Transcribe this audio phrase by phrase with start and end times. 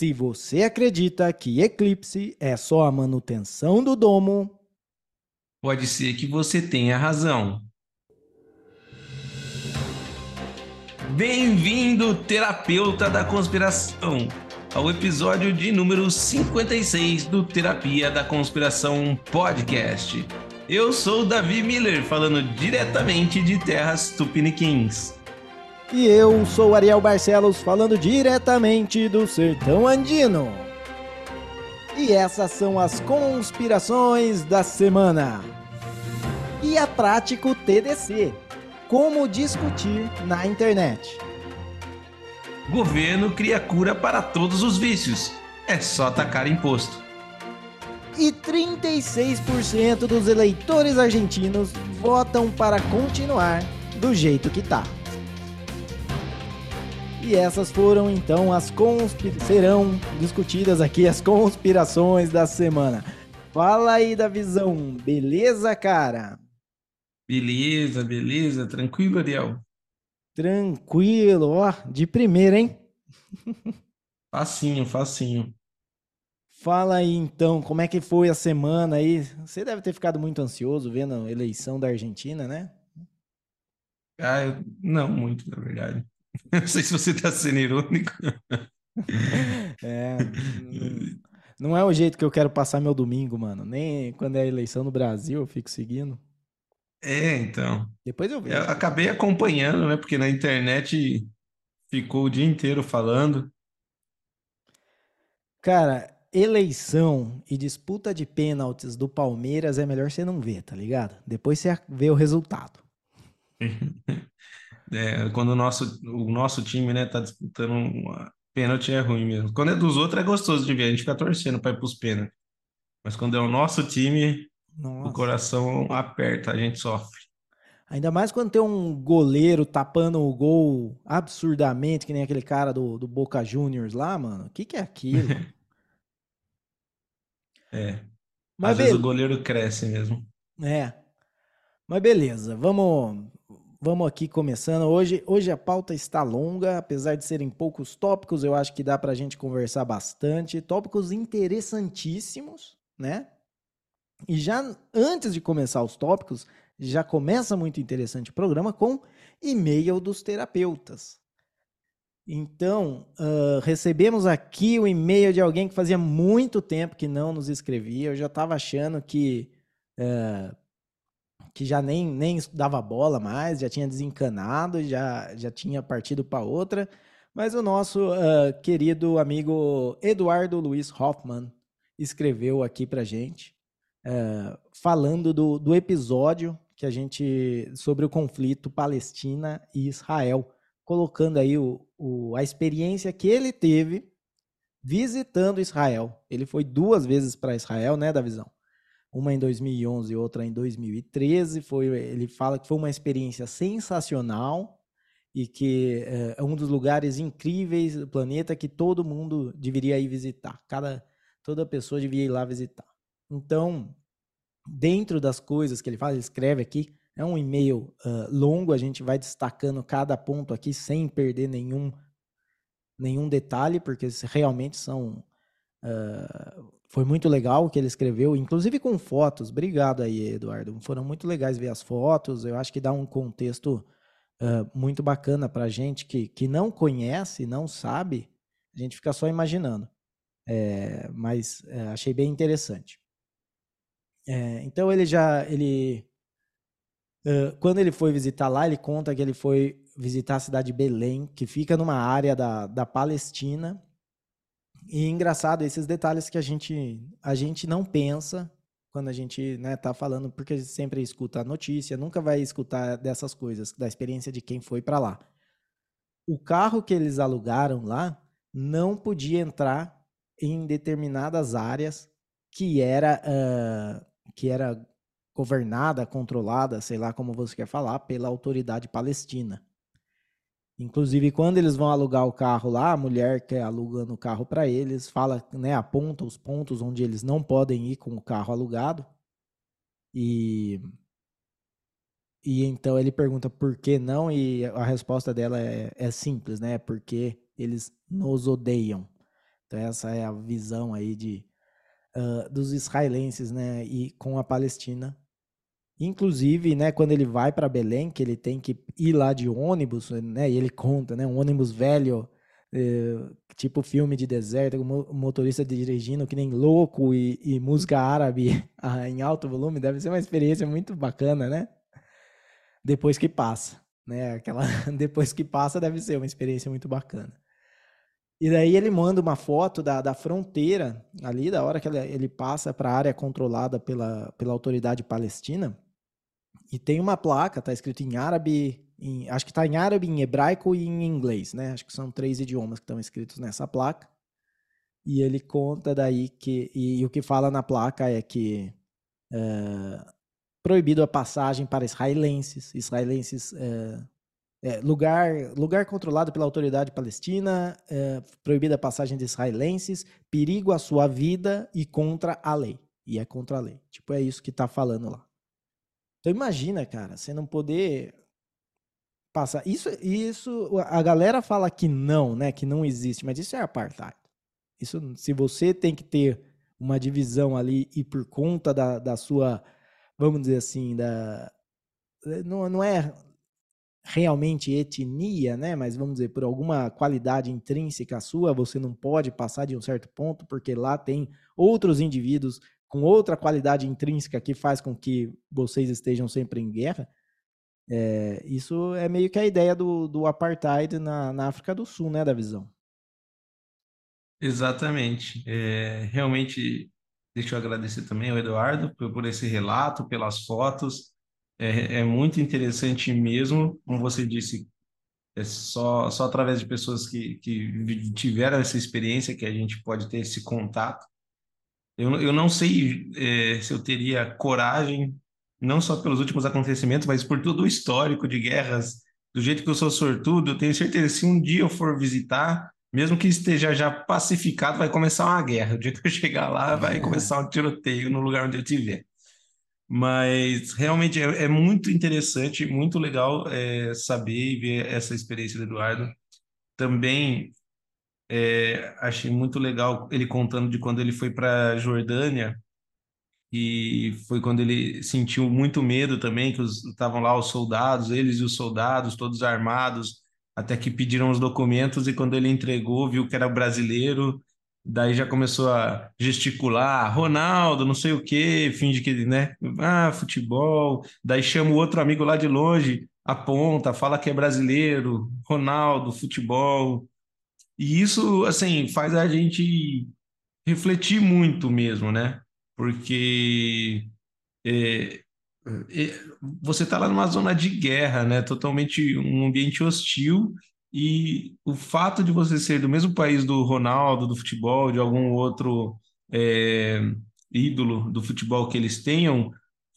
[0.00, 4.50] Se você acredita que eclipse é só a manutenção do domo,
[5.60, 7.60] pode ser que você tenha razão.
[11.10, 14.26] Bem-vindo, terapeuta da conspiração,
[14.74, 20.26] ao episódio de número 56 do Terapia da Conspiração Podcast.
[20.66, 25.19] Eu sou Davi Miller, falando diretamente de terras tupiniquins.
[25.92, 30.52] E eu sou Ariel Barcelos, falando diretamente do Sertão Andino.
[31.96, 35.40] E essas são as conspirações da semana.
[36.62, 38.32] E a prático TDC
[38.88, 41.16] como discutir na internet.
[42.70, 45.32] Governo cria cura para todos os vícios.
[45.66, 47.02] É só atacar imposto.
[48.16, 53.62] E 36% dos eleitores argentinos votam para continuar
[54.00, 54.82] do jeito que tá.
[57.22, 63.04] E essas foram então as conspira serão discutidas aqui as conspirações da semana.
[63.52, 66.38] Fala aí da visão, beleza, cara?
[67.28, 69.60] Beleza, beleza, tranquilo, Ariel.
[70.34, 72.78] Tranquilo, ó, de primeira, hein?
[74.32, 75.54] facinho, facinho.
[76.50, 79.22] Fala aí então, como é que foi a semana aí?
[79.46, 82.70] Você deve ter ficado muito ansioso vendo a eleição da Argentina, né?
[84.18, 84.64] Ah, eu...
[84.82, 86.04] não muito, na verdade.
[86.52, 88.12] Não sei se você está sendo irônico.
[89.82, 90.18] É.
[90.18, 93.64] Não, não é o jeito que eu quero passar meu domingo, mano.
[93.64, 96.18] Nem quando é eleição no Brasil eu fico seguindo.
[97.02, 97.88] É, então.
[98.04, 98.56] Depois eu vejo.
[98.56, 99.96] Eu acabei acompanhando, né?
[99.96, 101.26] Porque na internet
[101.88, 103.50] ficou o dia inteiro falando.
[105.62, 111.16] Cara, eleição e disputa de pênaltis do Palmeiras é melhor você não ver, tá ligado?
[111.26, 112.80] Depois você vê o resultado.
[114.92, 119.52] É, quando o nosso, o nosso time, né, tá disputando uma pênalti é ruim mesmo.
[119.52, 121.94] Quando é dos outros é gostoso de ver, a gente fica torcendo para ir pros
[121.94, 122.34] pênaltis.
[123.04, 125.08] Mas quando é o nosso time, Nossa.
[125.08, 127.20] o coração aperta, a gente sofre.
[127.88, 132.98] Ainda mais quando tem um goleiro tapando o gol absurdamente, que nem aquele cara do,
[132.98, 134.46] do Boca Juniors lá, mano.
[134.46, 135.28] O que, que é aquilo?
[137.72, 137.98] é.
[138.56, 140.24] Mas Às vezes o goleiro cresce mesmo.
[140.62, 140.92] É.
[141.88, 143.26] Mas beleza, vamos
[143.82, 144.82] Vamos aqui começando.
[144.82, 148.98] Hoje, hoje a pauta está longa, apesar de serem poucos tópicos, eu acho que dá
[148.98, 150.60] para a gente conversar bastante.
[150.60, 153.28] Tópicos interessantíssimos, né?
[154.28, 156.46] E já antes de começar os tópicos,
[156.78, 159.00] já começa muito interessante o programa com
[159.40, 161.18] e-mail dos terapeutas.
[162.26, 167.48] Então, uh, recebemos aqui o e-mail de alguém que fazia muito tempo que não nos
[167.48, 168.10] escrevia.
[168.10, 169.50] Eu já estava achando que
[169.98, 170.54] uh,
[171.54, 176.40] que já nem, nem dava bola mais, já tinha desencanado, já, já tinha partido para
[176.40, 176.88] outra.
[177.34, 181.52] Mas o nosso uh, querido amigo Eduardo Luiz Hoffman
[181.98, 183.54] escreveu aqui para gente,
[184.06, 190.48] uh, falando do, do episódio que a gente sobre o conflito Palestina e Israel,
[190.82, 194.10] colocando aí o, o, a experiência que ele teve
[194.82, 196.18] visitando Israel.
[196.30, 198.50] Ele foi duas vezes para Israel, né, da visão?
[199.12, 201.62] Uma em 2011 e outra em 2013.
[201.62, 204.78] Foi, ele fala que foi uma experiência sensacional
[205.34, 210.08] e que é, é um dos lugares incríveis do planeta que todo mundo deveria ir
[210.08, 210.60] visitar.
[210.66, 211.04] Cada,
[211.42, 212.86] toda pessoa devia ir lá visitar.
[213.30, 213.94] Então,
[214.66, 218.78] dentro das coisas que ele fala, ele escreve aqui, é um e-mail uh, longo, a
[218.78, 221.92] gente vai destacando cada ponto aqui sem perder nenhum,
[222.98, 225.22] nenhum detalhe, porque realmente são
[225.84, 229.48] uh, foi muito legal o que ele escreveu, inclusive com fotos.
[229.48, 230.76] Obrigado aí, Eduardo.
[230.80, 232.44] Foram muito legais ver as fotos.
[232.44, 233.86] Eu acho que dá um contexto
[234.42, 238.28] uh, muito bacana para gente que, que não conhece, não sabe.
[238.74, 239.88] A gente fica só imaginando.
[240.48, 242.98] É, mas é, achei bem interessante.
[244.26, 246.04] É, então ele já ele
[247.24, 250.72] uh, quando ele foi visitar lá, ele conta que ele foi visitar a cidade de
[250.72, 253.80] Belém, que fica numa área da, da Palestina
[254.86, 258.50] e engraçado esses detalhes que a gente a gente não pensa
[258.92, 262.40] quando a gente né, tá falando, porque a gente sempre escuta a notícia, nunca vai
[262.40, 265.20] escutar dessas coisas, da experiência de quem foi para lá.
[266.26, 268.20] O carro que eles alugaram lá
[268.52, 270.04] não podia entrar
[270.40, 272.10] em determinadas áreas
[272.50, 274.84] que era uh, que era
[275.34, 279.62] governada, controlada, sei lá como você quer falar, pela autoridade palestina.
[280.80, 284.46] Inclusive, quando eles vão alugar o carro lá, a mulher que é alugando o carro
[284.46, 288.50] para eles fala, né, aponta os pontos onde eles não podem ir com o carro
[288.52, 289.04] alugado.
[290.14, 290.80] E
[292.44, 296.78] e então ele pergunta por que não e a resposta dela é, é simples, né?
[296.78, 299.06] Porque eles nos odeiam.
[299.66, 301.44] Então essa é a visão aí de
[302.16, 305.16] uh, dos israelenses, né, e com a Palestina.
[306.00, 310.10] Inclusive, né, quando ele vai para Belém, que ele tem que ir lá de ônibus,
[310.10, 312.26] né, e ele conta, né, um ônibus velho,
[312.72, 313.18] eh,
[313.54, 318.64] tipo filme de deserto, o motorista dirigindo que nem louco e, e música árabe
[319.06, 321.68] em alto volume, deve ser uma experiência muito bacana, né?
[322.82, 324.32] Depois que passa, né?
[324.34, 324.62] Aquela
[324.96, 327.32] depois que passa deve ser uma experiência muito bacana.
[328.40, 332.28] E daí ele manda uma foto da, da fronteira ali, da hora que ele, ele
[332.28, 335.76] passa para a área controlada pela, pela autoridade palestina.
[336.70, 340.20] E tem uma placa, tá escrito em árabe, em, acho que está em árabe, em
[340.20, 341.72] hebraico e em inglês, né?
[341.72, 344.08] Acho que são três idiomas que estão escritos nessa placa.
[345.04, 346.70] E ele conta daí que.
[346.74, 348.72] E, e o que fala na placa é que.
[349.32, 350.04] É,
[350.62, 354.04] proibido a passagem para israelenses, israelenses é,
[354.62, 360.78] é, lugar, lugar controlado pela autoridade palestina, é, proibida a passagem de israelenses, perigo à
[360.78, 362.78] sua vida e contra a lei.
[363.06, 363.80] E é contra a lei.
[363.90, 365.29] Tipo, é isso que tá falando lá.
[366.20, 368.14] Então imagina, cara, você não poder
[369.32, 369.66] passar.
[369.66, 372.52] Isso, isso, a galera fala que não, né?
[372.52, 374.14] Que não existe, mas isso é apartheid.
[374.80, 376.40] Isso, se você tem que ter
[376.78, 379.62] uma divisão ali e por conta da, da sua,
[380.18, 381.50] vamos dizer assim, da.
[382.44, 383.14] Não, não é
[384.02, 385.76] realmente etnia, né?
[385.76, 390.08] Mas vamos dizer, por alguma qualidade intrínseca sua, você não pode passar de um certo
[390.08, 395.88] ponto, porque lá tem outros indivíduos com outra qualidade intrínseca que faz com que vocês
[395.88, 397.08] estejam sempre em guerra.
[397.88, 402.10] É, isso é meio que a ideia do, do apartheid na, na África do Sul,
[402.10, 402.68] né, da visão.
[404.40, 405.44] Exatamente.
[405.46, 406.90] É, realmente,
[407.34, 411.12] deixa eu agradecer também ao Eduardo por, por esse relato, pelas fotos.
[411.58, 414.68] É, é muito interessante mesmo, como você disse,
[415.36, 420.08] é só, só através de pessoas que, que tiveram essa experiência que a gente pode
[420.08, 421.06] ter esse contato.
[422.00, 425.14] Eu, eu não sei é, se eu teria coragem,
[425.60, 429.02] não só pelos últimos acontecimentos, mas por todo o histórico de guerras,
[429.34, 431.98] do jeito que eu sou sortudo, eu tenho certeza que se um dia eu for
[431.98, 435.74] visitar, mesmo que esteja já pacificado, vai começar uma guerra.
[435.74, 439.04] O dia que eu chegar lá, vai começar um tiroteio no lugar onde eu estiver.
[439.86, 445.64] Mas realmente é, é muito interessante, muito legal é, saber e ver essa experiência do
[445.64, 446.08] Eduardo.
[446.76, 447.52] Também
[448.30, 452.56] é, achei muito legal ele contando de quando ele foi para Jordânia
[453.52, 458.44] e foi quando ele sentiu muito medo também que estavam lá os soldados, eles e
[458.44, 460.22] os soldados todos armados,
[460.56, 464.42] até que pediram os documentos e quando ele entregou viu que era brasileiro
[464.84, 469.54] Daí já começou a gesticular, Ronaldo, não sei o quê, finge que, né?
[469.78, 471.04] Ah, futebol.
[471.22, 477.06] Daí chama o outro amigo lá de longe, aponta, fala que é brasileiro, Ronaldo, futebol.
[477.80, 480.06] E isso, assim, faz a gente
[480.68, 482.42] refletir muito mesmo, né?
[482.76, 484.06] Porque
[484.66, 485.24] é,
[485.88, 486.20] é,
[486.60, 488.42] você está lá numa zona de guerra, né?
[488.42, 490.54] Totalmente um ambiente hostil
[490.92, 495.32] e o fato de você ser do mesmo país do Ronaldo, do futebol, de algum
[495.32, 495.96] outro
[496.30, 497.00] é,
[497.50, 499.50] ídolo do futebol que eles tenham,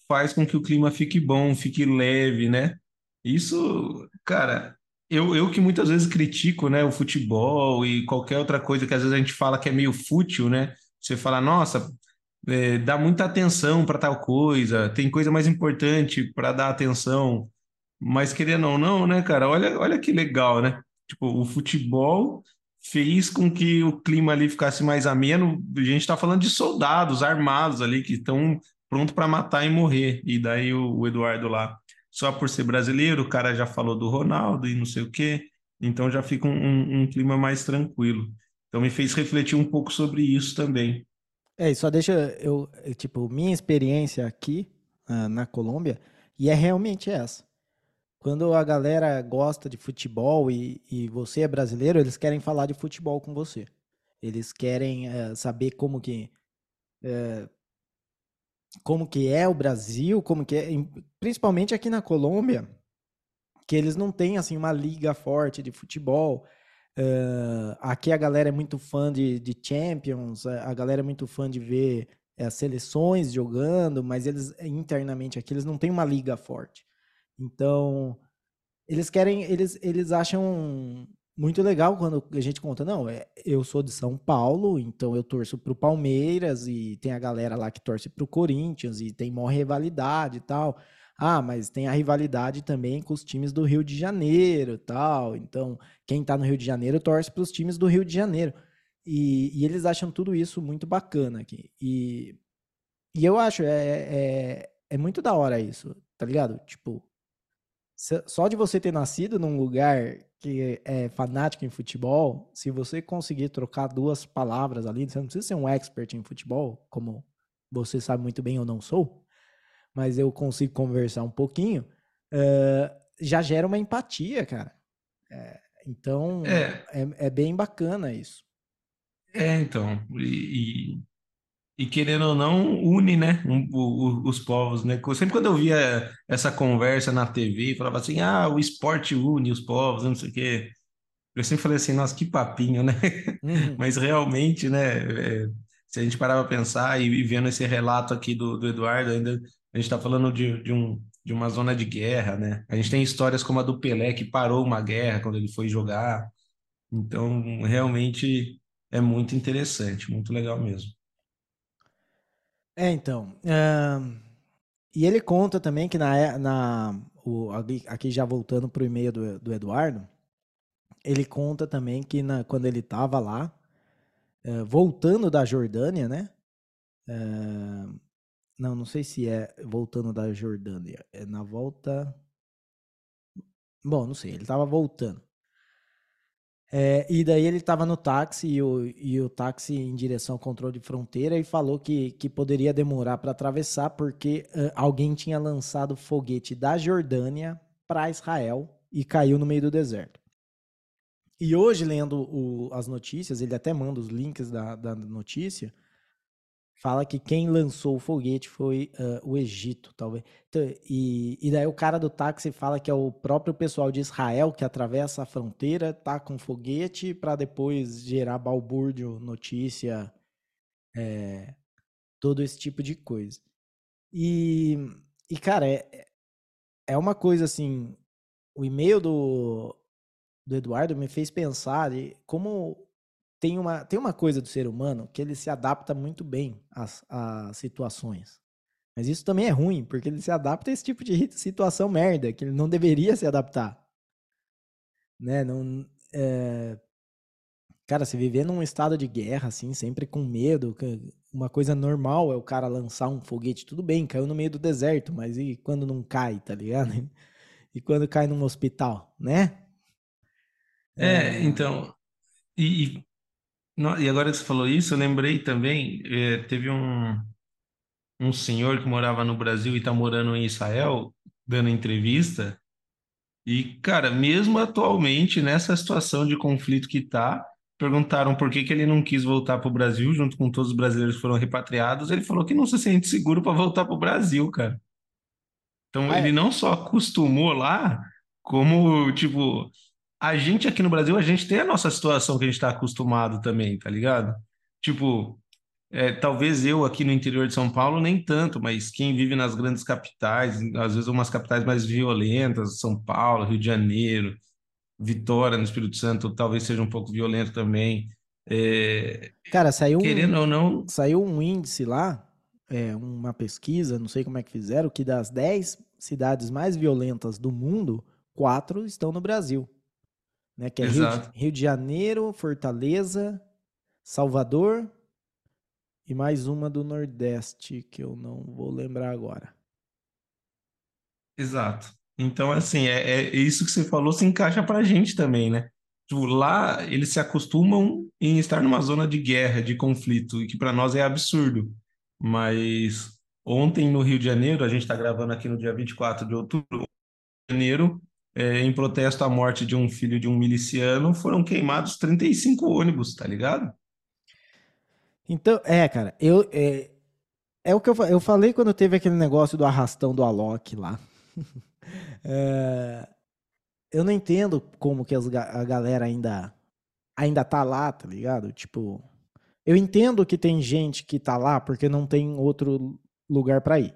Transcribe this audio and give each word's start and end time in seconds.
faz 0.08 0.32
com 0.32 0.46
que 0.48 0.56
o 0.56 0.62
clima 0.62 0.90
fique 0.90 1.20
bom, 1.20 1.54
fique 1.54 1.86
leve, 1.86 2.48
né? 2.48 2.78
Isso, 3.26 4.10
cara, 4.24 4.78
eu, 5.10 5.36
eu 5.36 5.50
que 5.52 5.62
muitas 5.62 5.90
vezes 5.90 6.08
critico, 6.08 6.70
né, 6.70 6.84
o 6.84 6.92
futebol 6.92 7.86
e 7.86 8.06
qualquer 8.06 8.38
outra 8.38 8.60
coisa 8.60 8.88
que 8.88 8.94
às 8.94 9.02
vezes 9.02 9.14
a 9.14 9.18
gente 9.18 9.34
fala 9.34 9.60
que 9.60 9.70
é 9.70 9.72
meio 9.72 9.94
fútil, 9.94 10.50
né? 10.50 10.74
Você 11.00 11.18
fala, 11.18 11.42
nossa, 11.42 11.92
é, 12.48 12.78
dá 12.78 12.98
muita 12.98 13.26
atenção 13.26 13.86
para 13.86 14.00
tal 14.00 14.20
coisa, 14.20 14.90
tem 14.90 15.10
coisa 15.10 15.32
mais 15.32 15.48
importante 15.48 16.32
para 16.34 16.52
dar 16.52 16.70
atenção. 16.70 17.50
Mas 18.00 18.34
querendo 18.34 18.68
ou 18.68 18.78
não, 18.78 19.08
né, 19.08 19.22
cara? 19.22 19.48
Olha, 19.48 19.80
olha 19.80 20.00
que 20.00 20.12
legal, 20.12 20.62
né? 20.62 20.82
Tipo, 21.08 21.28
o 21.40 21.46
futebol 21.46 22.44
fez 22.82 23.30
com 23.30 23.50
que 23.50 23.84
o 23.84 24.00
clima 24.02 24.34
ali 24.34 24.50
ficasse 24.50 24.84
mais 24.84 25.08
ameno. 25.08 25.64
A 25.78 25.82
gente 25.82 26.02
está 26.02 26.18
falando 26.18 26.42
de 26.42 26.50
soldados 26.50 27.24
armados 27.24 27.82
ali 27.82 28.04
que 28.04 28.14
estão 28.14 28.60
prontos 28.90 29.14
para 29.14 29.28
matar 29.28 29.66
e 29.66 29.70
morrer. 29.70 30.22
E 30.26 30.38
daí 30.38 30.74
o, 30.74 30.98
o, 30.98 31.08
Eduardo 31.08 31.48
lá, 31.48 31.78
só 32.14 32.32
por 32.32 32.48
ser 32.48 32.64
brasileiro, 32.64 33.24
o 33.24 33.28
cara 33.28 33.56
já 33.56 33.66
falou 33.66 33.98
do 33.98 34.08
Ronaldo 34.08 34.68
e 34.68 34.76
não 34.76 34.86
sei 34.86 35.02
o 35.02 35.10
quê. 35.10 35.50
Então 35.82 36.12
já 36.12 36.22
fica 36.22 36.48
um, 36.48 36.52
um, 36.52 37.02
um 37.02 37.08
clima 37.08 37.36
mais 37.36 37.66
tranquilo. 37.66 38.32
Então 38.70 38.80
me 38.80 38.92
fez 38.92 39.16
refletir 39.16 39.56
um 39.56 39.66
pouco 39.66 39.92
sobre 39.92 40.22
isso 40.22 40.56
também. 40.56 41.08
É, 41.58 41.74
só 41.74 41.90
deixa 41.90 42.14
eu, 42.40 42.70
tipo, 42.98 43.28
minha 43.28 43.52
experiência 43.52 44.28
aqui 44.28 44.68
uh, 45.10 45.28
na 45.28 45.48
Colômbia, 45.48 46.00
e 46.38 46.52
é 46.52 46.54
realmente 46.54 47.10
essa. 47.10 47.44
Quando 48.20 48.54
a 48.54 48.64
galera 48.64 49.20
gosta 49.24 49.68
de 49.68 49.78
futebol 49.78 50.52
e, 50.52 50.82
e 50.92 51.08
você 51.08 51.42
é 51.42 51.48
brasileiro, 51.48 52.00
eles 52.00 52.16
querem 52.16 52.40
falar 52.40 52.68
de 52.68 52.76
futebol 52.76 53.20
com 53.20 53.34
você. 53.34 53.66
Eles 54.22 54.54
querem 54.54 55.10
é, 55.10 55.34
saber 55.34 55.72
como 55.72 56.00
que 56.00 56.30
é, 57.04 57.50
como 58.82 59.08
que 59.08 59.28
é 59.28 59.48
o 59.48 59.54
Brasil, 59.54 60.22
como 60.22 60.46
que 60.46 60.56
é, 60.56 60.70
principalmente 61.20 61.74
aqui 61.74 61.90
na 61.90 62.02
Colômbia, 62.02 62.68
que 63.68 63.76
eles 63.76 63.96
não 63.96 64.12
têm 64.12 64.38
assim 64.38 64.58
uma 64.58 64.72
liga 64.72 65.14
forte 65.14 65.62
de 65.62 65.72
futebol. 65.72 66.46
Uh, 66.98 67.76
aqui 67.80 68.12
a 68.12 68.18
galera 68.18 68.50
é 68.50 68.52
muito 68.52 68.78
fã 68.78 69.12
de, 69.12 69.40
de 69.40 69.58
Champions, 69.62 70.46
a 70.46 70.74
galera 70.74 71.02
é 71.02 71.04
muito 71.04 71.26
fã 71.26 71.50
de 71.50 71.60
ver 71.60 72.08
as 72.38 72.56
seleções 72.56 73.32
jogando, 73.32 74.04
mas 74.04 74.26
eles 74.26 74.54
internamente 74.60 75.38
aqui 75.38 75.54
eles 75.54 75.66
não 75.66 75.78
têm 75.78 75.90
uma 75.90 76.06
liga 76.06 76.36
forte. 76.36 76.86
Então, 77.40 78.18
eles 78.88 79.10
querem, 79.10 79.44
eles, 79.44 79.78
eles 79.82 80.12
acham 80.12 81.08
muito 81.36 81.62
legal 81.64 81.98
quando 81.98 82.24
a 82.32 82.40
gente 82.40 82.62
conta, 82.62 82.86
não, 82.86 83.10
é, 83.10 83.28
eu 83.46 83.64
sou 83.64 83.82
de 83.82 83.92
São 83.92 84.18
Paulo, 84.18 84.78
então 84.78 85.16
eu 85.16 85.24
torço 85.24 85.58
pro 85.58 85.76
Palmeiras 85.76 86.68
e 86.68 86.98
tem 87.02 87.12
a 87.12 87.20
galera 87.20 87.56
lá 87.56 87.72
que 87.72 87.82
torce 87.82 88.10
pro 88.10 88.28
Corinthians 88.28 89.02
e 89.02 89.12
tem 89.12 89.32
maior 89.32 89.48
rivalidade 89.48 90.38
e 90.38 90.42
tal. 90.42 90.78
Ah, 91.18 91.42
mas 91.42 91.70
tem 91.70 91.88
a 91.88 91.92
rivalidade 91.92 92.64
também 92.64 93.02
com 93.02 93.14
os 93.14 93.24
times 93.24 93.52
do 93.52 93.64
Rio 93.64 93.84
de 93.84 93.98
Janeiro, 93.98 94.78
tal. 94.78 95.36
Então, 95.36 95.80
quem 96.06 96.24
tá 96.24 96.38
no 96.38 96.44
Rio 96.46 96.58
de 96.58 96.66
Janeiro 96.66 97.00
torce 97.00 97.32
para 97.32 97.44
os 97.44 97.52
times 97.52 97.78
do 97.78 97.88
Rio 97.88 98.04
de 98.06 98.14
Janeiro. 98.14 98.54
E, 99.06 99.52
e, 99.60 99.66
eles 99.66 99.86
acham 99.86 100.12
tudo 100.12 100.36
isso 100.36 100.62
muito 100.62 100.88
bacana 100.88 101.42
aqui. 101.42 101.70
E, 101.82 102.36
e 103.16 103.26
eu 103.26 103.38
acho, 103.38 103.64
é, 103.64 103.68
é, 103.70 104.70
é 104.90 104.98
muito 104.98 105.22
da 105.22 105.34
hora 105.34 105.60
isso, 105.60 105.96
tá 106.18 106.26
ligado? 106.26 106.60
Tipo, 106.66 107.04
só 108.26 108.48
de 108.48 108.56
você 108.56 108.80
ter 108.80 108.92
nascido 108.92 109.40
num 109.40 109.58
lugar 109.58 110.18
que 110.40 110.82
é 110.84 111.08
fanático 111.10 111.64
em 111.64 111.70
futebol, 111.70 112.52
se 112.54 112.70
você 112.70 113.02
conseguir 113.02 113.48
trocar 113.50 113.88
duas 113.88 114.26
palavras 114.26 114.86
ali, 114.86 115.10
você 115.10 115.20
não 115.20 115.26
precisa 115.26 115.48
ser 115.48 115.56
um 115.56 115.70
expert 115.70 116.14
em 116.14 116.24
futebol, 116.24 116.86
como 116.90 117.24
você 117.72 118.02
sabe 118.02 118.22
muito 118.22 118.44
bem, 118.44 118.58
eu 118.58 118.66
não 118.66 118.82
sou, 118.82 119.26
mas 119.94 120.18
eu 120.18 120.32
consigo 120.32 120.74
conversar 120.74 121.24
um 121.24 121.30
pouquinho, 121.30 121.86
uh, 122.34 122.94
já 123.22 123.42
gera 123.42 123.66
uma 123.66 123.78
empatia, 123.78 124.46
cara. 124.46 124.76
É, 125.32 125.60
então, 125.88 126.44
é. 126.46 127.02
é. 127.02 127.28
É, 127.28 127.30
bem 127.30 127.56
bacana 127.56 128.12
isso. 128.12 128.44
É, 129.34 129.60
então, 129.62 130.06
e, 130.20 131.02
e 131.78 131.86
querendo 131.88 132.26
ou 132.26 132.36
não, 132.36 132.80
une, 132.84 133.18
né, 133.18 133.44
um, 133.48 133.68
o, 133.72 134.30
os 134.30 134.40
povos, 134.40 134.84
né? 134.84 135.00
Sempre 135.16 135.34
quando 135.34 135.48
eu 135.48 135.56
via 135.56 136.12
essa 136.28 136.52
conversa 136.52 137.12
na 137.12 137.26
TV, 137.26 137.76
falava 137.76 137.98
assim, 137.98 138.20
ah, 138.20 138.48
o 138.48 138.60
esporte 138.60 139.16
une 139.16 139.52
os 139.52 139.60
povos, 139.60 140.04
não 140.04 140.16
sei 140.16 140.30
o 140.30 140.34
quê. 140.34 140.72
Eu 141.36 141.44
sempre 141.44 141.64
falei 141.64 141.78
assim, 141.78 141.94
nossa, 141.94 142.16
que 142.16 142.26
papinho, 142.26 142.84
né? 142.84 142.94
Uhum. 143.44 143.76
Mas 143.78 143.98
realmente, 143.98 144.70
né, 144.70 144.98
é, 145.46 145.48
se 145.88 146.00
a 146.00 146.04
gente 146.04 146.18
parar 146.18 146.36
para 146.44 146.58
pensar 146.58 147.02
e, 147.02 147.06
e, 147.06 147.24
vendo 147.24 147.50
esse 147.50 147.66
relato 147.66 148.14
aqui 148.14 148.36
do, 148.36 148.58
do 148.58 148.68
Eduardo, 148.68 149.12
ainda 149.12 149.42
a 149.74 149.78
gente 149.78 149.86
está 149.86 150.00
falando 150.00 150.32
de, 150.32 150.62
de, 150.64 150.72
um, 150.72 151.02
de 151.26 151.34
uma 151.34 151.50
zona 151.50 151.76
de 151.76 151.86
guerra, 151.86 152.38
né? 152.38 152.64
A 152.70 152.76
gente 152.76 152.92
tem 152.92 153.02
histórias 153.02 153.44
como 153.44 153.60
a 153.60 153.64
do 153.64 153.80
Pelé, 153.80 154.14
que 154.14 154.26
parou 154.26 154.64
uma 154.64 154.82
guerra 154.82 155.20
quando 155.22 155.38
ele 155.38 155.48
foi 155.48 155.68
jogar. 155.68 156.30
Então, 156.92 157.62
realmente 157.64 158.60
é 158.92 159.02
muito 159.02 159.36
interessante, 159.36 160.12
muito 160.12 160.32
legal 160.32 160.60
mesmo. 160.62 160.92
É, 162.76 162.90
então. 162.90 163.36
Uh, 163.44 164.18
e 164.96 165.06
ele 165.06 165.22
conta 165.22 165.60
também 165.60 165.88
que 165.88 165.98
na, 165.98 166.18
é, 166.18 166.38
na 166.38 167.00
o, 167.26 167.52
aqui 167.88 168.12
já 168.12 168.26
voltando 168.26 168.68
para 168.68 168.84
o 168.84 168.86
e-mail 168.86 169.12
do, 169.12 169.40
do 169.40 169.54
Eduardo, 169.54 170.08
ele 171.04 171.26
conta 171.26 171.68
também 171.68 172.02
que 172.04 172.22
na, 172.24 172.44
quando 172.44 172.66
ele 172.66 172.80
estava 172.80 173.20
lá, 173.20 173.54
uh, 174.46 174.66
voltando 174.66 175.30
da 175.30 175.46
Jordânia, 175.46 176.08
né? 176.08 176.30
Uh, 177.08 178.00
não, 178.58 178.76
não 178.76 178.86
sei 178.86 179.04
se 179.04 179.28
é 179.28 179.54
voltando 179.64 180.14
da 180.14 180.32
Jordânia. 180.32 181.06
É 181.12 181.26
na 181.26 181.44
volta. 181.44 182.16
Bom, 183.84 184.08
não 184.08 184.14
sei. 184.14 184.32
Ele 184.32 184.44
estava 184.44 184.66
voltando. 184.66 185.22
É, 186.76 187.06
e 187.08 187.24
daí 187.24 187.46
ele 187.46 187.58
estava 187.58 187.86
no 187.86 187.96
táxi 187.96 188.48
e 188.48 188.60
o, 188.60 188.88
e 188.98 189.22
o 189.22 189.30
táxi 189.30 189.76
em 189.76 189.96
direção 189.96 190.34
ao 190.34 190.40
controle 190.40 190.80
de 190.80 190.84
fronteira 190.84 191.38
e 191.38 191.44
falou 191.44 191.78
que, 191.78 192.14
que 192.14 192.28
poderia 192.28 192.74
demorar 192.74 193.20
para 193.20 193.30
atravessar 193.30 193.92
porque 193.92 194.48
uh, 194.56 194.72
alguém 194.74 195.14
tinha 195.14 195.38
lançado 195.38 195.96
foguete 195.96 196.56
da 196.56 196.76
Jordânia 196.76 197.62
para 197.88 198.10
Israel 198.10 198.68
e 198.92 199.06
caiu 199.06 199.38
no 199.38 199.46
meio 199.46 199.62
do 199.62 199.70
deserto. 199.70 200.20
E 201.40 201.56
hoje, 201.56 201.86
lendo 201.86 202.24
o, 202.24 202.70
as 202.74 202.88
notícias, 202.88 203.40
ele 203.40 203.54
até 203.54 203.72
manda 203.72 204.00
os 204.00 204.08
links 204.08 204.50
da, 204.50 204.76
da 204.76 204.96
notícia, 204.96 205.72
fala 206.76 207.06
que 207.06 207.20
quem 207.20 207.50
lançou 207.50 207.96
o 207.96 208.00
foguete 208.00 208.50
foi 208.50 208.92
uh, 209.00 209.30
o 209.30 209.38
Egito, 209.38 209.94
talvez. 209.96 210.24
Então, 210.50 210.62
e, 210.90 211.38
e 211.42 211.52
daí 211.52 211.66
o 211.66 211.74
cara 211.74 211.98
do 211.98 212.10
táxi 212.10 212.52
fala 212.52 212.80
que 212.80 212.92
é 212.92 212.94
o 212.94 213.12
próprio 213.12 213.54
pessoal 213.54 213.92
de 213.92 214.00
Israel 214.00 214.52
que 214.52 214.66
atravessa 214.66 215.24
a 215.24 215.26
fronteira, 215.26 215.94
tá 215.94 216.20
com 216.20 216.38
foguete 216.38 217.14
para 217.14 217.36
depois 217.36 218.04
gerar 218.04 218.38
balbúrdio, 218.38 219.20
notícia, 219.20 220.14
é, 220.96 221.56
todo 222.20 222.44
esse 222.44 222.58
tipo 222.58 222.84
de 222.84 222.96
coisa. 222.96 223.40
E, 224.12 224.78
e 225.30 225.38
cara, 225.38 225.68
é, 225.68 226.08
é 226.88 226.98
uma 226.98 227.16
coisa 227.16 227.46
assim, 227.46 227.96
o 228.56 228.64
e-mail 228.66 229.00
do, 229.00 229.76
do 230.46 230.56
Eduardo 230.56 230.96
me 230.96 231.08
fez 231.08 231.32
pensar 231.32 231.92
como 232.26 232.83
tem 233.44 233.60
uma, 233.60 233.84
tem 233.84 234.00
uma 234.00 234.14
coisa 234.14 234.42
do 234.42 234.48
ser 234.48 234.70
humano 234.70 235.10
que 235.12 235.22
ele 235.22 235.36
se 235.36 235.50
adapta 235.50 235.94
muito 235.94 236.24
bem 236.24 236.64
às, 236.72 237.04
às 237.10 237.58
situações. 237.58 238.40
Mas 238.96 239.10
isso 239.10 239.26
também 239.26 239.48
é 239.48 239.50
ruim, 239.50 239.84
porque 239.84 240.08
ele 240.08 240.22
se 240.22 240.32
adapta 240.32 240.72
a 240.72 240.74
esse 240.74 240.82
tipo 240.82 241.04
de 241.04 241.30
situação 241.34 241.90
merda, 241.90 242.32
que 242.32 242.46
ele 242.46 242.54
não 242.54 242.70
deveria 242.70 243.18
se 243.18 243.28
adaptar. 243.28 243.86
Né? 245.20 245.44
Não, 245.44 245.86
é... 246.14 246.80
Cara, 247.86 248.06
se 248.06 248.16
viver 248.16 248.46
num 248.46 248.64
estado 248.64 248.98
de 248.98 249.08
guerra, 249.08 249.50
assim, 249.50 249.74
sempre 249.74 250.08
com 250.08 250.24
medo, 250.24 250.74
uma 251.34 251.50
coisa 251.50 251.76
normal 251.76 252.32
é 252.32 252.38
o 252.38 252.42
cara 252.42 252.70
lançar 252.70 253.10
um 253.10 253.20
foguete, 253.20 253.66
tudo 253.66 253.84
bem, 253.84 254.08
caiu 254.08 254.26
no 254.26 254.34
meio 254.34 254.52
do 254.52 254.58
deserto, 254.58 255.12
mas 255.12 255.38
e 255.38 255.58
quando 255.58 255.86
não 255.86 256.02
cai, 256.02 256.40
tá 256.40 256.56
ligado? 256.56 256.94
E 257.76 257.82
quando 257.82 258.08
cai 258.08 258.26
num 258.26 258.42
hospital, 258.44 259.14
né? 259.20 259.66
É, 260.96 261.40
é... 261.40 261.44
então, 261.44 261.94
e, 262.58 263.04
e 263.78 264.10
agora 264.10 264.32
que 264.32 264.38
você 264.38 264.44
falou 264.44 264.68
isso, 264.68 264.94
eu 264.94 264.98
lembrei 264.98 265.40
também, 265.40 266.02
é, 266.06 266.38
teve 266.44 266.70
um, 266.70 267.20
um 268.20 268.32
senhor 268.32 268.80
que 268.82 268.88
morava 268.88 269.24
no 269.24 269.36
Brasil 269.36 269.74
e 269.74 269.78
está 269.78 269.94
morando 269.94 270.36
em 270.36 270.46
Israel, 270.46 271.14
dando 271.48 271.70
entrevista, 271.70 272.60
e, 273.46 273.76
cara, 273.82 274.10
mesmo 274.10 274.58
atualmente, 274.58 275.42
nessa 275.42 275.76
situação 275.76 276.26
de 276.26 276.38
conflito 276.38 276.88
que 276.88 277.00
está, 277.00 277.46
perguntaram 277.78 278.36
por 278.36 278.50
que, 278.50 278.64
que 278.64 278.72
ele 278.72 278.86
não 278.86 279.04
quis 279.04 279.24
voltar 279.24 279.60
para 279.60 279.68
o 279.68 279.74
Brasil, 279.74 280.14
junto 280.14 280.38
com 280.38 280.50
todos 280.50 280.72
os 280.72 280.78
brasileiros 280.78 281.16
que 281.16 281.22
foram 281.22 281.36
repatriados, 281.36 282.10
ele 282.10 282.22
falou 282.22 282.46
que 282.46 282.54
não 282.54 282.66
se 282.66 282.80
sente 282.80 283.08
seguro 283.08 283.42
para 283.42 283.52
voltar 283.52 283.84
para 283.84 283.94
o 283.94 284.00
Brasil, 284.00 284.50
cara. 284.50 284.80
Então, 285.90 286.10
ah, 286.10 286.18
ele 286.18 286.30
é. 286.30 286.32
não 286.32 286.52
só 286.52 286.74
acostumou 286.74 287.52
lá, 287.52 288.02
como, 288.42 289.12
tipo, 289.12 289.70
a 290.24 290.38
gente 290.38 290.70
aqui 290.70 290.82
no 290.82 290.90
Brasil, 290.90 291.18
a 291.18 291.22
gente 291.22 291.46
tem 291.46 291.60
a 291.60 291.66
nossa 291.66 291.92
situação 291.92 292.38
que 292.38 292.46
a 292.46 292.48
gente 292.48 292.56
está 292.56 292.70
acostumado 292.70 293.42
também, 293.42 293.78
tá 293.78 293.90
ligado? 293.90 294.34
Tipo, 294.82 295.38
é, 295.92 296.14
talvez 296.14 296.66
eu 296.66 296.86
aqui 296.86 297.04
no 297.04 297.12
interior 297.12 297.46
de 297.46 297.54
São 297.54 297.70
Paulo 297.70 298.00
nem 298.00 298.24
tanto, 298.24 298.58
mas 298.58 298.90
quem 298.90 299.14
vive 299.18 299.36
nas 299.36 299.54
grandes 299.54 299.84
capitais, 299.84 300.62
às 300.78 300.96
vezes 300.96 301.10
umas 301.10 301.30
capitais 301.30 301.66
mais 301.66 301.86
violentas, 301.86 302.80
São 302.80 302.98
Paulo, 302.98 303.44
Rio 303.44 303.60
de 303.60 303.66
Janeiro, 303.66 304.34
Vitória 304.98 305.58
no 305.58 305.66
Espírito 305.66 305.98
Santo, 305.98 306.34
talvez 306.34 306.64
seja 306.64 306.82
um 306.82 306.90
pouco 306.90 307.12
violento 307.12 307.52
também. 307.52 308.08
É, 308.50 309.30
Cara, 309.52 309.74
saiu 309.74 310.00
querendo 310.00 310.38
um, 310.38 310.40
ou 310.40 310.48
não, 310.48 310.88
saiu 310.88 311.22
um 311.22 311.42
índice 311.42 311.84
lá, 311.84 312.26
é, 312.70 312.96
uma 312.96 313.34
pesquisa, 313.34 314.00
não 314.00 314.08
sei 314.08 314.24
como 314.24 314.38
é 314.38 314.44
que 314.44 314.54
fizeram, 314.54 314.90
que 314.90 315.04
das 315.04 315.30
10 315.30 315.80
cidades 316.00 316.50
mais 316.50 316.78
violentas 316.78 317.38
do 317.38 317.52
mundo, 317.52 318.02
quatro 318.34 318.86
estão 318.86 319.12
no 319.12 319.20
Brasil 319.20 319.68
né? 320.58 320.70
Que 320.70 320.84
é 320.84 320.88
Rio 320.88 321.10
de, 321.10 321.40
Rio 321.40 321.52
de 321.52 321.62
Janeiro, 321.62 322.34
Fortaleza, 322.34 323.42
Salvador 324.04 324.90
e 326.08 326.14
mais 326.14 326.48
uma 326.48 326.70
do 326.70 326.84
Nordeste 326.84 327.82
que 327.84 328.04
eu 328.04 328.16
não 328.16 328.44
vou 328.44 328.72
lembrar 328.72 329.12
agora. 329.12 329.54
Exato. 331.38 331.94
Então, 332.18 332.52
assim, 332.52 332.88
é, 332.88 333.12
é 333.12 333.36
isso 333.36 333.66
que 333.66 333.72
você 333.72 333.84
falou 333.84 334.14
se 334.14 334.26
encaixa 334.26 334.62
para 334.62 334.80
a 334.80 334.84
gente 334.84 335.16
também, 335.16 335.50
né? 335.50 335.70
Tipo, 336.08 336.26
lá 336.26 336.84
eles 336.86 337.10
se 337.10 337.20
acostumam 337.20 338.08
em 338.22 338.38
estar 338.38 338.62
numa 338.62 338.82
zona 338.82 339.08
de 339.08 339.18
guerra, 339.18 339.62
de 339.62 339.76
conflito, 339.76 340.42
e 340.42 340.48
que 340.48 340.58
para 340.58 340.74
nós 340.74 340.96
é 340.96 341.02
absurdo. 341.02 341.74
Mas 342.22 343.18
ontem 343.46 343.90
no 343.90 344.02
Rio 344.02 344.20
de 344.20 344.26
Janeiro, 344.26 344.64
a 344.64 344.70
gente 344.70 344.84
está 344.84 344.96
gravando 344.96 345.34
aqui 345.34 345.48
no 345.48 345.58
dia 345.58 345.74
24 345.74 346.28
de 346.28 346.36
outubro, 346.36 346.84
Janeiro, 347.50 348.02
é, 348.36 348.62
em 348.62 348.74
protesto 348.74 349.24
à 349.24 349.30
morte 349.30 349.66
de 349.66 349.76
um 349.76 349.90
filho 349.90 350.20
de 350.20 350.28
um 350.28 350.36
miliciano, 350.36 351.14
foram 351.14 351.44
queimados 351.44 351.98
35 351.98 352.68
ônibus, 352.68 353.16
tá 353.16 353.28
ligado? 353.28 353.72
Então, 355.28 355.60
é, 355.64 355.88
cara, 355.88 356.16
eu. 356.20 356.48
É, 356.52 356.90
é 357.64 357.74
o 357.74 357.80
que 357.80 357.90
eu, 357.90 357.96
eu 358.10 358.20
falei 358.20 358.52
quando 358.52 358.74
teve 358.74 358.98
aquele 358.98 359.16
negócio 359.16 359.58
do 359.58 359.66
arrastão 359.66 360.14
do 360.14 360.24
Alok 360.24 360.76
lá. 360.76 361.00
é, 362.24 363.08
eu 363.92 364.04
não 364.04 364.12
entendo 364.12 364.60
como 364.78 365.06
que 365.06 365.16
as, 365.16 365.28
a 365.34 365.64
galera 365.64 366.06
ainda, 366.06 366.54
ainda 367.16 367.44
tá 367.46 367.64
lá, 367.64 367.92
tá 367.92 368.08
ligado? 368.08 368.52
Tipo, 368.52 369.02
eu 369.66 369.78
entendo 369.78 370.26
que 370.26 370.38
tem 370.38 370.62
gente 370.62 371.06
que 371.06 371.20
tá 371.20 371.38
lá 371.38 371.62
porque 371.62 371.88
não 371.88 372.06
tem 372.06 372.36
outro 372.36 373.00
lugar 373.30 373.62
para 373.62 373.80
ir. 373.80 373.96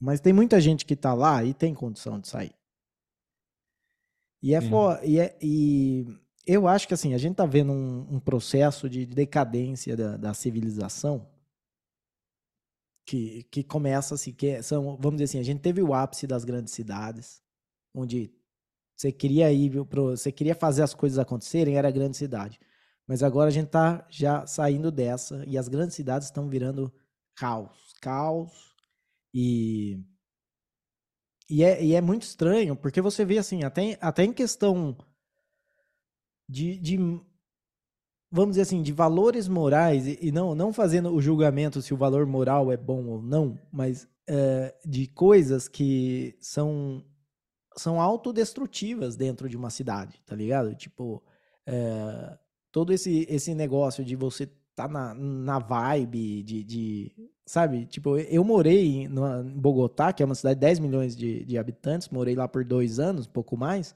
Mas 0.00 0.20
tem 0.20 0.32
muita 0.32 0.60
gente 0.60 0.84
que 0.84 0.96
tá 0.96 1.14
lá 1.14 1.44
e 1.44 1.54
tem 1.54 1.72
condição 1.72 2.18
de 2.18 2.28
sair. 2.28 2.54
E 4.44 4.54
é, 4.54 4.60
for, 4.60 5.00
e, 5.02 5.18
é 5.18 5.38
e 5.40 6.04
eu 6.46 6.68
acho 6.68 6.86
que 6.86 6.92
assim, 6.92 7.14
a 7.14 7.18
gente 7.18 7.32
está 7.32 7.46
vendo 7.46 7.72
um, 7.72 8.16
um, 8.16 8.20
processo 8.20 8.90
de 8.90 9.06
decadência 9.06 9.96
da, 9.96 10.18
da, 10.18 10.34
civilização 10.34 11.26
que, 13.06 13.44
que 13.44 13.64
começa 13.64 14.14
assim, 14.14 14.34
que 14.34 14.62
são, 14.62 14.98
vamos 14.98 15.14
dizer 15.14 15.24
assim, 15.24 15.38
a 15.38 15.42
gente 15.42 15.62
teve 15.62 15.80
o 15.80 15.94
ápice 15.94 16.26
das 16.26 16.44
grandes 16.44 16.74
cidades, 16.74 17.42
onde 17.94 18.34
você 18.94 19.10
queria 19.10 19.50
ir, 19.50 19.82
pro, 19.86 20.10
você 20.10 20.30
queria 20.30 20.54
fazer 20.54 20.82
as 20.82 20.92
coisas 20.92 21.18
acontecerem, 21.18 21.78
era 21.78 21.88
a 21.88 21.90
grande 21.90 22.18
cidade. 22.18 22.60
Mas 23.06 23.22
agora 23.22 23.48
a 23.48 23.50
gente 23.50 23.68
tá 23.68 24.06
já 24.10 24.46
saindo 24.46 24.92
dessa 24.92 25.42
e 25.46 25.56
as 25.56 25.68
grandes 25.68 25.96
cidades 25.96 26.28
estão 26.28 26.50
virando 26.50 26.92
caos, 27.34 27.94
caos 27.98 28.74
e 29.32 30.04
e 31.48 31.62
é, 31.62 31.84
e 31.84 31.94
é 31.94 32.00
muito 32.00 32.22
estranho, 32.22 32.74
porque 32.74 33.00
você 33.00 33.24
vê 33.24 33.38
assim, 33.38 33.64
até, 33.64 33.98
até 34.00 34.24
em 34.24 34.32
questão 34.32 34.96
de, 36.48 36.78
de 36.78 36.96
vamos 38.30 38.52
dizer 38.52 38.62
assim, 38.62 38.82
de 38.82 38.92
valores 38.92 39.46
morais, 39.46 40.06
e, 40.06 40.18
e, 40.20 40.32
não, 40.32 40.54
não 40.54 40.72
fazendo 40.72 41.12
o 41.14 41.20
julgamento 41.20 41.80
se 41.80 41.94
o 41.94 41.96
valor 41.96 42.26
moral 42.26 42.72
é 42.72 42.76
bom 42.76 43.06
ou 43.06 43.22
não, 43.22 43.58
mas 43.72 44.08
é, 44.26 44.74
de 44.84 45.06
coisas 45.06 45.68
que 45.68 46.36
são, 46.40 47.04
são 47.76 48.00
autodestrutivas 48.00 49.14
dentro 49.14 49.48
de 49.48 49.56
uma 49.56 49.70
cidade, 49.70 50.20
tá 50.26 50.34
ligado? 50.34 50.74
Tipo, 50.74 51.22
é, 51.66 52.38
todo 52.72 52.92
esse, 52.92 53.26
esse 53.28 53.54
negócio 53.54 54.04
de 54.04 54.16
você 54.16 54.50
tá 54.74 54.88
na, 54.88 55.14
na 55.14 55.58
vibe 55.58 56.42
de, 56.42 56.64
de 56.64 57.12
sabe? 57.46 57.86
Tipo, 57.86 58.18
eu 58.18 58.44
morei 58.44 59.04
em, 59.04 59.08
Bogotá, 59.56 60.12
que 60.12 60.22
é 60.22 60.26
uma 60.26 60.34
cidade 60.34 60.56
de 60.56 60.60
10 60.60 60.78
milhões 60.80 61.16
de, 61.16 61.44
de 61.44 61.58
habitantes, 61.58 62.08
morei 62.08 62.34
lá 62.34 62.48
por 62.48 62.64
dois 62.64 62.98
anos, 62.98 63.26
pouco 63.26 63.56
mais. 63.56 63.94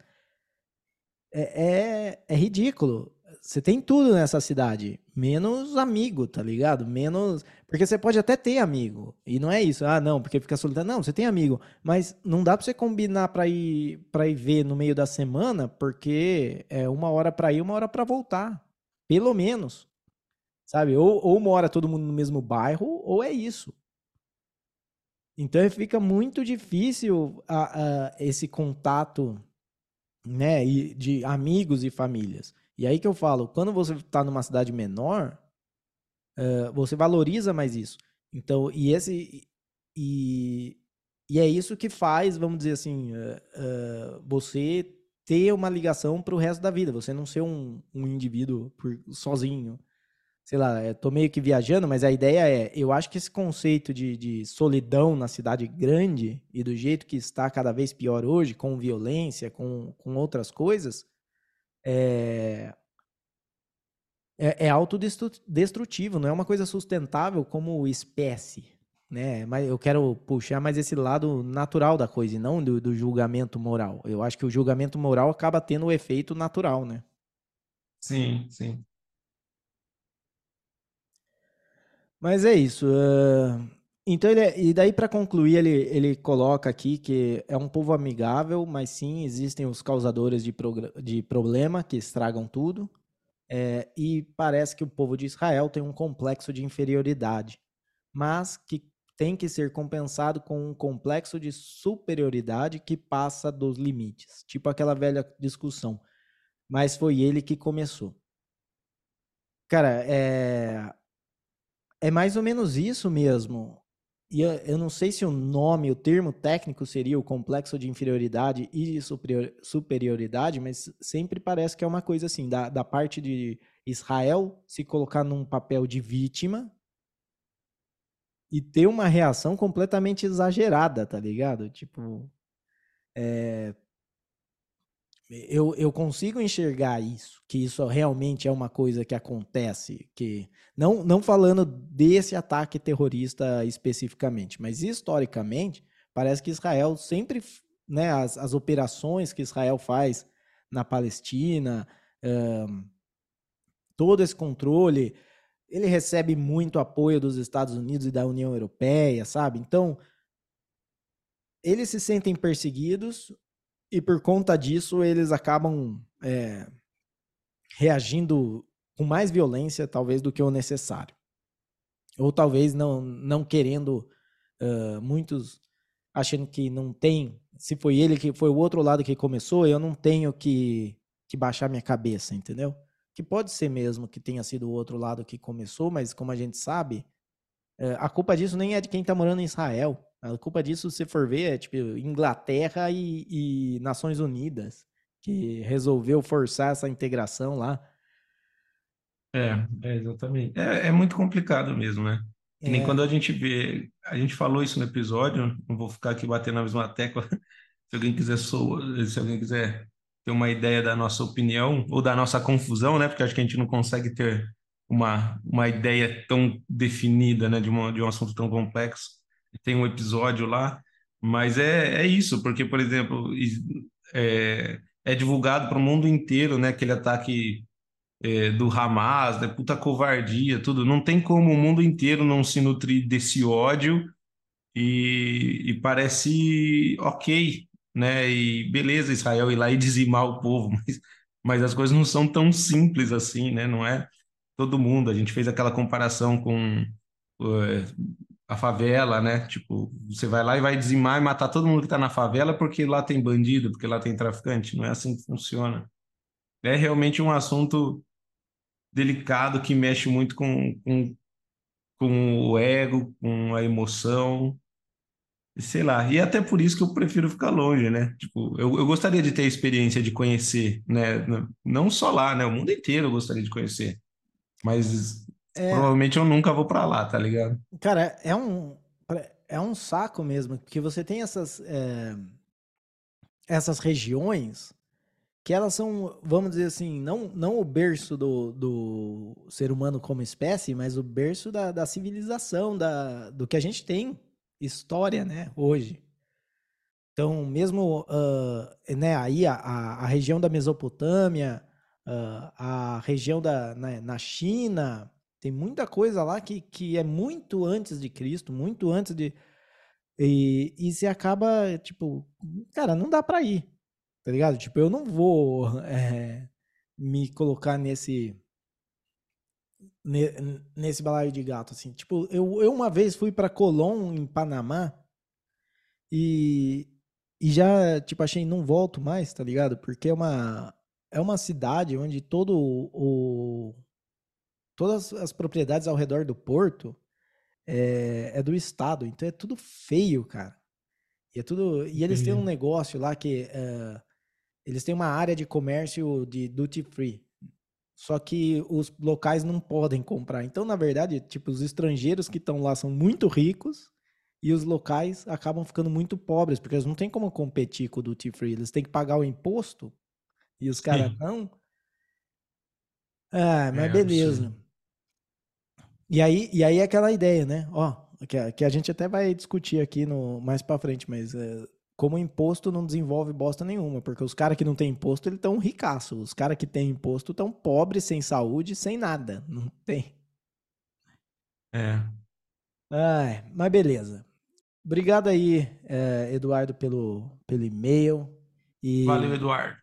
É, 1.33 2.19
é, 2.21 2.25
é 2.29 2.35
ridículo. 2.37 3.13
Você 3.43 3.61
tem 3.61 3.81
tudo 3.81 4.15
nessa 4.15 4.41
cidade, 4.41 4.99
menos 5.15 5.77
amigo, 5.77 6.27
tá 6.27 6.43
ligado? 6.43 6.87
Menos. 6.87 7.45
Porque 7.67 7.87
você 7.87 7.99
pode 7.99 8.19
até 8.19 8.37
ter 8.37 8.59
amigo. 8.59 9.15
E 9.27 9.39
não 9.39 9.51
é 9.51 9.63
isso. 9.63 9.85
Ah, 9.85 10.01
não, 10.01 10.21
porque 10.21 10.41
fica 10.41 10.57
solitário. 10.57 10.89
Não, 10.89 11.03
você 11.03 11.13
tem 11.13 11.27
amigo. 11.27 11.61
Mas 11.83 12.17
não 12.25 12.43
dá 12.43 12.57
pra 12.57 12.65
você 12.65 12.75
combinar 12.75 13.29
pra 13.29 13.47
ir, 13.47 13.99
pra 14.11 14.27
ir 14.27 14.35
ver 14.35 14.65
no 14.65 14.77
meio 14.77 14.95
da 14.95 15.07
semana, 15.07 15.69
porque 15.69 16.65
é 16.69 16.89
uma 16.89 17.11
hora 17.11 17.31
pra 17.33 17.53
ir, 17.53 17.61
uma 17.61 17.75
hora 17.75 17.89
pra 17.89 18.05
voltar. 18.05 18.63
Pelo 19.09 19.33
menos. 19.35 19.88
Sabe? 20.69 20.95
Ou, 20.95 21.25
ou 21.25 21.41
mora 21.41 21.69
todo 21.69 21.89
mundo 21.89 22.05
no 22.05 22.13
mesmo 22.13 22.43
bairro, 22.43 23.01
ou 23.03 23.25
é 23.25 23.33
isso. 23.33 23.73
Então 25.37 25.69
fica 25.71 25.99
muito 25.99 26.45
difícil 26.45 27.43
a, 27.49 28.09
a, 28.09 28.17
esse 28.21 28.47
contato 28.47 29.41
né, 30.27 30.65
de 30.95 31.25
amigos 31.25 31.85
e 31.85 31.91
famílias. 31.91 32.55
E 32.77 32.87
aí 32.87 32.99
que 32.99 33.07
eu 33.07 33.15
falo, 33.15 33.49
quando 33.49 33.73
você 33.73 33.95
está 33.95 34.23
numa 34.23 34.43
cidade 34.43 34.71
menor, 34.71 35.39
uh, 36.39 36.73
você 36.75 36.95
valoriza 36.95 37.53
mais 37.53 37.75
isso. 37.75 37.97
Então, 38.33 38.71
e 38.71 38.93
esse. 38.93 39.49
E, 39.97 40.77
e 41.31 41.39
é 41.39 41.49
isso 41.49 41.77
que 41.77 41.89
faz, 41.89 42.37
vamos 42.37 42.59
dizer 42.59 42.73
assim, 42.73 43.13
uh, 43.13 44.17
uh, 44.17 44.23
você 44.27 44.87
ter 45.25 45.53
uma 45.53 45.71
ligação 45.71 46.21
para 46.21 46.35
o 46.35 46.39
resto 46.39 46.61
da 46.61 46.71
vida. 46.71 46.93
Você 46.93 47.13
não 47.13 47.25
ser 47.25 47.41
um, 47.41 47.83
um 47.95 48.07
indivíduo 48.07 48.71
por, 48.77 48.99
sozinho. 49.11 49.79
Sei 50.49 50.57
lá, 50.57 50.83
estou 50.83 51.11
meio 51.11 51.29
que 51.29 51.43
viajando, 51.43 51.87
mas 51.87 52.03
a 52.03 52.11
ideia 52.11 52.49
é: 52.49 52.73
eu 52.75 52.91
acho 52.91 53.11
que 53.11 53.19
esse 53.19 53.31
conceito 53.31 53.93
de, 53.93 54.17
de 54.17 54.47
solidão 54.47 55.15
na 55.15 55.29
cidade 55.29 55.67
grande 55.67 56.43
e 56.51 56.65
do 56.65 56.75
jeito 56.75 57.05
que 57.05 57.17
está 57.17 57.51
cada 57.51 57.71
vez 57.71 57.93
pior 57.93 58.25
hoje, 58.25 58.55
com 58.55 58.79
violência, 58.79 59.51
com, 59.51 59.93
com 59.99 60.17
outras 60.17 60.51
coisas, 60.51 61.05
é, 61.85 62.75
é, 64.39 64.69
é 64.69 64.71
autodestrutivo, 64.71 66.19
não 66.19 66.31
é 66.31 66.33
uma 66.33 66.47
coisa 66.47 66.65
sustentável 66.65 67.45
como 67.45 67.87
espécie. 67.87 68.73
Né? 69.11 69.45
Mas 69.45 69.69
eu 69.69 69.79
quero 69.79 70.17
puxar 70.17 70.63
mais 70.63 70.79
esse 70.79 70.95
lado 70.95 71.43
natural 71.43 71.99
da 71.99 72.09
coisa 72.09 72.37
e 72.37 72.39
não 72.39 72.65
do, 72.65 72.81
do 72.81 72.95
julgamento 72.95 73.59
moral. 73.59 74.01
Eu 74.07 74.23
acho 74.23 74.39
que 74.39 74.47
o 74.47 74.51
julgamento 74.51 74.99
moral 74.99 75.29
acaba 75.29 75.61
tendo 75.61 75.85
o 75.85 75.93
efeito 75.93 76.35
natural, 76.35 76.87
né? 76.87 77.05
Sim, 78.01 78.47
sim. 78.49 78.83
Mas 82.21 82.45
é 82.45 82.55
isso. 82.55 82.87
Uh, 82.87 83.71
então, 84.07 84.31
ele, 84.31 84.41
é, 84.41 84.61
e 84.61 84.73
daí 84.75 84.93
para 84.93 85.09
concluir, 85.09 85.57
ele, 85.57 85.71
ele 85.71 86.17
coloca 86.17 86.71
aqui 86.71 86.99
que 86.99 87.45
é 87.47 87.57
um 87.57 87.69
povo 87.69 87.93
amigável, 87.93 88.65
mas 88.65 88.91
sim 88.91 89.25
existem 89.25 89.67
os 89.67 89.83
causadores 89.83 90.43
de, 90.43 90.55
de 91.03 91.23
problema 91.23 91.85
que 91.85 91.97
estragam 91.97 92.49
tudo. 92.49 92.91
É, 93.51 93.89
e 93.97 94.23
parece 94.37 94.77
que 94.77 94.85
o 94.85 94.89
povo 94.89 95.17
de 95.17 95.27
Israel 95.27 95.71
tem 95.71 95.83
um 95.83 95.93
complexo 95.93 96.53
de 96.53 96.65
inferioridade, 96.65 97.59
mas 98.13 98.57
que 98.57 98.83
tem 99.17 99.37
que 99.37 99.49
ser 99.49 99.73
compensado 99.73 100.41
com 100.41 100.71
um 100.71 100.75
complexo 100.75 101.41
de 101.41 101.51
superioridade 101.51 102.79
que 102.79 102.97
passa 102.97 103.51
dos 103.51 103.77
limites. 103.77 104.45
Tipo 104.47 104.69
aquela 104.69 104.95
velha 104.95 105.27
discussão. 105.39 106.01
Mas 106.69 106.97
foi 106.97 107.21
ele 107.21 107.43
que 107.43 107.57
começou. 107.57 108.15
Cara, 109.69 110.03
é, 110.07 110.95
é 112.01 112.11
mais 112.11 112.37
ou 112.37 112.43
menos 112.43 112.77
isso 112.77 113.11
mesmo 113.11 113.81
e 114.31 114.43
eu, 114.43 114.51
eu, 114.51 114.77
não 114.77 114.91
sei 114.91 115.11
se 115.11 115.25
o 115.25 115.31
nome, 115.31 115.91
o 115.91 115.97
termo 115.97 116.33
técnico 116.35 116.85
seria 116.85 117.19
o 117.19 117.23
complexo 117.23 117.79
de 117.79 117.89
inferioridade 117.89 118.69
e 118.75 119.01
superior, 119.01 119.55
superioridade, 119.63 120.61
mas 120.61 120.93
sempre 121.01 121.41
parece 121.41 121.75
que 121.75 121.83
é 121.83 121.87
uma 121.87 122.03
coisa 122.03 122.27
assim, 122.27 122.47
da, 122.47 122.69
da 122.69 122.85
parte 122.85 123.23
de 123.23 123.59
Israel 123.87 124.63
se 124.67 124.85
colocar 124.85 125.25
num 125.25 125.47
papel 125.47 125.87
de 125.87 125.99
vítima 125.99 126.71
e 128.53 128.61
ter 128.61 128.87
uma 128.87 129.09
reação 129.09 129.57
completamente 129.57 130.27
exagerada, 130.27 131.07
tá 131.07 131.19
ligado? 131.19 131.71
Tipo, 131.71 132.31
é, 133.15 133.75
eu, 135.31 135.75
eu 135.75 135.93
consigo 135.93 136.41
enxergar 136.41 137.01
isso, 137.01 137.43
que 137.47 137.63
isso 137.63 137.85
realmente 137.87 138.49
é 138.49 138.53
uma 138.53 138.69
coisa 138.69 139.05
que 139.05 139.15
acontece, 139.15 140.09
que 140.15 140.49
não, 140.75 141.05
não 141.05 141.23
falando 141.23 141.67
desse 141.67 142.35
ataque 142.35 142.79
terrorista 142.79 143.65
especificamente, 143.65 144.61
mas 144.61 144.83
historicamente, 144.83 145.85
parece 146.15 146.43
que 146.43 146.51
Israel 146.51 146.97
sempre, 146.97 147.43
né, 147.87 148.11
as, 148.11 148.39
as 148.39 148.55
operações 148.55 149.33
que 149.35 149.43
Israel 149.43 149.77
faz 149.77 150.25
na 150.71 150.83
Palestina, 150.83 151.87
um, 152.25 152.85
todo 153.97 154.23
esse 154.23 154.35
controle, 154.35 155.15
ele 155.69 155.87
recebe 155.87 156.35
muito 156.35 156.79
apoio 156.79 157.21
dos 157.21 157.37
Estados 157.37 157.75
Unidos 157.75 158.07
e 158.07 158.11
da 158.11 158.27
União 158.27 158.55
Europeia, 158.55 159.27
sabe? 159.27 159.59
Então, 159.59 159.99
eles 161.63 161.91
se 161.91 162.01
sentem 162.01 162.35
perseguidos, 162.35 163.31
e 163.91 164.01
por 164.01 164.21
conta 164.21 164.57
disso 164.57 165.03
eles 165.03 165.33
acabam 165.33 166.01
é, 166.23 166.67
reagindo 167.79 168.65
com 168.97 169.05
mais 169.05 169.31
violência, 169.31 169.87
talvez, 169.87 170.21
do 170.21 170.33
que 170.33 170.43
o 170.43 170.51
necessário. 170.51 171.15
Ou 172.19 172.33
talvez 172.33 172.75
não, 172.75 173.01
não 173.01 173.45
querendo, 173.45 174.09
uh, 174.61 175.01
muitos 175.01 175.61
achando 176.13 176.49
que 176.49 176.69
não 176.69 176.93
tem, 176.93 177.41
se 177.57 177.77
foi 177.77 177.97
ele 177.99 178.17
que 178.17 178.33
foi 178.33 178.49
o 178.49 178.57
outro 178.57 178.83
lado 178.83 179.05
que 179.05 179.15
começou, 179.15 179.69
eu 179.69 179.79
não 179.79 179.95
tenho 179.95 180.33
que, 180.33 180.97
que 181.29 181.37
baixar 181.37 181.69
minha 181.69 181.81
cabeça, 181.81 182.35
entendeu? 182.35 182.75
Que 183.15 183.23
pode 183.23 183.53
ser 183.53 183.69
mesmo 183.69 184.09
que 184.09 184.19
tenha 184.19 184.43
sido 184.43 184.69
o 184.69 184.73
outro 184.73 184.97
lado 184.97 185.25
que 185.25 185.39
começou, 185.39 185.93
mas 185.93 186.13
como 186.13 186.33
a 186.33 186.37
gente 186.37 186.57
sabe, 186.57 187.07
uh, 187.81 187.95
a 187.99 188.09
culpa 188.09 188.37
disso 188.37 188.57
nem 188.57 188.75
é 188.75 188.81
de 188.81 188.89
quem 188.89 189.03
está 189.03 189.15
morando 189.15 189.41
em 189.41 189.45
Israel. 189.45 190.05
A 190.21 190.37
culpa 190.37 190.63
disso, 190.63 190.91
se 190.91 191.07
for 191.07 191.29
ver, 191.29 191.55
é 191.55 191.59
tipo 191.59 191.77
Inglaterra 191.77 192.91
e, 192.91 193.27
e 193.31 193.81
Nações 193.81 194.19
Unidas, 194.19 194.85
que 195.21 195.61
resolveu 195.61 196.21
forçar 196.21 196.73
essa 196.73 196.89
integração 196.89 197.57
lá. 197.57 197.81
É, 199.33 199.65
é 199.83 199.97
exatamente. 199.97 200.59
É, 200.59 200.89
é, 200.89 200.93
muito 200.93 201.15
complicado 201.15 201.77
mesmo, 201.77 202.05
né? 202.05 202.21
Que 202.61 202.69
nem 202.69 202.83
é. 202.83 202.85
quando 202.85 203.03
a 203.03 203.07
gente 203.07 203.33
vê, 203.33 203.89
a 204.07 204.17
gente 204.17 204.35
falou 204.35 204.63
isso 204.63 204.81
no 204.81 204.87
episódio, 204.87 205.57
não 205.69 205.77
vou 205.77 205.89
ficar 205.89 206.11
aqui 206.11 206.27
batendo 206.27 206.57
na 206.57 206.63
mesma 206.63 206.89
tecla. 206.89 207.23
Se 207.89 207.97
alguém 207.97 208.15
quiser 208.15 208.37
se 208.37 209.19
alguém 209.19 209.39
quiser 209.39 209.89
ter 210.23 210.31
uma 210.31 210.51
ideia 210.51 210.83
da 210.83 210.95
nossa 210.95 211.25
opinião 211.25 211.87
ou 211.89 212.03
da 212.03 212.15
nossa 212.15 212.39
confusão, 212.39 212.99
né? 212.99 213.09
Porque 213.09 213.23
acho 213.23 213.35
que 213.35 213.41
a 213.41 213.45
gente 213.45 213.57
não 213.57 213.67
consegue 213.67 214.13
ter 214.13 214.47
uma, 214.87 215.41
uma 215.43 215.69
ideia 215.69 216.23
tão 216.29 216.61
definida, 216.69 217.49
né, 217.49 217.61
de, 217.61 217.71
uma, 217.71 217.91
de 217.91 218.03
um 218.03 218.09
assunto 218.09 218.35
tão 218.35 218.51
complexo 218.51 219.18
tem 219.63 219.77
um 219.77 219.87
episódio 219.87 220.47
lá, 220.47 220.83
mas 221.21 221.59
é, 221.59 222.03
é 222.03 222.07
isso, 222.07 222.43
porque, 222.43 222.65
por 222.65 222.81
exemplo, 222.81 223.33
é, 224.15 224.81
é 225.05 225.15
divulgado 225.15 225.69
para 225.69 225.79
o 225.79 225.81
mundo 225.81 226.07
inteiro, 226.07 226.59
né, 226.59 226.69
aquele 226.69 226.93
ataque 226.93 227.65
é, 228.23 228.51
do 228.51 228.71
Hamas, 228.71 229.41
né, 229.41 229.49
puta 229.49 229.77
covardia, 229.77 230.61
tudo. 230.63 230.85
Não 230.85 231.03
tem 231.03 231.21
como 231.21 231.53
o 231.53 231.57
mundo 231.57 231.83
inteiro 231.83 232.25
não 232.25 232.45
se 232.45 232.61
nutrir 232.61 233.07
desse 233.09 233.45
ódio 233.45 234.05
e, 234.75 235.65
e 235.67 235.81
parece 235.81 236.97
ok, 237.01 237.67
né, 237.95 238.29
e 238.31 238.71
beleza 238.71 239.13
Israel 239.13 239.51
ir 239.51 239.57
lá 239.57 239.71
e 239.71 239.77
dizimar 239.77 240.25
o 240.25 240.41
povo, 240.41 240.71
mas, 240.87 241.01
mas 241.45 241.63
as 241.63 241.75
coisas 241.75 241.97
não 241.97 242.05
são 242.05 242.27
tão 242.27 242.53
simples 242.53 243.13
assim, 243.13 243.53
né, 243.53 243.67
não 243.67 243.87
é 243.87 244.09
todo 244.57 244.79
mundo. 244.79 245.11
A 245.11 245.15
gente 245.15 245.33
fez 245.33 245.49
aquela 245.49 245.71
comparação 245.71 246.41
com 246.41 246.85
a 248.49 248.57
favela, 248.57 249.21
né? 249.21 249.47
Tipo, 249.47 249.93
você 250.09 250.27
vai 250.27 250.43
lá 250.43 250.57
e 250.57 250.61
vai 250.61 250.75
dizimar 250.77 251.21
e 251.21 251.25
matar 251.25 251.49
todo 251.49 251.67
mundo 251.67 251.83
que 251.83 251.89
tá 251.89 251.99
na 251.99 252.09
favela 252.09 252.57
porque 252.57 252.87
lá 252.87 253.03
tem 253.03 253.23
bandido, 253.23 253.71
porque 253.71 253.87
lá 253.87 254.01
tem 254.01 254.17
traficante. 254.17 254.75
Não 254.77 254.87
é 254.87 254.89
assim 254.89 255.17
que 255.17 255.23
funciona. 255.25 255.89
É 256.63 256.75
realmente 256.75 257.21
um 257.21 257.31
assunto 257.31 258.03
delicado 258.91 259.61
que 259.61 259.75
mexe 259.75 260.09
muito 260.09 260.35
com, 260.35 260.81
com, 260.83 261.15
com 261.99 262.51
o 262.51 262.59
ego, 262.59 263.15
com 263.21 263.55
a 263.55 263.63
emoção. 263.63 264.59
Sei 265.59 265.83
lá, 265.83 266.11
e 266.11 266.19
até 266.21 266.41
por 266.41 266.61
isso 266.61 266.77
que 266.77 266.83
eu 266.83 266.95
prefiro 266.95 267.29
ficar 267.29 267.51
longe, 267.51 267.91
né? 267.91 268.15
Tipo, 268.19 268.59
eu, 268.59 268.79
eu 268.79 268.87
gostaria 268.87 269.21
de 269.21 269.33
ter 269.33 269.43
a 269.43 269.47
experiência 269.47 270.03
de 270.03 270.13
conhecer, 270.13 270.83
né? 270.87 271.27
Não 271.65 271.91
só 271.91 272.11
lá, 272.13 272.35
né? 272.35 272.47
O 272.47 272.51
mundo 272.51 272.71
inteiro 272.71 273.09
eu 273.09 273.11
gostaria 273.11 273.43
de 273.43 273.51
conhecer. 273.51 274.01
Mas 274.65 275.28
é... 275.59 275.71
provavelmente 275.73 276.19
eu 276.19 276.25
nunca 276.25 276.53
vou 276.53 276.65
para 276.65 276.85
lá, 276.87 277.05
tá 277.05 277.19
ligado? 277.19 277.59
Cara, 277.81 278.17
é 278.23 278.35
um, 278.35 278.77
é 279.49 279.61
um 279.61 279.75
saco 279.75 280.23
mesmo, 280.23 280.59
porque 280.59 280.81
você 280.81 281.03
tem 281.03 281.23
essas, 281.23 281.61
é... 281.61 282.17
essas 283.49 283.79
regiões 283.79 284.73
que 285.49 285.55
elas 285.55 285.73
são, 285.73 286.19
vamos 286.23 286.51
dizer 286.51 286.65
assim, 286.65 287.01
não, 287.01 287.31
não 287.35 287.59
o 287.59 287.65
berço 287.65 288.19
do, 288.19 288.53
do 288.53 289.35
ser 289.49 289.73
humano 289.73 289.99
como 289.99 290.21
espécie, 290.21 290.75
mas 290.75 290.99
o 290.99 291.03
berço 291.03 291.51
da, 291.51 291.73
da 291.73 291.87
civilização, 291.87 292.77
da, 292.77 293.31
do 293.31 293.47
que 293.47 293.57
a 293.57 293.61
gente 293.61 293.83
tem 293.83 294.21
história, 294.61 295.25
né, 295.25 295.51
hoje. 295.57 296.03
Então, 297.15 297.47
mesmo 297.47 298.07
uh, 298.11 298.95
né, 298.95 299.17
aí 299.17 299.47
a, 299.47 299.55
a, 299.55 300.07
região 300.07 300.39
da 300.39 300.49
Mesopotâmia, 300.49 301.63
uh, 302.07 302.53
a 302.57 303.03
região 303.05 303.41
da, 303.41 303.75
na, 303.75 303.89
né, 303.89 304.01
na, 304.01 304.19
China, 304.19 305.11
tem 305.41 305.53
muita 305.53 305.87
coisa 305.87 306.23
lá 306.25 306.41
que, 306.41 306.61
que 306.61 306.97
é 306.97 307.05
muito 307.05 307.65
antes 307.65 308.01
de 308.01 308.09
Cristo, 308.11 308.53
muito 308.53 308.91
antes 308.91 309.15
de. 309.15 309.33
E, 310.19 310.75
e 310.79 310.93
se 310.93 311.07
acaba, 311.07 311.79
tipo, 311.79 312.27
cara, 312.73 312.95
não 312.95 313.09
dá 313.09 313.23
para 313.23 313.41
ir, 313.43 313.63
tá 314.25 314.33
ligado? 314.33 314.59
Tipo, 314.59 314.79
eu 314.81 314.91
não 314.91 315.05
vou 315.05 315.79
é, 315.87 316.49
me 316.97 317.29
colocar 317.33 317.79
nesse 317.79 318.37
nesse 320.75 321.03
balaio 321.03 321.31
de 321.31 321.43
gato, 321.43 321.73
assim. 321.73 321.93
Tipo, 321.93 322.27
eu, 322.31 322.63
eu 322.63 322.73
uma 322.73 322.89
vez 322.91 323.15
fui 323.15 323.31
para 323.31 323.51
Colón, 323.51 324.15
em 324.15 324.27
Panamá, 324.27 324.93
e, 326.11 326.89
e 327.41 327.51
já, 327.51 328.01
tipo, 328.01 328.23
achei, 328.23 328.45
não 328.45 328.65
volto 328.65 329.01
mais, 329.01 329.33
tá 329.33 329.45
ligado? 329.45 329.77
Porque 329.77 330.09
é 330.09 330.15
uma, 330.15 330.75
é 331.11 331.21
uma 331.21 331.37
cidade 331.37 331.97
onde 331.97 332.21
todo 332.21 332.57
o... 332.59 333.75
Todas 334.79 335.13
as 335.13 335.33
propriedades 335.33 335.89
ao 335.89 335.97
redor 335.97 336.25
do 336.25 336.37
porto 336.37 336.95
é, 337.67 338.31
é 338.33 338.43
do 338.45 338.55
estado, 338.55 339.05
então 339.05 339.27
é 339.27 339.33
tudo 339.33 339.57
feio, 339.57 340.25
cara. 340.25 340.57
E 341.35 341.41
é 341.41 341.43
tudo... 341.43 341.85
E 341.89 342.05
eles 342.05 342.23
têm 342.23 342.33
um 342.33 342.45
negócio 342.45 342.99
lá 342.99 343.17
que... 343.17 343.49
É, 343.51 344.01
eles 344.65 344.85
têm 344.85 344.95
uma 344.95 345.07
área 345.07 345.35
de 345.35 345.45
comércio 345.45 346.25
de 346.27 346.47
duty 346.47 346.85
free. 346.85 347.27
Só 347.97 348.21
que 348.21 348.65
os 348.71 348.97
locais 349.01 349.43
não 349.43 349.59
podem 349.59 350.01
comprar. 350.01 350.45
Então, 350.45 350.65
na 350.65 350.77
verdade, 350.77 351.19
tipo, 351.19 351.51
os 351.51 351.61
estrangeiros 351.61 352.29
que 352.29 352.39
estão 352.39 352.61
lá 352.61 352.77
são 352.77 352.89
muito 352.89 353.27
ricos 353.27 353.91
e 354.41 354.53
os 354.53 354.63
locais 354.63 355.27
acabam 355.27 355.65
ficando 355.65 355.91
muito 355.91 356.17
pobres, 356.17 356.61
porque 356.61 356.77
eles 356.77 356.87
não 356.87 356.95
têm 356.95 357.11
como 357.11 357.33
competir 357.33 357.89
com 357.89 357.99
o 357.99 358.03
duty 358.05 358.31
free. 358.31 358.53
Eles 358.53 358.71
têm 358.71 358.85
que 358.85 358.91
pagar 358.91 359.19
o 359.19 359.25
imposto 359.25 359.93
e 360.61 360.71
os 360.71 360.81
caras 360.81 361.19
não. 361.19 361.51
Ah, 363.33 363.73
mas 363.75 363.87
é, 363.87 363.89
beleza. 363.89 364.55
E 366.11 366.23
aí, 366.23 366.49
e 366.53 366.65
aí 366.65 366.79
é 366.79 366.83
aquela 366.83 367.13
ideia, 367.13 367.45
né? 367.45 367.69
Ó, 367.73 367.95
que, 368.27 368.53
que 368.53 368.65
a 368.65 368.69
gente 368.69 368.91
até 368.91 369.07
vai 369.07 369.35
discutir 369.35 369.81
aqui 369.81 370.07
no 370.07 370.41
mais 370.41 370.63
para 370.63 370.79
frente, 370.79 371.09
mas 371.09 371.35
é, 371.35 371.67
como 371.97 372.17
imposto 372.17 372.73
não 372.73 372.87
desenvolve 372.87 373.33
bosta 373.33 373.65
nenhuma, 373.65 374.01
porque 374.01 374.25
os 374.25 374.33
caras 374.33 374.57
que 374.57 374.65
não 374.65 374.75
têm 374.75 374.91
imposto, 374.91 375.29
eles 375.29 375.39
estão 375.39 375.59
ricaços. 375.59 376.19
Os 376.19 376.33
caras 376.33 376.57
que 376.57 376.67
têm 376.67 376.91
imposto 376.91 377.33
estão 377.33 377.53
pobres, 377.53 378.05
sem 378.05 378.23
saúde, 378.23 378.75
sem 378.75 378.97
nada. 378.97 379.45
Não 379.49 379.69
tem. 379.85 380.15
É. 381.75 382.01
Ai, 382.91 383.45
mas 383.55 383.71
beleza. 383.71 384.25
Obrigado 384.85 385.29
aí, 385.29 385.69
é, 385.85 386.33
Eduardo, 386.33 386.73
pelo, 386.73 387.31
pelo 387.47 387.63
e-mail. 387.63 388.27
E... 388.83 389.05
Valeu, 389.05 389.35
Eduardo. 389.35 389.77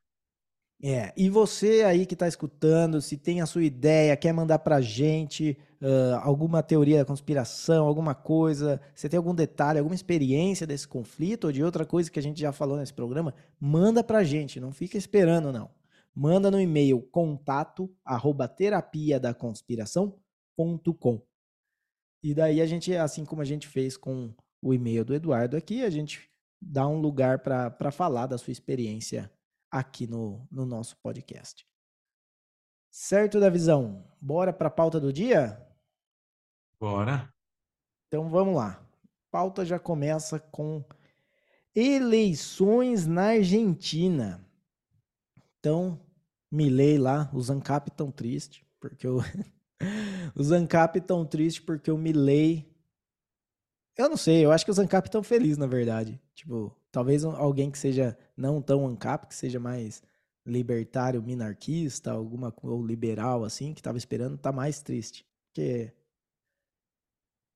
É, 0.82 1.14
e 1.16 1.30
você 1.30 1.84
aí 1.84 2.06
que 2.06 2.14
está 2.14 2.28
escutando, 2.28 3.02
se 3.02 3.18
tem 3.18 3.42
a 3.42 3.46
sua 3.46 3.64
ideia, 3.64 4.16
quer 4.18 4.34
mandar 4.34 4.60
pra 4.60 4.82
gente 4.82 5.58
uh, 5.86 6.16
alguma 6.24 6.64
teoria 6.64 6.98
da 6.98 7.06
conspiração, 7.06 7.86
alguma 7.86 8.16
coisa, 8.16 8.82
você 8.94 9.08
tem 9.08 9.18
algum 9.18 9.36
detalhe, 9.36 9.78
alguma 9.78 9.94
experiência 9.96 10.66
desse 10.66 10.88
conflito 10.88 11.46
ou 11.46 11.52
de 11.52 11.64
outra 11.64 11.86
coisa 11.86 12.10
que 12.10 12.18
a 12.18 12.22
gente 12.22 12.40
já 12.40 12.52
falou 12.52 12.78
nesse 12.78 12.94
programa, 12.94 13.34
manda 13.60 14.04
pra 14.04 14.24
gente, 14.24 14.60
não 14.60 14.72
fica 14.72 14.98
esperando 14.98 15.52
não. 15.52 15.70
Manda 16.14 16.50
no 16.50 16.60
e-mail 16.60 17.02
contato. 17.02 17.94
E 22.24 22.34
daí 22.34 22.62
a 22.62 22.66
gente, 22.66 22.96
assim 22.96 23.26
como 23.26 23.42
a 23.42 23.46
gente 23.46 23.68
fez 23.68 23.98
com 23.98 24.34
o 24.62 24.74
e-mail 24.74 25.04
do 25.06 25.14
Eduardo 25.14 25.58
aqui, 25.58 25.84
a 25.84 25.90
gente 25.90 26.30
dá 26.60 26.88
um 26.88 27.00
lugar 27.00 27.40
para 27.40 27.92
falar 27.92 28.28
da 28.28 28.38
sua 28.38 28.52
experiência 28.52 29.30
aqui 29.70 30.08
no, 30.08 30.48
no 30.50 30.66
nosso 30.66 30.98
podcast. 31.04 31.68
Certo, 32.90 33.42
Davizão? 33.42 34.08
Bora 34.22 34.54
para 34.54 34.70
a 34.70 34.72
pauta 34.72 35.02
do 35.02 35.12
dia? 35.12 35.65
Bora. 36.80 37.34
Então 38.08 38.30
vamos 38.30 38.56
lá. 38.56 38.82
Pauta 39.32 39.66
já 39.66 39.80
começa 39.80 40.40
com 40.40 40.84
eleições 41.74 43.06
na 43.06 43.30
Argentina. 43.30 44.46
Então, 45.60 46.00
Milei 46.52 46.98
lá, 46.98 47.30
os 47.34 47.50
ANCAP 47.50 47.92
tão 47.92 48.12
triste, 48.12 48.66
porque 48.80 49.08
o 49.08 49.20
os 50.36 50.52
ANCAP 50.52 51.02
tão 51.02 51.26
triste 51.26 51.62
porque 51.62 51.92
o 51.92 51.98
Milei 51.98 52.76
eu 53.98 54.10
não 54.10 54.18
sei, 54.18 54.44
eu 54.44 54.52
acho 54.52 54.66
que 54.66 54.72
os 54.72 54.80
ANCAP 54.80 55.08
estão 55.08 55.24
felizes, 55.24 55.58
na 55.58 55.68
verdade. 55.68 56.20
Tipo, 56.34 56.76
talvez 56.92 57.24
alguém 57.24 57.72
que 57.72 57.78
seja 57.78 58.18
não 58.36 58.62
tão 58.62 58.86
ANCAP, 58.86 59.28
que 59.28 59.36
seja 59.36 59.58
mais 59.58 60.04
libertário, 60.46 61.24
minarquista, 61.24 62.12
alguma 62.12 62.54
ou 62.62 62.86
liberal 62.86 63.46
assim, 63.46 63.74
que 63.74 63.82
tava 63.82 63.98
esperando, 63.98 64.38
tá 64.38 64.52
mais 64.52 64.82
triste. 64.82 65.26
Porque 65.48 65.94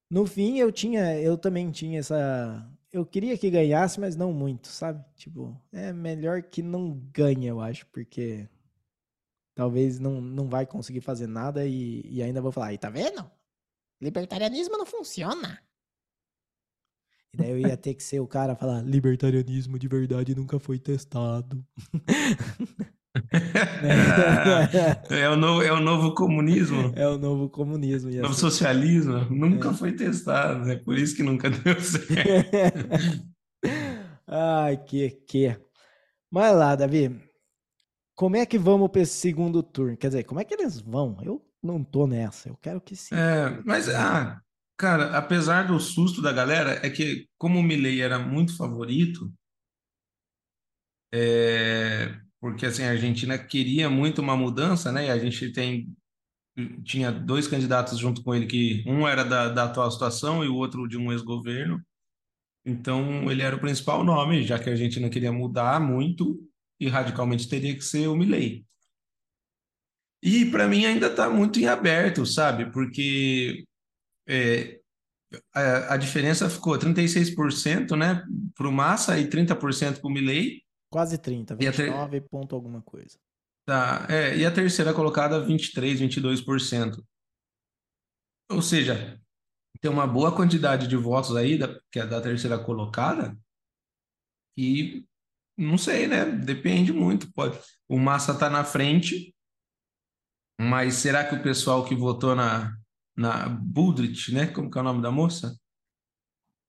no 0.10 0.26
fim 0.26 0.58
eu 0.58 0.72
tinha, 0.72 1.20
eu 1.20 1.38
também 1.38 1.72
tinha 1.72 2.00
essa, 2.00 2.68
eu 2.92 3.06
queria 3.06 3.38
que 3.38 3.50
ganhasse, 3.50 4.00
mas 4.00 4.16
não 4.16 4.34
muito, 4.34 4.68
sabe? 4.68 5.04
Tipo, 5.16 5.56
é 5.72 5.94
melhor 5.94 6.42
que 6.42 6.62
não 6.62 6.92
ganhe, 7.14 7.48
eu 7.48 7.62
acho, 7.62 7.86
porque 7.88 8.50
talvez 9.54 10.00
não, 10.00 10.20
não 10.20 10.50
vai 10.50 10.66
conseguir 10.66 11.02
fazer 11.02 11.28
nada 11.28 11.66
e, 11.66 12.02
e 12.06 12.24
ainda 12.24 12.42
vou 12.42 12.52
falar, 12.52 12.68
aí 12.68 12.78
tá 12.78 12.90
vendo? 12.90 13.30
Libertarianismo 14.02 14.78
não 14.78 14.86
funciona. 14.86 15.62
E 17.34 17.38
daí 17.38 17.52
eu 17.52 17.60
ia 17.60 17.78
ter 17.78 17.94
que 17.94 18.02
ser 18.02 18.20
o 18.20 18.28
cara 18.28 18.56
falar: 18.56 18.82
libertarianismo 18.82 19.78
de 19.78 19.88
verdade 19.88 20.34
nunca 20.34 20.60
foi 20.60 20.80
testado. 20.80 21.64
é, 25.10 25.30
o 25.30 25.36
novo, 25.36 25.62
é 25.62 25.72
o 25.72 25.80
novo 25.80 26.14
comunismo. 26.14 26.92
É 26.96 27.08
o 27.08 27.18
novo 27.18 27.50
comunismo. 27.50 28.10
O 28.10 28.22
novo 28.22 28.34
ser. 28.34 28.40
socialismo. 28.40 29.26
Nunca 29.30 29.70
é. 29.70 29.74
foi 29.74 29.92
testado, 29.94 30.70
é 30.70 30.76
por 30.76 30.98
isso 30.98 31.16
que 31.16 31.24
nunca 31.24 31.50
deu 31.52 31.80
certo. 31.82 33.26
Ai, 34.28 34.78
que 34.84 35.12
que. 35.28 35.58
Mas 36.32 36.56
lá, 36.56 36.76
Davi. 36.76 37.20
Como 38.16 38.36
é 38.36 38.46
que 38.46 38.58
vamos 38.58 38.90
para 38.90 39.02
esse 39.02 39.18
segundo 39.18 39.64
turno? 39.64 39.96
Quer 39.96 40.08
dizer, 40.08 40.24
como 40.26 40.42
é 40.42 40.44
que 40.44 40.54
eles 40.54 40.80
vão? 40.82 41.18
Eu 41.22 41.42
não 41.64 41.84
tô 41.84 42.06
nessa. 42.06 42.50
Eu 42.50 42.58
quero 42.62 42.82
que 42.82 42.96
sim. 42.96 43.16
É, 43.16 43.62
mas, 43.64 43.88
ah, 43.88 44.42
Cara, 44.80 45.18
apesar 45.18 45.68
do 45.68 45.78
susto 45.78 46.22
da 46.22 46.32
galera, 46.32 46.80
é 46.82 46.90
que 46.90 47.28
como 47.38 47.60
o 47.60 47.64
Milley 47.64 48.00
era 48.00 48.18
muito 48.18 48.56
favorito, 48.56 49.30
é, 51.14 52.18
porque 52.40 52.66
assim, 52.66 52.84
a 52.84 52.92
Argentina 52.92 53.38
queria 53.38 53.90
muito 53.90 54.22
uma 54.22 54.36
mudança, 54.36 54.92
né? 54.92 55.08
E 55.08 55.10
a 55.10 55.18
gente 55.18 55.52
tem 55.52 55.94
tinha 56.84 57.12
dois 57.12 57.48
candidatos 57.48 57.98
junto 57.98 58.22
com 58.24 58.36
ele 58.36 58.46
que 58.46 58.84
um 58.86 59.08
era 59.08 59.24
da, 59.24 59.50
da 59.50 59.64
atual 59.66 59.90
situação 59.90 60.44
e 60.44 60.48
o 60.50 60.56
outro 60.56 60.88
de 60.88 60.98
um 60.98 61.12
ex-governo. 61.12 61.82
Então, 62.66 63.32
ele 63.32 63.42
era 63.42 63.56
o 63.56 63.60
principal 63.60 64.04
nome, 64.04 64.44
já 64.44 64.60
que 64.60 64.70
a 64.70 64.74
Argentina 64.74 65.10
queria 65.10 65.32
mudar 65.32 65.80
muito 65.80 66.40
e 66.80 66.88
radicalmente 66.88 67.48
teria 67.48 67.74
que 67.74 67.82
ser 67.82 68.08
o 68.08 68.16
Milley. 68.16 68.66
E 70.22 70.46
para 70.52 70.68
mim 70.68 70.86
ainda 70.86 71.08
está 71.08 71.30
muito 71.30 71.60
em 71.60 71.68
aberto, 71.68 72.26
sabe? 72.26 72.72
Porque 72.72 73.64
é, 74.28 74.80
a, 75.54 75.94
a, 75.94 75.98
diferença 75.98 76.50
ficou 76.50 76.78
36% 76.78 77.98
né, 77.98 78.24
para 78.54 78.68
o 78.68 78.72
Massa 78.72 79.18
e 79.18 79.28
30% 79.28 80.00
para 80.00 80.08
o 80.08 80.12
Milley. 80.12 80.62
Quase 80.90 81.18
30, 81.18 81.56
29 81.56 82.20
ter... 82.20 82.28
ponto 82.28 82.56
alguma 82.56 82.82
coisa. 82.82 83.18
Tá, 83.66 84.08
é, 84.10 84.36
e 84.36 84.46
a 84.46 84.52
terceira 84.52 84.94
colocada 84.94 85.40
23, 85.40 86.02
22%. 86.02 87.04
Ou 88.52 88.62
seja, 88.62 89.22
tem 89.80 89.92
uma 89.92 90.08
boa 90.08 90.36
quantidade 90.36 90.88
de 90.88 90.96
votos 90.96 91.36
aí, 91.36 91.58
da, 91.58 91.80
que 91.92 92.00
é 92.00 92.06
da 92.06 92.20
terceira 92.20 92.58
colocada, 92.58 93.38
e 94.58 95.06
não 95.58 95.78
sei, 95.78 96.08
né? 96.08 96.26
Depende 96.26 96.92
muito. 96.92 97.32
Pode, 97.34 97.60
o 97.88 98.00
Massa 98.00 98.38
tá 98.38 98.50
na 98.50 98.64
frente, 98.64 99.34
Mas 100.60 100.96
será 100.96 101.28
que 101.28 101.36
o 101.36 101.42
pessoal 101.42 101.86
que 101.86 101.96
votou 101.96 102.36
na, 102.36 102.76
na 103.16 103.48
Budrich, 103.48 104.34
né? 104.34 104.48
Como 104.48 104.70
que 104.70 104.78
é 104.78 104.82
o 104.82 104.84
nome 104.84 105.02
da 105.02 105.10
moça? 105.10 105.58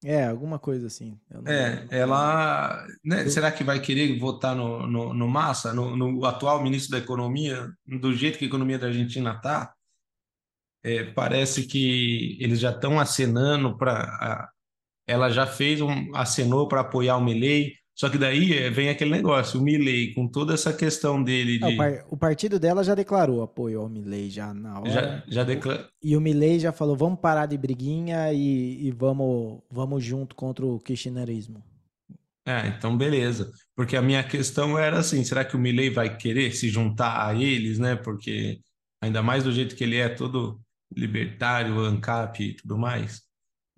É, 0.02 0.24
alguma 0.24 0.58
coisa 0.58 0.86
assim. 0.86 1.20
é, 1.46 1.86
ela. 1.90 2.86
Né, 3.04 3.28
será 3.28 3.52
que 3.52 3.62
vai 3.62 3.80
querer 3.80 4.18
votar 4.18 4.56
no, 4.56 4.86
no, 4.86 5.12
no 5.12 5.28
Massa, 5.28 5.74
no, 5.74 5.94
no, 5.94 6.24
atual 6.24 6.62
ministro 6.62 6.92
da 6.92 6.98
Economia, 6.98 7.68
do 7.86 8.14
jeito 8.14 8.38
que 8.38 8.46
a 8.46 8.48
economia 8.48 8.78
da 8.78 8.86
Argentina 8.86 9.34
está? 9.34 9.74
É, 10.82 11.04
parece 11.04 11.66
que 11.66 12.38
eles 12.40 12.58
já 12.58 12.70
estão 12.70 12.98
acenando 12.98 13.76
para. 13.76 14.50
Ela 15.06 15.28
já 15.28 15.46
fez 15.46 15.82
um. 15.82 16.14
acenou 16.14 16.66
para 16.66 16.80
apoiar 16.80 17.16
o 17.18 17.24
Milley. 17.24 17.74
Só 18.00 18.08
que 18.08 18.16
daí 18.16 18.54
é, 18.54 18.70
vem 18.70 18.88
aquele 18.88 19.10
negócio, 19.10 19.60
o 19.60 19.62
Milley, 19.62 20.14
com 20.14 20.26
toda 20.26 20.54
essa 20.54 20.72
questão 20.72 21.22
dele 21.22 21.58
de... 21.58 21.66
o, 21.66 21.76
par, 21.76 22.06
o, 22.08 22.16
partido 22.16 22.58
dela 22.58 22.82
já 22.82 22.94
declarou 22.94 23.42
apoio 23.42 23.78
ao 23.78 23.90
Milley 23.90 24.30
já 24.30 24.54
na 24.54 24.80
hora. 24.80 24.90
Já, 24.90 25.22
já 25.28 25.44
declarou. 25.44 25.84
E 26.02 26.16
o 26.16 26.20
Milley 26.20 26.58
já 26.58 26.72
falou, 26.72 26.96
vamos 26.96 27.20
parar 27.20 27.44
de 27.44 27.58
briguinha 27.58 28.32
e, 28.32 28.86
e 28.86 28.90
vamos, 28.90 29.60
vamos 29.70 30.02
junto 30.02 30.34
contra 30.34 30.64
o 30.64 30.80
kirchnerismo. 30.80 31.62
É, 32.48 32.68
então 32.68 32.96
beleza. 32.96 33.52
Porque 33.76 33.98
a 33.98 34.00
minha 34.00 34.24
questão 34.24 34.78
era 34.78 35.00
assim, 35.00 35.22
será 35.22 35.44
que 35.44 35.54
o 35.54 35.58
Milley 35.58 35.90
vai 35.90 36.16
querer 36.16 36.52
se 36.52 36.70
juntar 36.70 37.28
a 37.28 37.34
eles, 37.34 37.78
né? 37.78 37.96
Porque 37.96 38.60
ainda 39.02 39.22
mais 39.22 39.44
do 39.44 39.52
jeito 39.52 39.76
que 39.76 39.84
ele 39.84 39.98
é 39.98 40.08
todo 40.08 40.58
libertário, 40.90 41.78
ANCAP 41.80 42.42
e 42.42 42.56
tudo 42.56 42.78
mais. 42.78 43.20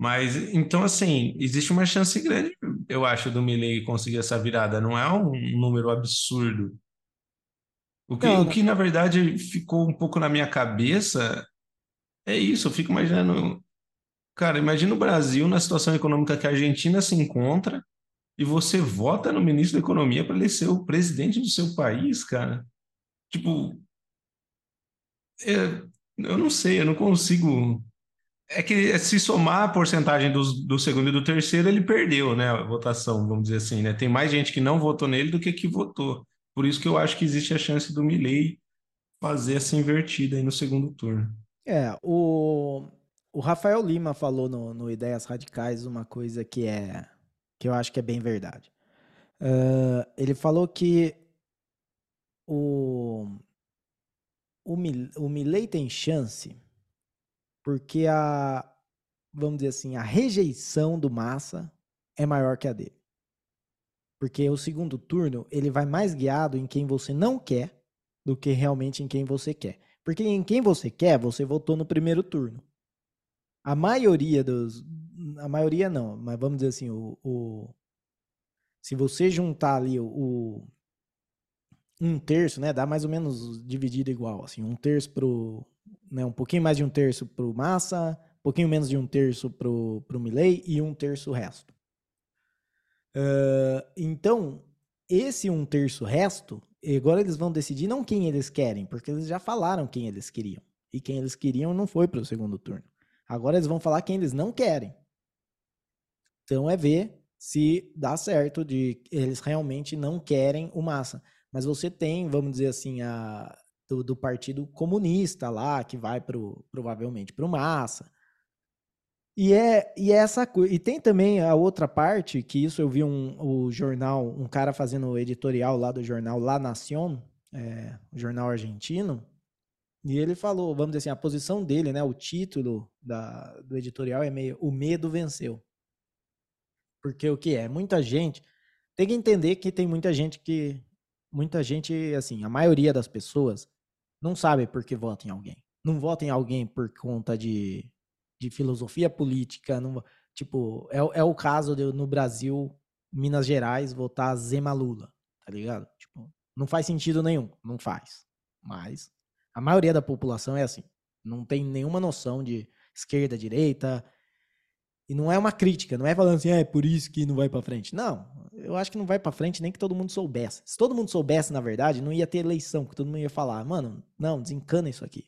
Mas, 0.02 0.34
então, 0.52 0.82
assim, 0.82 1.32
existe 1.38 1.70
uma 1.70 1.86
chance 1.86 2.20
grande, 2.20 2.58
eu 2.88 3.06
acho, 3.06 3.30
do 3.30 3.40
Milley 3.40 3.84
conseguir 3.84 4.18
essa 4.18 4.36
virada. 4.36 4.80
Não 4.80 4.98
é 4.98 5.08
um 5.12 5.30
número 5.56 5.90
absurdo. 5.90 6.76
O 8.08 8.18
que, 8.18 8.26
não, 8.26 8.42
o 8.42 8.48
que, 8.48 8.64
na 8.64 8.74
verdade, 8.74 9.38
ficou 9.38 9.88
um 9.88 9.96
pouco 9.96 10.18
na 10.18 10.28
minha 10.28 10.48
cabeça 10.48 11.46
é 12.26 12.36
isso. 12.36 12.66
Eu 12.66 12.72
fico 12.72 12.90
imaginando. 12.90 13.64
Cara, 14.34 14.58
imagina 14.58 14.92
o 14.92 14.98
Brasil 14.98 15.46
na 15.46 15.60
situação 15.60 15.94
econômica 15.94 16.36
que 16.36 16.48
a 16.48 16.50
Argentina 16.50 17.00
se 17.00 17.14
encontra 17.14 17.80
e 18.36 18.44
você 18.44 18.78
vota 18.78 19.32
no 19.32 19.40
ministro 19.40 19.78
da 19.78 19.84
Economia 19.84 20.26
para 20.26 20.34
ele 20.34 20.48
ser 20.48 20.66
o 20.66 20.84
presidente 20.84 21.38
do 21.38 21.46
seu 21.46 21.76
país, 21.76 22.24
cara. 22.24 22.66
Tipo. 23.30 23.80
É, 25.42 25.80
eu 26.18 26.36
não 26.36 26.50
sei, 26.50 26.80
eu 26.80 26.84
não 26.84 26.96
consigo 26.96 27.80
é 28.54 28.62
que 28.62 28.98
se 28.98 29.18
somar 29.18 29.62
a 29.62 29.68
porcentagem 29.68 30.32
do, 30.32 30.42
do 30.64 30.78
segundo 30.78 31.08
e 31.08 31.12
do 31.12 31.24
terceiro, 31.24 31.68
ele 31.68 31.80
perdeu, 31.80 32.36
né, 32.36 32.48
a 32.50 32.62
votação, 32.62 33.26
vamos 33.26 33.44
dizer 33.44 33.56
assim, 33.56 33.82
né? 33.82 33.92
Tem 33.92 34.08
mais 34.08 34.30
gente 34.30 34.52
que 34.52 34.60
não 34.60 34.78
votou 34.78 35.08
nele 35.08 35.30
do 35.30 35.40
que 35.40 35.52
que 35.52 35.66
votou. 35.66 36.26
Por 36.54 36.66
isso 36.66 36.80
que 36.80 36.88
eu 36.88 36.98
acho 36.98 37.16
que 37.16 37.24
existe 37.24 37.54
a 37.54 37.58
chance 37.58 37.92
do 37.92 38.04
Milley 38.04 38.58
fazer 39.20 39.54
essa 39.54 39.76
invertida 39.76 40.36
aí 40.36 40.42
no 40.42 40.52
segundo 40.52 40.90
turno. 40.92 41.30
É, 41.66 41.96
o, 42.02 42.88
o 43.32 43.40
Rafael 43.40 43.80
Lima 43.80 44.12
falou 44.12 44.48
no, 44.48 44.74
no 44.74 44.90
Ideias 44.90 45.24
Radicais 45.24 45.86
uma 45.86 46.04
coisa 46.04 46.44
que 46.44 46.66
é 46.66 47.08
que 47.58 47.68
eu 47.68 47.74
acho 47.74 47.92
que 47.92 48.00
é 48.00 48.02
bem 48.02 48.18
verdade. 48.18 48.72
Uh, 49.40 50.04
ele 50.16 50.34
falou 50.34 50.66
que 50.66 51.14
o, 52.44 53.38
o, 54.64 54.74
o 55.16 55.28
Milley 55.28 55.68
tem 55.68 55.88
chance 55.88 56.56
porque 57.62 58.06
a, 58.06 58.68
vamos 59.32 59.58
dizer 59.58 59.68
assim, 59.68 59.96
a 59.96 60.02
rejeição 60.02 60.98
do 60.98 61.10
Massa 61.10 61.72
é 62.16 62.26
maior 62.26 62.56
que 62.56 62.68
a 62.68 62.72
dele. 62.72 63.00
Porque 64.18 64.48
o 64.48 64.56
segundo 64.56 64.98
turno, 64.98 65.46
ele 65.50 65.70
vai 65.70 65.84
mais 65.84 66.14
guiado 66.14 66.56
em 66.56 66.66
quem 66.66 66.86
você 66.86 67.12
não 67.12 67.38
quer 67.38 67.82
do 68.24 68.36
que 68.36 68.52
realmente 68.52 69.02
em 69.02 69.08
quem 69.08 69.24
você 69.24 69.52
quer. 69.52 69.80
Porque 70.04 70.22
em 70.22 70.42
quem 70.42 70.60
você 70.60 70.90
quer, 70.90 71.18
você 71.18 71.44
votou 71.44 71.76
no 71.76 71.84
primeiro 71.84 72.22
turno. 72.22 72.62
A 73.64 73.74
maioria 73.74 74.42
dos. 74.42 74.84
A 75.38 75.48
maioria 75.48 75.88
não, 75.88 76.16
mas 76.16 76.38
vamos 76.38 76.58
dizer 76.58 76.68
assim, 76.68 76.90
o. 76.90 77.18
o 77.22 77.74
se 78.80 78.96
você 78.96 79.30
juntar 79.30 79.76
ali 79.76 80.00
o, 80.00 80.06
o, 80.06 80.68
um 82.00 82.18
terço, 82.18 82.60
né? 82.60 82.72
Dá 82.72 82.84
mais 82.84 83.04
ou 83.04 83.10
menos 83.10 83.64
dividido 83.64 84.10
igual. 84.10 84.44
Assim, 84.44 84.62
um 84.62 84.74
terço 84.74 85.10
pro, 85.12 85.64
né, 86.12 86.24
um 86.26 86.32
pouquinho 86.32 86.62
mais 86.62 86.76
de 86.76 86.84
um 86.84 86.90
terço 86.90 87.26
para 87.26 87.44
o 87.44 87.54
Massa, 87.54 88.18
um 88.38 88.42
pouquinho 88.42 88.68
menos 88.68 88.88
de 88.88 88.96
um 88.98 89.06
terço 89.06 89.50
para 89.50 89.68
o 89.68 90.20
Milley 90.20 90.62
e 90.66 90.80
um 90.82 90.94
terço 90.94 91.30
o 91.30 91.32
resto. 91.32 91.72
Uh, 93.16 93.82
então, 93.96 94.62
esse 95.08 95.48
um 95.48 95.64
terço 95.64 96.04
resto, 96.04 96.62
agora 96.96 97.20
eles 97.20 97.36
vão 97.36 97.50
decidir 97.50 97.88
não 97.88 98.04
quem 98.04 98.28
eles 98.28 98.50
querem, 98.50 98.84
porque 98.84 99.10
eles 99.10 99.26
já 99.26 99.38
falaram 99.38 99.86
quem 99.86 100.06
eles 100.06 100.28
queriam. 100.28 100.62
E 100.92 101.00
quem 101.00 101.16
eles 101.16 101.34
queriam 101.34 101.72
não 101.72 101.86
foi 101.86 102.06
para 102.06 102.20
o 102.20 102.24
segundo 102.24 102.58
turno. 102.58 102.84
Agora 103.26 103.56
eles 103.56 103.66
vão 103.66 103.80
falar 103.80 104.02
quem 104.02 104.16
eles 104.16 104.34
não 104.34 104.52
querem. 104.52 104.94
Então 106.44 106.68
é 106.68 106.76
ver 106.76 107.18
se 107.38 107.90
dá 107.96 108.16
certo 108.16 108.62
de 108.62 109.02
eles 109.10 109.40
realmente 109.40 109.96
não 109.96 110.20
querem 110.20 110.70
o 110.74 110.82
Massa. 110.82 111.22
Mas 111.50 111.64
você 111.64 111.90
tem, 111.90 112.28
vamos 112.28 112.52
dizer 112.52 112.66
assim, 112.66 113.00
a, 113.00 113.56
do, 113.92 114.02
do 114.02 114.16
Partido 114.16 114.66
Comunista 114.68 115.50
lá, 115.50 115.84
que 115.84 115.98
vai 115.98 116.20
pro, 116.20 116.64
provavelmente 116.70 117.32
para 117.32 117.44
o 117.44 117.48
Massa. 117.48 118.10
E 119.36 119.52
é, 119.52 119.92
e 119.96 120.12
é 120.12 120.16
essa. 120.16 120.50
E 120.70 120.78
tem 120.78 120.98
também 121.00 121.40
a 121.40 121.54
outra 121.54 121.86
parte, 121.86 122.42
que 122.42 122.64
isso 122.64 122.80
eu 122.80 122.88
vi 122.88 123.04
um, 123.04 123.36
o 123.40 123.70
jornal, 123.70 124.26
um 124.26 124.46
cara 124.46 124.72
fazendo 124.72 125.08
o 125.08 125.18
editorial 125.18 125.76
lá 125.76 125.92
do 125.92 126.02
jornal 126.02 126.38
La 126.38 126.58
Nación, 126.58 127.22
é, 127.52 127.98
o 128.10 128.18
jornal 128.18 128.48
argentino, 128.48 129.26
e 130.04 130.18
ele 130.18 130.34
falou, 130.34 130.74
vamos 130.74 130.92
dizer 130.92 130.98
assim, 130.98 131.10
a 131.10 131.16
posição 131.16 131.62
dele, 131.62 131.92
né, 131.92 132.02
o 132.02 132.12
título 132.12 132.90
da, 133.00 133.52
do 133.60 133.76
editorial 133.76 134.22
é 134.22 134.30
meio 134.30 134.58
O 134.60 134.70
Medo 134.70 135.08
Venceu. 135.10 135.62
Porque 137.02 137.28
o 137.28 137.36
que 137.36 137.54
é? 137.54 137.68
Muita 137.68 138.02
gente. 138.02 138.42
Tem 138.96 139.06
que 139.06 139.14
entender 139.14 139.56
que 139.56 139.72
tem 139.72 139.86
muita 139.86 140.12
gente 140.12 140.38
que. 140.38 140.82
Muita 141.32 141.62
gente, 141.62 142.14
assim, 142.14 142.44
a 142.44 142.48
maioria 142.48 142.92
das 142.92 143.08
pessoas 143.08 143.66
não 144.22 144.36
sabe 144.36 144.66
por 144.66 144.84
que 144.84 144.94
vota 144.94 145.26
em 145.26 145.30
alguém. 145.30 145.56
Não 145.84 145.98
vota 145.98 146.24
em 146.24 146.30
alguém 146.30 146.64
por 146.64 146.88
conta 146.94 147.36
de, 147.36 147.90
de 148.40 148.50
filosofia 148.50 149.10
política. 149.10 149.80
Não, 149.80 150.02
tipo, 150.32 150.88
é, 150.92 150.98
é 150.98 151.24
o 151.24 151.34
caso 151.34 151.74
de, 151.74 151.92
no 151.92 152.06
Brasil, 152.06 152.72
Minas 153.12 153.44
Gerais, 153.44 153.92
votar 153.92 154.36
Zema 154.36 154.72
Lula, 154.72 155.12
tá 155.44 155.52
ligado? 155.52 155.86
Tipo, 155.98 156.32
não 156.56 156.68
faz 156.68 156.86
sentido 156.86 157.22
nenhum. 157.22 157.50
Não 157.64 157.76
faz. 157.76 158.24
Mas 158.62 159.10
a 159.52 159.60
maioria 159.60 159.92
da 159.92 160.00
população 160.00 160.56
é 160.56 160.62
assim. 160.62 160.84
Não 161.24 161.44
tem 161.44 161.64
nenhuma 161.64 161.98
noção 161.98 162.44
de 162.44 162.68
esquerda, 162.94 163.36
direita. 163.36 164.04
E 165.12 165.14
não 165.14 165.30
é 165.30 165.36
uma 165.36 165.52
crítica, 165.52 165.98
não 165.98 166.06
é 166.06 166.14
falando 166.14 166.36
assim, 166.36 166.50
ah, 166.50 166.56
é 166.56 166.64
por 166.64 166.86
isso 166.86 167.10
que 167.10 167.26
não 167.26 167.34
vai 167.34 167.46
para 167.46 167.60
frente. 167.60 167.94
Não, 167.94 168.24
eu 168.54 168.74
acho 168.74 168.90
que 168.90 168.96
não 168.96 169.04
vai 169.04 169.18
para 169.18 169.30
frente 169.30 169.60
nem 169.60 169.70
que 169.70 169.78
todo 169.78 169.94
mundo 169.94 170.10
soubesse. 170.10 170.62
Se 170.64 170.74
todo 170.78 170.94
mundo 170.94 171.10
soubesse, 171.10 171.52
na 171.52 171.60
verdade, 171.60 172.00
não 172.00 172.10
ia 172.10 172.26
ter 172.26 172.38
eleição, 172.38 172.82
porque 172.82 172.96
todo 172.96 173.08
mundo 173.08 173.18
ia 173.18 173.28
falar, 173.28 173.62
mano, 173.62 174.02
não, 174.18 174.40
desencana 174.40 174.88
isso 174.88 175.04
aqui. 175.04 175.26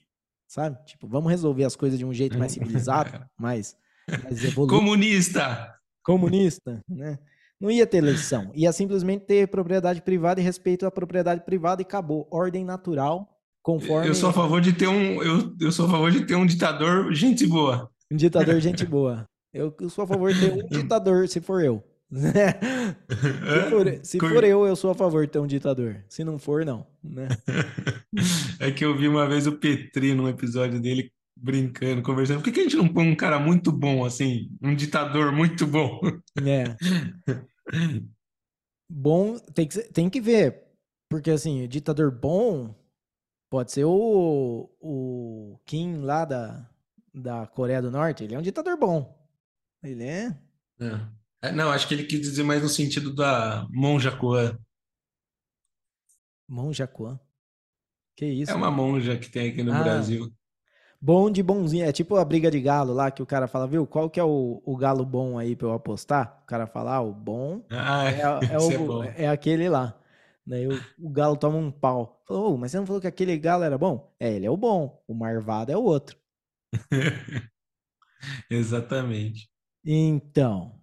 Sabe? 0.49 0.83
Tipo, 0.87 1.07
vamos 1.07 1.31
resolver 1.31 1.65
as 1.65 1.77
coisas 1.77 1.99
de 1.99 2.05
um 2.05 2.15
jeito 2.15 2.39
mais 2.39 2.53
civilizado, 2.53 3.11
mais, 3.39 3.77
mais 4.09 4.43
evoluído. 4.43 4.75
Comunista! 4.75 5.75
Comunista, 6.03 6.81
né? 6.89 7.19
Não 7.61 7.71
ia 7.71 7.87
ter 7.87 7.99
eleição. 7.99 8.53
Ia 8.55 8.73
simplesmente 8.73 9.27
ter 9.27 9.49
propriedade 9.49 10.01
privada 10.01 10.41
e 10.41 10.45
respeito 10.45 10.87
à 10.87 10.91
propriedade 10.91 11.45
privada 11.45 11.83
e 11.83 11.85
acabou. 11.85 12.27
Ordem 12.31 12.65
natural, 12.65 13.29
conforme. 13.63 14.09
Eu 14.09 14.15
sou 14.15 14.31
a 14.31 14.33
favor 14.33 14.63
de 14.63 14.73
ter 14.73 14.89
um. 14.89 15.23
Eu, 15.23 15.55
eu 15.61 15.71
sou 15.71 15.85
a 15.85 15.91
favor 15.91 16.11
de 16.11 16.25
ter 16.25 16.37
um 16.37 16.47
ditador 16.47 17.13
gente 17.13 17.47
boa. 17.47 17.91
Um 18.11 18.17
ditador 18.17 18.59
gente 18.61 18.87
boa. 18.87 19.29
Eu, 19.55 19.73
eu 19.81 19.89
sou 19.89 20.03
a 20.03 20.07
favor 20.07 20.35
de 20.35 20.41
ter 20.41 20.53
um 20.53 20.67
ditador, 20.83 21.29
se 21.29 21.41
for 21.41 21.65
eu. 21.65 21.83
se, 22.11 23.71
for, 23.71 24.05
se 24.05 24.19
for, 24.19 24.45
eu, 24.45 24.67
eu 24.67 24.77
sou 24.77 24.91
a 24.91 24.95
favor 24.95 25.25
de 25.25 25.33
ter 25.33 25.39
um 25.39 25.47
ditador. 25.47 26.05
Se 26.09 26.25
não 26.25 26.39
for, 26.39 26.65
não. 26.65 26.85
Né? 27.03 27.29
É 28.61 28.71
que 28.71 28.85
eu 28.85 28.97
vi 28.97 29.09
uma 29.09 29.29
vez 29.29 29.47
o 29.47 29.59
Petri 29.59 30.15
num 30.15 30.29
episódio 30.29 30.81
dele 30.81 31.13
brincando, 31.37 32.03
conversando. 32.03 32.39
Por 32.39 32.45
que, 32.45 32.53
que 32.53 32.61
a 32.61 32.63
gente 32.63 32.77
não 32.77 32.89
põe 32.89 33.09
um 33.09 33.17
cara 33.17 33.39
muito 33.39 33.73
bom, 33.73 34.05
assim? 34.05 34.49
Um 34.63 34.75
ditador 34.75 35.33
muito 35.33 35.67
bom? 35.67 36.01
É. 36.45 36.77
Bom, 38.89 39.37
tem 39.53 39.67
que, 39.67 39.81
tem 39.93 40.09
que 40.09 40.21
ver. 40.21 40.63
Porque, 41.11 41.31
assim, 41.31 41.67
ditador 41.69 42.13
bom 42.13 42.75
pode 43.51 43.73
ser 43.73 43.85
o, 43.85 44.71
o 44.81 45.59
Kim 45.67 45.99
lá 45.99 46.25
da, 46.25 46.71
da 47.13 47.47
Coreia 47.49 47.83
do 47.83 47.91
Norte. 47.91 48.25
Ele 48.25 48.35
é 48.37 48.39
um 48.39 48.43
ditador 48.43 48.79
bom. 48.79 49.24
Ele 49.85 50.05
é. 50.05 50.35
é. 50.81 51.49
É, 51.49 51.53
não, 51.53 51.71
acho 51.71 51.87
que 51.87 51.93
ele 51.93 52.05
quis 52.05 52.21
dizer 52.21 52.43
mais 52.43 52.63
no 52.63 52.69
sentido 52.71 53.15
da 53.15 53.67
monja 53.71 54.11
Kuan. 54.11 54.59
Monja 56.49 56.87
Kuan? 56.87 57.21
Que 58.17 58.25
isso? 58.25 58.51
É 58.51 58.55
uma 58.55 58.71
monja 58.71 59.19
que 59.19 59.31
tem 59.31 59.51
aqui 59.51 59.63
no 59.63 59.75
ah, 59.75 59.83
Brasil. 59.83 60.33
Bom 60.99 61.31
de 61.31 61.43
bonzinho. 61.43 61.85
É 61.85 61.93
tipo 61.93 62.17
a 62.17 62.25
briga 62.25 62.51
de 62.51 62.59
galo 62.63 62.95
lá 62.95 63.11
que 63.11 63.23
o 63.23 63.27
cara 63.27 63.47
fala, 63.47 63.67
viu? 63.67 63.87
Qual 63.87 64.09
que 64.09 64.19
é 64.19 64.25
o, 64.25 64.63
o 64.65 64.75
galo 64.75 65.05
bom 65.05 65.37
aí 65.37 65.55
pra 65.55 65.69
eu 65.69 65.73
apostar? 65.75 66.41
O 66.45 66.47
cara 66.47 66.67
fala, 66.67 66.95
ah, 66.95 67.03
o 67.03 67.13
bom 67.13 67.63
ah, 67.71 68.11
é, 68.11 68.21
é, 68.55 68.59
o, 68.59 69.03
é, 69.03 69.25
é 69.25 69.29
aquele 69.29 69.69
lá. 69.69 70.01
Daí 70.47 70.67
o, 70.67 70.81
o 70.99 71.11
galo 71.11 71.37
toma 71.37 71.59
um 71.59 71.71
pau. 71.71 72.23
Falou, 72.27 72.55
oh, 72.55 72.57
mas 72.57 72.71
você 72.71 72.79
não 72.79 72.87
falou 72.87 73.03
que 73.03 73.07
aquele 73.07 73.37
galo 73.37 73.65
era 73.65 73.77
bom? 73.77 74.15
É, 74.19 74.33
ele 74.33 74.47
é 74.47 74.51
o 74.51 74.57
bom. 74.57 75.03
O 75.07 75.15
marvado 75.15 75.71
é 75.71 75.77
o 75.77 75.83
outro. 75.83 76.17
Exatamente. 78.49 79.53
Então. 79.85 80.81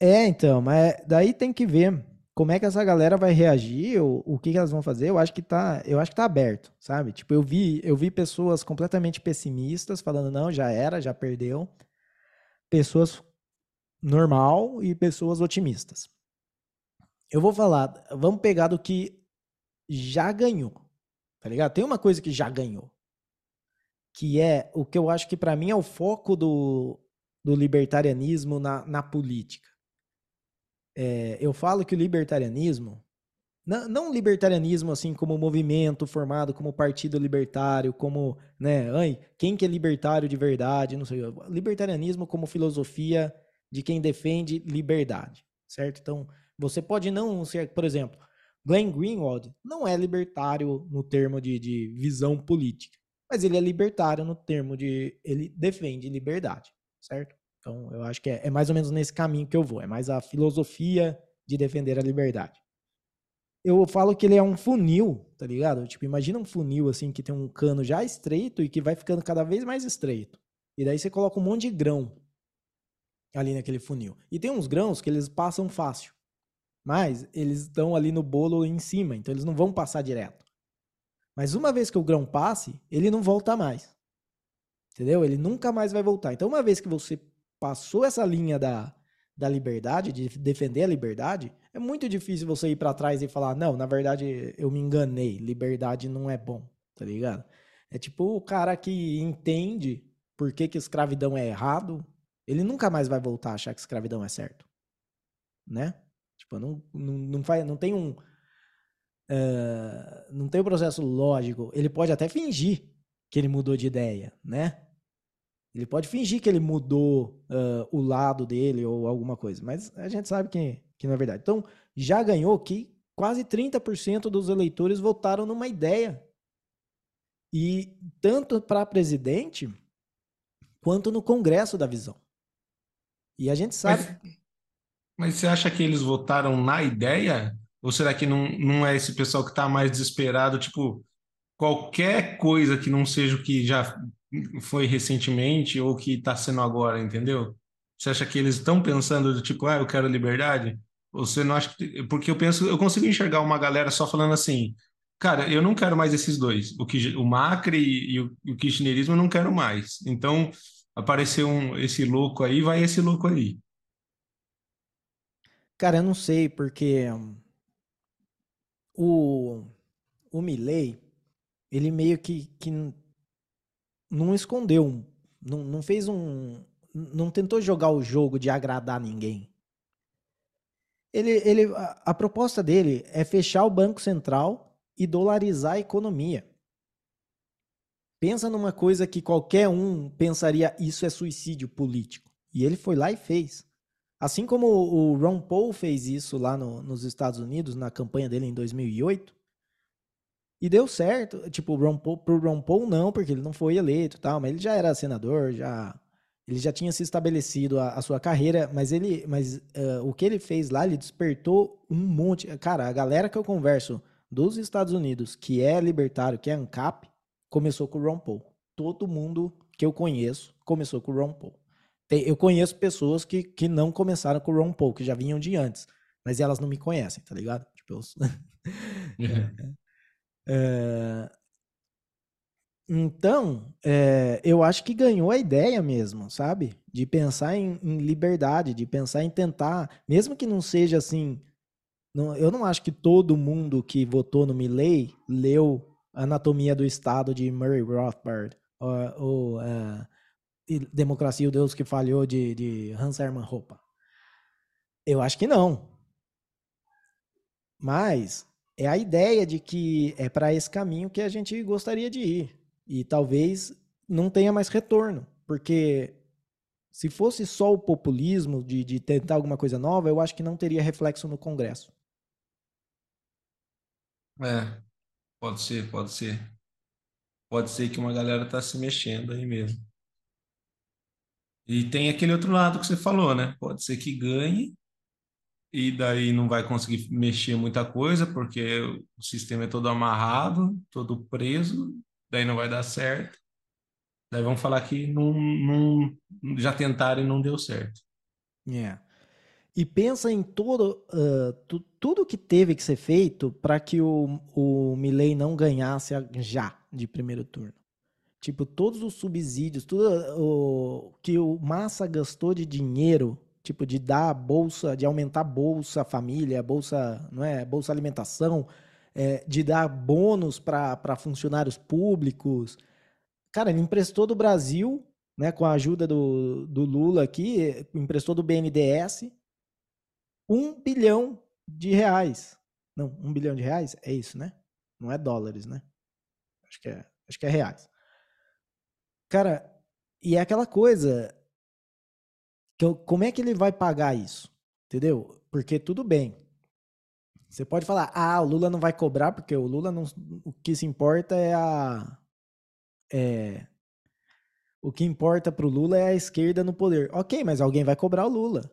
É, 0.00 0.26
então, 0.26 0.62
mas 0.62 0.94
daí 1.06 1.34
tem 1.34 1.52
que 1.52 1.66
ver 1.66 2.04
como 2.34 2.52
é 2.52 2.58
que 2.58 2.64
essa 2.64 2.82
galera 2.82 3.18
vai 3.18 3.32
reagir, 3.32 4.00
o, 4.02 4.22
o 4.24 4.38
que, 4.38 4.52
que 4.52 4.56
elas 4.56 4.70
vão 4.70 4.80
fazer. 4.82 5.10
Eu 5.10 5.18
acho 5.18 5.32
que 5.34 5.42
tá, 5.42 5.82
eu 5.84 6.00
acho 6.00 6.10
que 6.10 6.16
tá 6.16 6.24
aberto, 6.24 6.72
sabe? 6.80 7.12
Tipo, 7.12 7.34
eu 7.34 7.42
vi, 7.42 7.82
eu 7.84 7.94
vi 7.94 8.10
pessoas 8.10 8.62
completamente 8.62 9.20
pessimistas 9.20 10.00
falando 10.00 10.30
não, 10.30 10.50
já 10.50 10.70
era, 10.70 11.02
já 11.02 11.12
perdeu. 11.12 11.68
Pessoas 12.70 13.22
normal 14.02 14.82
e 14.82 14.94
pessoas 14.94 15.42
otimistas. 15.42 16.08
Eu 17.30 17.42
vou 17.42 17.52
falar, 17.52 18.02
vamos 18.10 18.40
pegar 18.40 18.68
do 18.68 18.78
que 18.78 19.22
já 19.88 20.32
ganhou. 20.32 20.72
Tá 21.40 21.48
ligado? 21.48 21.72
Tem 21.72 21.84
uma 21.84 21.98
coisa 21.98 22.22
que 22.22 22.30
já 22.30 22.48
ganhou. 22.48 22.90
Que 24.14 24.40
é 24.40 24.70
o 24.74 24.84
que 24.84 24.96
eu 24.96 25.10
acho 25.10 25.28
que 25.28 25.36
para 25.36 25.54
mim 25.54 25.70
é 25.70 25.74
o 25.74 25.82
foco 25.82 26.34
do, 26.34 26.98
do 27.44 27.54
libertarianismo 27.54 28.58
na, 28.60 28.84
na 28.86 29.02
política. 29.02 29.68
É, 30.96 31.38
eu 31.40 31.52
falo 31.52 31.84
que 31.84 31.94
o 31.94 31.98
libertarianismo, 31.98 33.02
não, 33.66 34.12
libertarianismo 34.12 34.90
assim 34.90 35.14
como 35.14 35.38
movimento 35.38 36.06
formado 36.06 36.52
como 36.52 36.72
partido 36.72 37.18
libertário, 37.18 37.92
como, 37.92 38.36
né, 38.58 38.90
ai, 38.90 39.18
quem 39.38 39.56
que 39.56 39.64
é 39.64 39.68
libertário 39.68 40.28
de 40.28 40.36
verdade, 40.36 40.96
não 40.96 41.04
sei, 41.04 41.20
libertarianismo 41.48 42.26
como 42.26 42.46
filosofia 42.46 43.32
de 43.70 43.82
quem 43.82 44.00
defende 44.00 44.58
liberdade, 44.66 45.44
certo? 45.68 46.00
Então, 46.00 46.26
você 46.58 46.82
pode 46.82 47.10
não 47.10 47.44
ser, 47.44 47.72
por 47.72 47.84
exemplo, 47.84 48.18
Glenn 48.64 48.90
Greenwald 48.90 49.50
não 49.64 49.86
é 49.86 49.96
libertário 49.96 50.86
no 50.90 51.02
termo 51.02 51.40
de, 51.40 51.58
de 51.58 51.88
visão 51.96 52.36
política, 52.36 52.98
mas 53.30 53.44
ele 53.44 53.56
é 53.56 53.60
libertário 53.60 54.24
no 54.24 54.34
termo 54.34 54.76
de 54.76 55.18
ele 55.24 55.48
defende 55.56 56.08
liberdade, 56.10 56.70
certo? 57.00 57.34
Então, 57.58 57.90
eu 57.92 58.02
acho 58.02 58.20
que 58.22 58.30
é, 58.30 58.46
é 58.46 58.50
mais 58.50 58.68
ou 58.68 58.74
menos 58.74 58.90
nesse 58.90 59.12
caminho 59.12 59.46
que 59.46 59.56
eu 59.56 59.62
vou, 59.62 59.80
é 59.80 59.86
mais 59.86 60.08
a 60.08 60.20
filosofia 60.20 61.18
de 61.46 61.56
defender 61.56 61.98
a 61.98 62.02
liberdade. 62.02 62.58
Eu 63.62 63.86
falo 63.86 64.16
que 64.16 64.24
ele 64.24 64.36
é 64.36 64.42
um 64.42 64.56
funil, 64.56 65.26
tá 65.36 65.46
ligado? 65.46 65.86
Tipo, 65.86 66.06
imagina 66.06 66.38
um 66.38 66.44
funil 66.44 66.88
assim 66.88 67.12
que 67.12 67.22
tem 67.22 67.34
um 67.34 67.46
cano 67.46 67.84
já 67.84 68.02
estreito 68.02 68.62
e 68.62 68.68
que 68.68 68.80
vai 68.80 68.96
ficando 68.96 69.22
cada 69.22 69.44
vez 69.44 69.64
mais 69.64 69.84
estreito. 69.84 70.40
E 70.78 70.84
daí 70.84 70.98
você 70.98 71.10
coloca 71.10 71.38
um 71.38 71.42
monte 71.42 71.62
de 71.62 71.70
grão 71.70 72.16
ali 73.34 73.52
naquele 73.52 73.78
funil. 73.78 74.16
E 74.30 74.38
tem 74.38 74.50
uns 74.50 74.66
grãos 74.66 75.02
que 75.02 75.10
eles 75.10 75.28
passam 75.28 75.68
fácil. 75.68 76.14
Mas 76.82 77.28
eles 77.34 77.62
estão 77.62 77.94
ali 77.94 78.10
no 78.10 78.22
bolo 78.22 78.64
em 78.64 78.78
cima, 78.78 79.14
então 79.14 79.32
eles 79.32 79.44
não 79.44 79.54
vão 79.54 79.70
passar 79.70 80.00
direto. 80.00 80.44
Mas 81.36 81.54
uma 81.54 81.72
vez 81.72 81.90
que 81.90 81.98
o 81.98 82.02
grão 82.02 82.24
passe, 82.24 82.80
ele 82.90 83.10
não 83.10 83.22
volta 83.22 83.56
mais. 83.56 83.94
Entendeu? 84.92 85.24
Ele 85.24 85.36
nunca 85.36 85.72
mais 85.72 85.92
vai 85.92 86.02
voltar. 86.02 86.32
Então, 86.32 86.48
uma 86.48 86.62
vez 86.62 86.80
que 86.80 86.88
você 86.88 87.18
passou 87.58 88.04
essa 88.04 88.24
linha 88.24 88.58
da, 88.58 88.94
da 89.36 89.48
liberdade, 89.48 90.12
de 90.12 90.28
defender 90.38 90.84
a 90.84 90.88
liberdade, 90.88 91.52
é 91.72 91.78
muito 91.78 92.08
difícil 92.08 92.46
você 92.46 92.68
ir 92.68 92.76
para 92.76 92.94
trás 92.94 93.22
e 93.22 93.28
falar: 93.28 93.54
não, 93.54 93.76
na 93.76 93.86
verdade 93.86 94.54
eu 94.58 94.70
me 94.70 94.80
enganei, 94.80 95.38
liberdade 95.38 96.08
não 96.08 96.28
é 96.28 96.36
bom, 96.36 96.68
tá 96.96 97.04
ligado? 97.04 97.44
É 97.90 97.98
tipo 97.98 98.36
o 98.36 98.40
cara 98.40 98.76
que 98.76 99.20
entende 99.20 100.04
por 100.36 100.52
que, 100.52 100.68
que 100.68 100.78
escravidão 100.78 101.36
é 101.36 101.46
errado, 101.46 102.04
ele 102.46 102.64
nunca 102.64 102.90
mais 102.90 103.08
vai 103.08 103.20
voltar 103.20 103.50
a 103.50 103.54
achar 103.54 103.74
que 103.74 103.80
escravidão 103.80 104.24
é 104.24 104.28
certo. 104.28 104.64
Né? 105.66 105.94
Tipo, 106.36 106.58
não, 106.58 106.82
não, 106.92 107.14
não, 107.14 107.44
faz, 107.44 107.64
não 107.64 107.76
tem 107.76 107.94
um. 107.94 108.10
Uh, 109.30 110.32
não 110.32 110.48
tem 110.48 110.60
um 110.60 110.64
processo 110.64 111.02
lógico. 111.02 111.70
Ele 111.74 111.88
pode 111.88 112.10
até 112.10 112.28
fingir 112.28 112.89
que 113.30 113.38
ele 113.38 113.48
mudou 113.48 113.76
de 113.76 113.86
ideia, 113.86 114.32
né? 114.44 114.86
Ele 115.74 115.86
pode 115.86 116.08
fingir 116.08 116.40
que 116.42 116.48
ele 116.48 116.58
mudou 116.58 117.40
uh, 117.48 117.96
o 117.96 118.00
lado 118.00 118.44
dele 118.44 118.84
ou 118.84 119.06
alguma 119.06 119.36
coisa, 119.36 119.62
mas 119.64 119.96
a 119.96 120.08
gente 120.08 120.28
sabe 120.28 120.48
que, 120.48 120.82
que 120.98 121.06
não 121.06 121.14
é 121.14 121.16
verdade. 121.16 121.42
Então, 121.42 121.64
já 121.96 122.22
ganhou 122.22 122.58
que 122.58 122.92
quase 123.14 123.44
30% 123.44 124.22
dos 124.22 124.48
eleitores 124.48 124.98
votaram 124.98 125.46
numa 125.46 125.68
ideia. 125.68 126.20
E 127.52 127.96
tanto 128.20 128.60
para 128.60 128.84
presidente 128.84 129.72
quanto 130.80 131.12
no 131.12 131.22
Congresso 131.22 131.78
da 131.78 131.86
Visão. 131.86 132.20
E 133.38 133.48
a 133.48 133.54
gente 133.54 133.74
sabe. 133.74 134.02
Mas, 134.22 134.38
mas 135.18 135.34
você 135.34 135.46
acha 135.46 135.70
que 135.70 135.82
eles 135.82 136.02
votaram 136.02 136.56
na 136.62 136.82
ideia? 136.82 137.56
Ou 137.82 137.92
será 137.92 138.12
que 138.12 138.26
não, 138.26 138.48
não 138.58 138.86
é 138.86 138.96
esse 138.96 139.14
pessoal 139.14 139.44
que 139.44 139.50
está 139.50 139.68
mais 139.68 139.90
desesperado? 139.90 140.58
Tipo, 140.58 141.04
qualquer 141.60 142.38
coisa 142.38 142.78
que 142.78 142.88
não 142.88 143.04
seja 143.04 143.36
o 143.36 143.42
que 143.42 143.66
já 143.66 143.94
foi 144.62 144.86
recentemente 144.86 145.78
ou 145.78 145.94
que 145.94 146.14
está 146.14 146.34
sendo 146.34 146.62
agora, 146.62 146.98
entendeu? 146.98 147.54
Você 147.98 148.08
acha 148.08 148.24
que 148.24 148.38
eles 148.38 148.54
estão 148.54 148.82
pensando 148.82 149.34
do 149.34 149.42
tipo, 149.42 149.66
ah, 149.66 149.76
eu 149.76 149.86
quero 149.86 150.08
liberdade? 150.08 150.80
Você 151.12 151.44
não 151.44 151.54
acha 151.54 151.68
que. 151.76 152.02
Porque 152.04 152.30
eu 152.30 152.36
penso, 152.36 152.66
eu 152.66 152.78
consigo 152.78 153.04
enxergar 153.04 153.42
uma 153.42 153.58
galera 153.58 153.90
só 153.90 154.06
falando 154.06 154.32
assim, 154.32 154.74
cara, 155.18 155.52
eu 155.52 155.60
não 155.60 155.74
quero 155.74 155.94
mais 155.94 156.14
esses 156.14 156.38
dois. 156.38 156.74
O, 156.80 156.86
que, 156.86 157.14
o 157.14 157.26
Macri 157.26 158.10
e 158.10 158.18
o, 158.20 158.34
o 158.48 158.56
kirchnerismo 158.56 159.12
eu 159.12 159.18
não 159.18 159.28
quero 159.28 159.52
mais. 159.52 159.98
Então, 160.06 160.50
apareceu 160.96 161.46
um, 161.46 161.76
esse 161.76 162.06
louco 162.06 162.42
aí, 162.42 162.62
vai 162.62 162.82
esse 162.82 163.02
louco 163.02 163.28
aí. 163.28 163.58
Cara, 165.76 165.98
eu 165.98 166.02
não 166.02 166.14
sei, 166.14 166.48
porque 166.48 167.04
o, 168.94 169.62
o 170.32 170.40
Milley, 170.40 170.98
ele 171.70 171.90
meio 171.90 172.18
que, 172.18 172.46
que 172.58 172.70
não 174.10 174.34
escondeu, 174.34 175.04
não, 175.40 175.64
não 175.64 175.82
fez 175.82 176.08
um. 176.08 176.62
Não 176.92 177.30
tentou 177.30 177.60
jogar 177.60 177.90
o 177.90 178.02
jogo 178.02 178.38
de 178.38 178.50
agradar 178.50 179.00
ninguém. 179.00 179.48
Ele, 181.12 181.30
ele, 181.44 181.64
a, 181.74 182.02
a 182.06 182.14
proposta 182.14 182.62
dele 182.62 183.04
é 183.12 183.24
fechar 183.24 183.64
o 183.64 183.70
Banco 183.70 184.00
Central 184.00 184.76
e 184.98 185.06
dolarizar 185.06 185.74
a 185.74 185.78
economia. 185.78 186.44
Pensa 188.18 188.50
numa 188.50 188.72
coisa 188.72 189.06
que 189.06 189.22
qualquer 189.22 189.68
um 189.68 190.10
pensaria 190.10 190.76
isso 190.78 191.06
é 191.06 191.10
suicídio 191.10 191.68
político. 191.68 192.30
E 192.52 192.64
ele 192.64 192.76
foi 192.76 192.96
lá 192.96 193.10
e 193.10 193.16
fez. 193.16 193.64
Assim 194.18 194.44
como 194.44 194.66
o 194.66 195.16
Ron 195.16 195.40
Paul 195.40 195.72
fez 195.72 196.06
isso 196.06 196.36
lá 196.36 196.56
no, 196.56 196.82
nos 196.82 197.04
Estados 197.04 197.40
Unidos, 197.40 197.74
na 197.74 197.90
campanha 197.90 198.28
dele 198.28 198.46
em 198.46 198.52
2008. 198.52 199.34
E 200.60 200.68
deu 200.68 200.86
certo. 200.86 201.48
Tipo, 201.50 201.72
o 201.72 201.76
Ron 201.76 201.96
Paul, 201.96 202.18
pro 202.18 202.38
Ron 202.38 202.60
Paul 202.60 202.86
não, 202.86 203.10
porque 203.10 203.32
ele 203.32 203.42
não 203.42 203.52
foi 203.52 203.76
eleito 203.76 204.16
e 204.16 204.20
tal, 204.20 204.40
mas 204.40 204.50
ele 204.50 204.60
já 204.60 204.74
era 204.74 204.94
senador, 204.94 205.52
já 205.52 205.98
ele 206.50 206.58
já 206.58 206.72
tinha 206.72 206.90
se 206.90 207.02
estabelecido 207.04 207.78
a, 207.78 207.90
a 207.90 208.02
sua 208.02 208.18
carreira, 208.18 208.68
mas 208.74 208.90
ele, 208.90 209.24
mas 209.28 209.56
uh, 209.56 210.04
o 210.04 210.12
que 210.12 210.24
ele 210.24 210.40
fez 210.40 210.68
lá, 210.68 210.84
ele 210.84 210.96
despertou 210.96 211.80
um 211.88 211.96
monte. 211.96 212.46
Cara, 212.58 212.88
a 212.88 212.92
galera 212.92 213.28
que 213.28 213.38
eu 213.38 213.44
converso 213.44 214.02
dos 214.28 214.56
Estados 214.56 214.92
Unidos, 214.92 215.36
que 215.36 215.62
é 215.62 215.80
libertário, 215.80 216.38
que 216.38 216.50
é 216.50 216.54
ANCAP, 216.54 217.08
começou 217.48 217.86
com 217.86 218.00
o 218.00 218.02
Ron 218.02 218.18
Paul. 218.18 218.44
Todo 218.74 219.06
mundo 219.06 219.52
que 219.78 219.86
eu 219.86 219.92
conheço 219.92 220.52
começou 220.64 221.00
com 221.00 221.12
o 221.12 221.14
Ron 221.14 221.32
Paul. 221.32 221.54
Tem, 222.08 222.22
eu 222.22 222.36
conheço 222.36 222.74
pessoas 222.74 223.24
que, 223.24 223.44
que 223.44 223.68
não 223.68 223.92
começaram 223.92 224.40
com 224.40 224.50
o 224.50 224.56
Ron 224.56 224.72
Paul, 224.72 224.92
que 224.92 225.04
já 225.04 225.14
vinham 225.14 225.38
de 225.38 225.54
antes, 225.54 225.86
mas 226.26 226.40
elas 226.40 226.58
não 226.58 226.66
me 226.66 226.76
conhecem, 226.76 227.22
tá 227.22 227.34
ligado? 227.34 227.64
Tipo, 227.76 227.94
eu... 227.94 228.00
é, 229.24 229.72
é... 230.48 231.30
Então, 232.92 233.72
é, 233.84 234.40
eu 234.42 234.64
acho 234.64 234.82
que 234.82 234.92
ganhou 234.92 235.30
a 235.30 235.38
ideia 235.38 235.80
mesmo, 235.80 236.28
sabe? 236.28 236.74
De 236.92 237.06
pensar 237.06 237.56
em, 237.56 237.78
em, 237.84 237.98
liberdade, 237.98 238.74
de 238.74 238.84
pensar 238.84 239.22
em 239.22 239.30
tentar, 239.30 239.88
mesmo 240.08 240.34
que 240.34 240.44
não 240.44 240.60
seja 240.60 240.98
assim. 240.98 241.40
Não, 242.12 242.34
eu 242.36 242.50
não 242.50 242.64
acho 242.64 242.82
que 242.82 242.90
todo 242.90 243.36
mundo 243.36 243.80
que 243.80 244.04
votou 244.04 244.44
no 244.44 244.52
Milley 244.52 245.14
leu 245.28 245.86
Anatomia 246.12 246.74
do 246.74 246.84
Estado 246.84 247.32
de 247.32 247.52
Murray 247.52 247.80
Rothbard, 247.80 248.56
ou, 248.80 248.90
ou 249.18 249.58
uh, 249.60 250.06
Democracia 250.92 251.48
o 251.48 251.52
Deus 251.52 251.74
que 251.74 251.84
Falhou 251.84 252.26
de, 252.26 252.54
de 252.56 252.92
Hans 252.98 253.20
Hermann 253.20 253.46
Hoppe. 253.48 253.74
Eu 255.06 255.20
acho 255.20 255.38
que 255.38 255.46
não. 255.46 255.88
Mas 257.78 258.46
é 258.82 258.86
a 258.86 258.96
ideia 258.96 259.46
de 259.46 259.58
que 259.58 260.14
é 260.18 260.28
para 260.28 260.52
esse 260.54 260.70
caminho 260.70 261.10
que 261.10 261.20
a 261.20 261.28
gente 261.28 261.62
gostaria 261.62 262.10
de 262.10 262.20
ir. 262.20 262.58
E 262.86 263.04
talvez 263.04 263.72
não 264.08 264.30
tenha 264.30 264.52
mais 264.52 264.68
retorno, 264.68 265.26
porque 265.46 266.14
se 266.90 267.08
fosse 267.08 267.46
só 267.46 267.72
o 267.72 267.78
populismo 267.78 268.62
de, 268.64 268.82
de 268.84 268.98
tentar 268.98 269.36
alguma 269.36 269.56
coisa 269.56 269.78
nova, 269.78 270.08
eu 270.08 270.20
acho 270.20 270.34
que 270.34 270.42
não 270.42 270.56
teria 270.56 270.82
reflexo 270.82 271.28
no 271.28 271.38
Congresso. 271.38 271.92
É, 274.42 274.80
Pode 275.40 275.62
ser, 275.62 275.90
pode 275.90 276.12
ser. 276.12 276.38
Pode 277.48 277.70
ser 277.70 277.88
que 277.88 277.98
uma 277.98 278.12
galera 278.12 278.46
tá 278.46 278.60
se 278.60 278.78
mexendo 278.78 279.32
aí 279.32 279.46
mesmo. 279.46 279.82
E 281.66 281.88
tem 281.88 282.10
aquele 282.10 282.32
outro 282.32 282.52
lado 282.52 282.78
que 282.78 282.86
você 282.86 282.96
falou, 282.96 283.34
né? 283.34 283.56
Pode 283.58 283.82
ser 283.82 283.96
que 283.96 284.14
ganhe, 284.14 284.74
e 285.72 285.92
daí 285.92 286.32
não 286.32 286.48
vai 286.48 286.66
conseguir 286.66 287.08
mexer 287.10 287.56
muita 287.56 287.84
coisa, 287.84 288.26
porque 288.26 288.80
o 289.16 289.22
sistema 289.22 289.64
é 289.64 289.68
todo 289.68 289.88
amarrado, 289.88 290.76
todo 290.90 291.24
preso, 291.24 291.94
daí 292.30 292.44
não 292.44 292.56
vai 292.56 292.68
dar 292.68 292.82
certo. 292.82 293.38
Daí 294.32 294.42
vão 294.42 294.56
falar 294.56 294.80
que 294.82 295.06
não, 295.06 295.32
não, 295.32 296.16
já 296.56 296.72
tentaram 296.72 297.22
e 297.22 297.26
não 297.26 297.40
deu 297.40 297.58
certo. 297.58 298.00
É. 298.68 298.98
E 299.74 299.84
pensa 299.84 300.30
em 300.30 300.42
todo, 300.42 301.04
uh, 301.12 301.52
tu, 301.66 301.80
tudo 301.98 302.26
que 302.26 302.36
teve 302.36 302.74
que 302.74 302.82
ser 302.82 302.96
feito 302.96 303.52
para 303.52 303.78
que 303.78 304.00
o, 304.00 304.40
o 304.54 304.96
Milley 304.96 305.34
não 305.34 305.56
ganhasse 305.56 306.14
já 306.38 306.76
de 306.92 307.06
primeiro 307.06 307.44
turno. 307.44 307.72
Tipo, 308.40 308.64
todos 308.64 309.02
os 309.02 309.14
subsídios, 309.14 309.84
tudo 309.84 310.08
o 310.36 311.12
que 311.22 311.38
o 311.38 311.58
Massa 311.58 312.06
gastou 312.06 312.54
de 312.54 312.64
dinheiro, 312.64 313.38
tipo, 313.62 313.84
de 313.84 313.98
dar 313.98 314.32
bolsa, 314.34 314.96
de 314.96 315.04
aumentar 315.04 315.44
bolsa 315.44 316.04
família, 316.04 316.62
bolsa, 316.62 317.28
não 317.30 317.44
é, 317.44 317.64
bolsa 317.64 317.92
alimentação, 317.92 318.66
é, 319.14 319.44
de 319.46 319.62
dar 319.62 319.88
bônus 319.88 320.58
para 320.58 321.16
funcionários 321.16 321.76
públicos. 321.76 322.78
Cara, 323.52 323.70
ele 323.70 323.80
emprestou 323.80 324.26
do 324.26 324.34
Brasil, 324.34 325.04
né, 325.36 325.52
com 325.52 325.64
a 325.64 325.72
ajuda 325.72 326.06
do, 326.06 326.66
do 326.66 326.84
Lula 326.84 327.24
aqui, 327.24 327.86
emprestou 327.94 328.34
do 328.34 328.42
BNDES, 328.42 329.30
um 330.48 330.74
bilhão 330.80 331.42
de 331.66 331.90
reais. 331.90 332.58
Não, 332.96 333.06
um 333.22 333.32
bilhão 333.32 333.54
de 333.54 333.62
reais? 333.62 333.96
É 334.02 334.12
isso, 334.12 334.36
né? 334.36 334.52
Não 334.98 335.10
é 335.10 335.16
dólares, 335.16 335.64
né? 335.66 335.82
Acho 336.68 336.80
que 336.80 336.88
é, 336.88 337.06
acho 337.28 337.38
que 337.38 337.46
é 337.46 337.48
reais. 337.48 337.88
Cara, 339.28 339.64
e 340.22 340.36
é 340.36 340.40
aquela 340.40 340.66
coisa. 340.66 341.34
Como 343.06 343.24
é 343.24 343.32
que 343.32 343.40
ele 343.40 343.54
vai 343.54 343.72
pagar 343.72 344.14
isso? 344.14 344.50
Entendeu? 344.86 345.40
Porque 345.50 345.78
tudo 345.78 346.02
bem. 346.02 346.36
Você 347.48 347.64
pode 347.64 347.84
falar, 347.84 348.12
ah, 348.14 348.40
o 348.40 348.44
Lula 348.44 348.70
não 348.70 348.78
vai 348.78 348.92
cobrar, 348.92 349.32
porque 349.32 349.56
o 349.56 349.66
Lula 349.66 349.90
não. 349.90 350.04
O 350.44 350.52
que 350.52 350.74
se 350.74 350.86
importa 350.86 351.34
é 351.34 351.52
a. 351.54 352.18
É, 353.12 353.66
o 354.82 354.90
que 354.90 355.04
importa 355.04 355.52
pro 355.52 355.68
Lula 355.68 355.98
é 355.98 356.04
a 356.08 356.14
esquerda 356.14 356.64
no 356.64 356.72
poder. 356.72 357.10
Ok, 357.12 357.44
mas 357.44 357.60
alguém 357.60 357.84
vai 357.84 357.96
cobrar 357.96 358.26
o 358.26 358.30
Lula. 358.30 358.70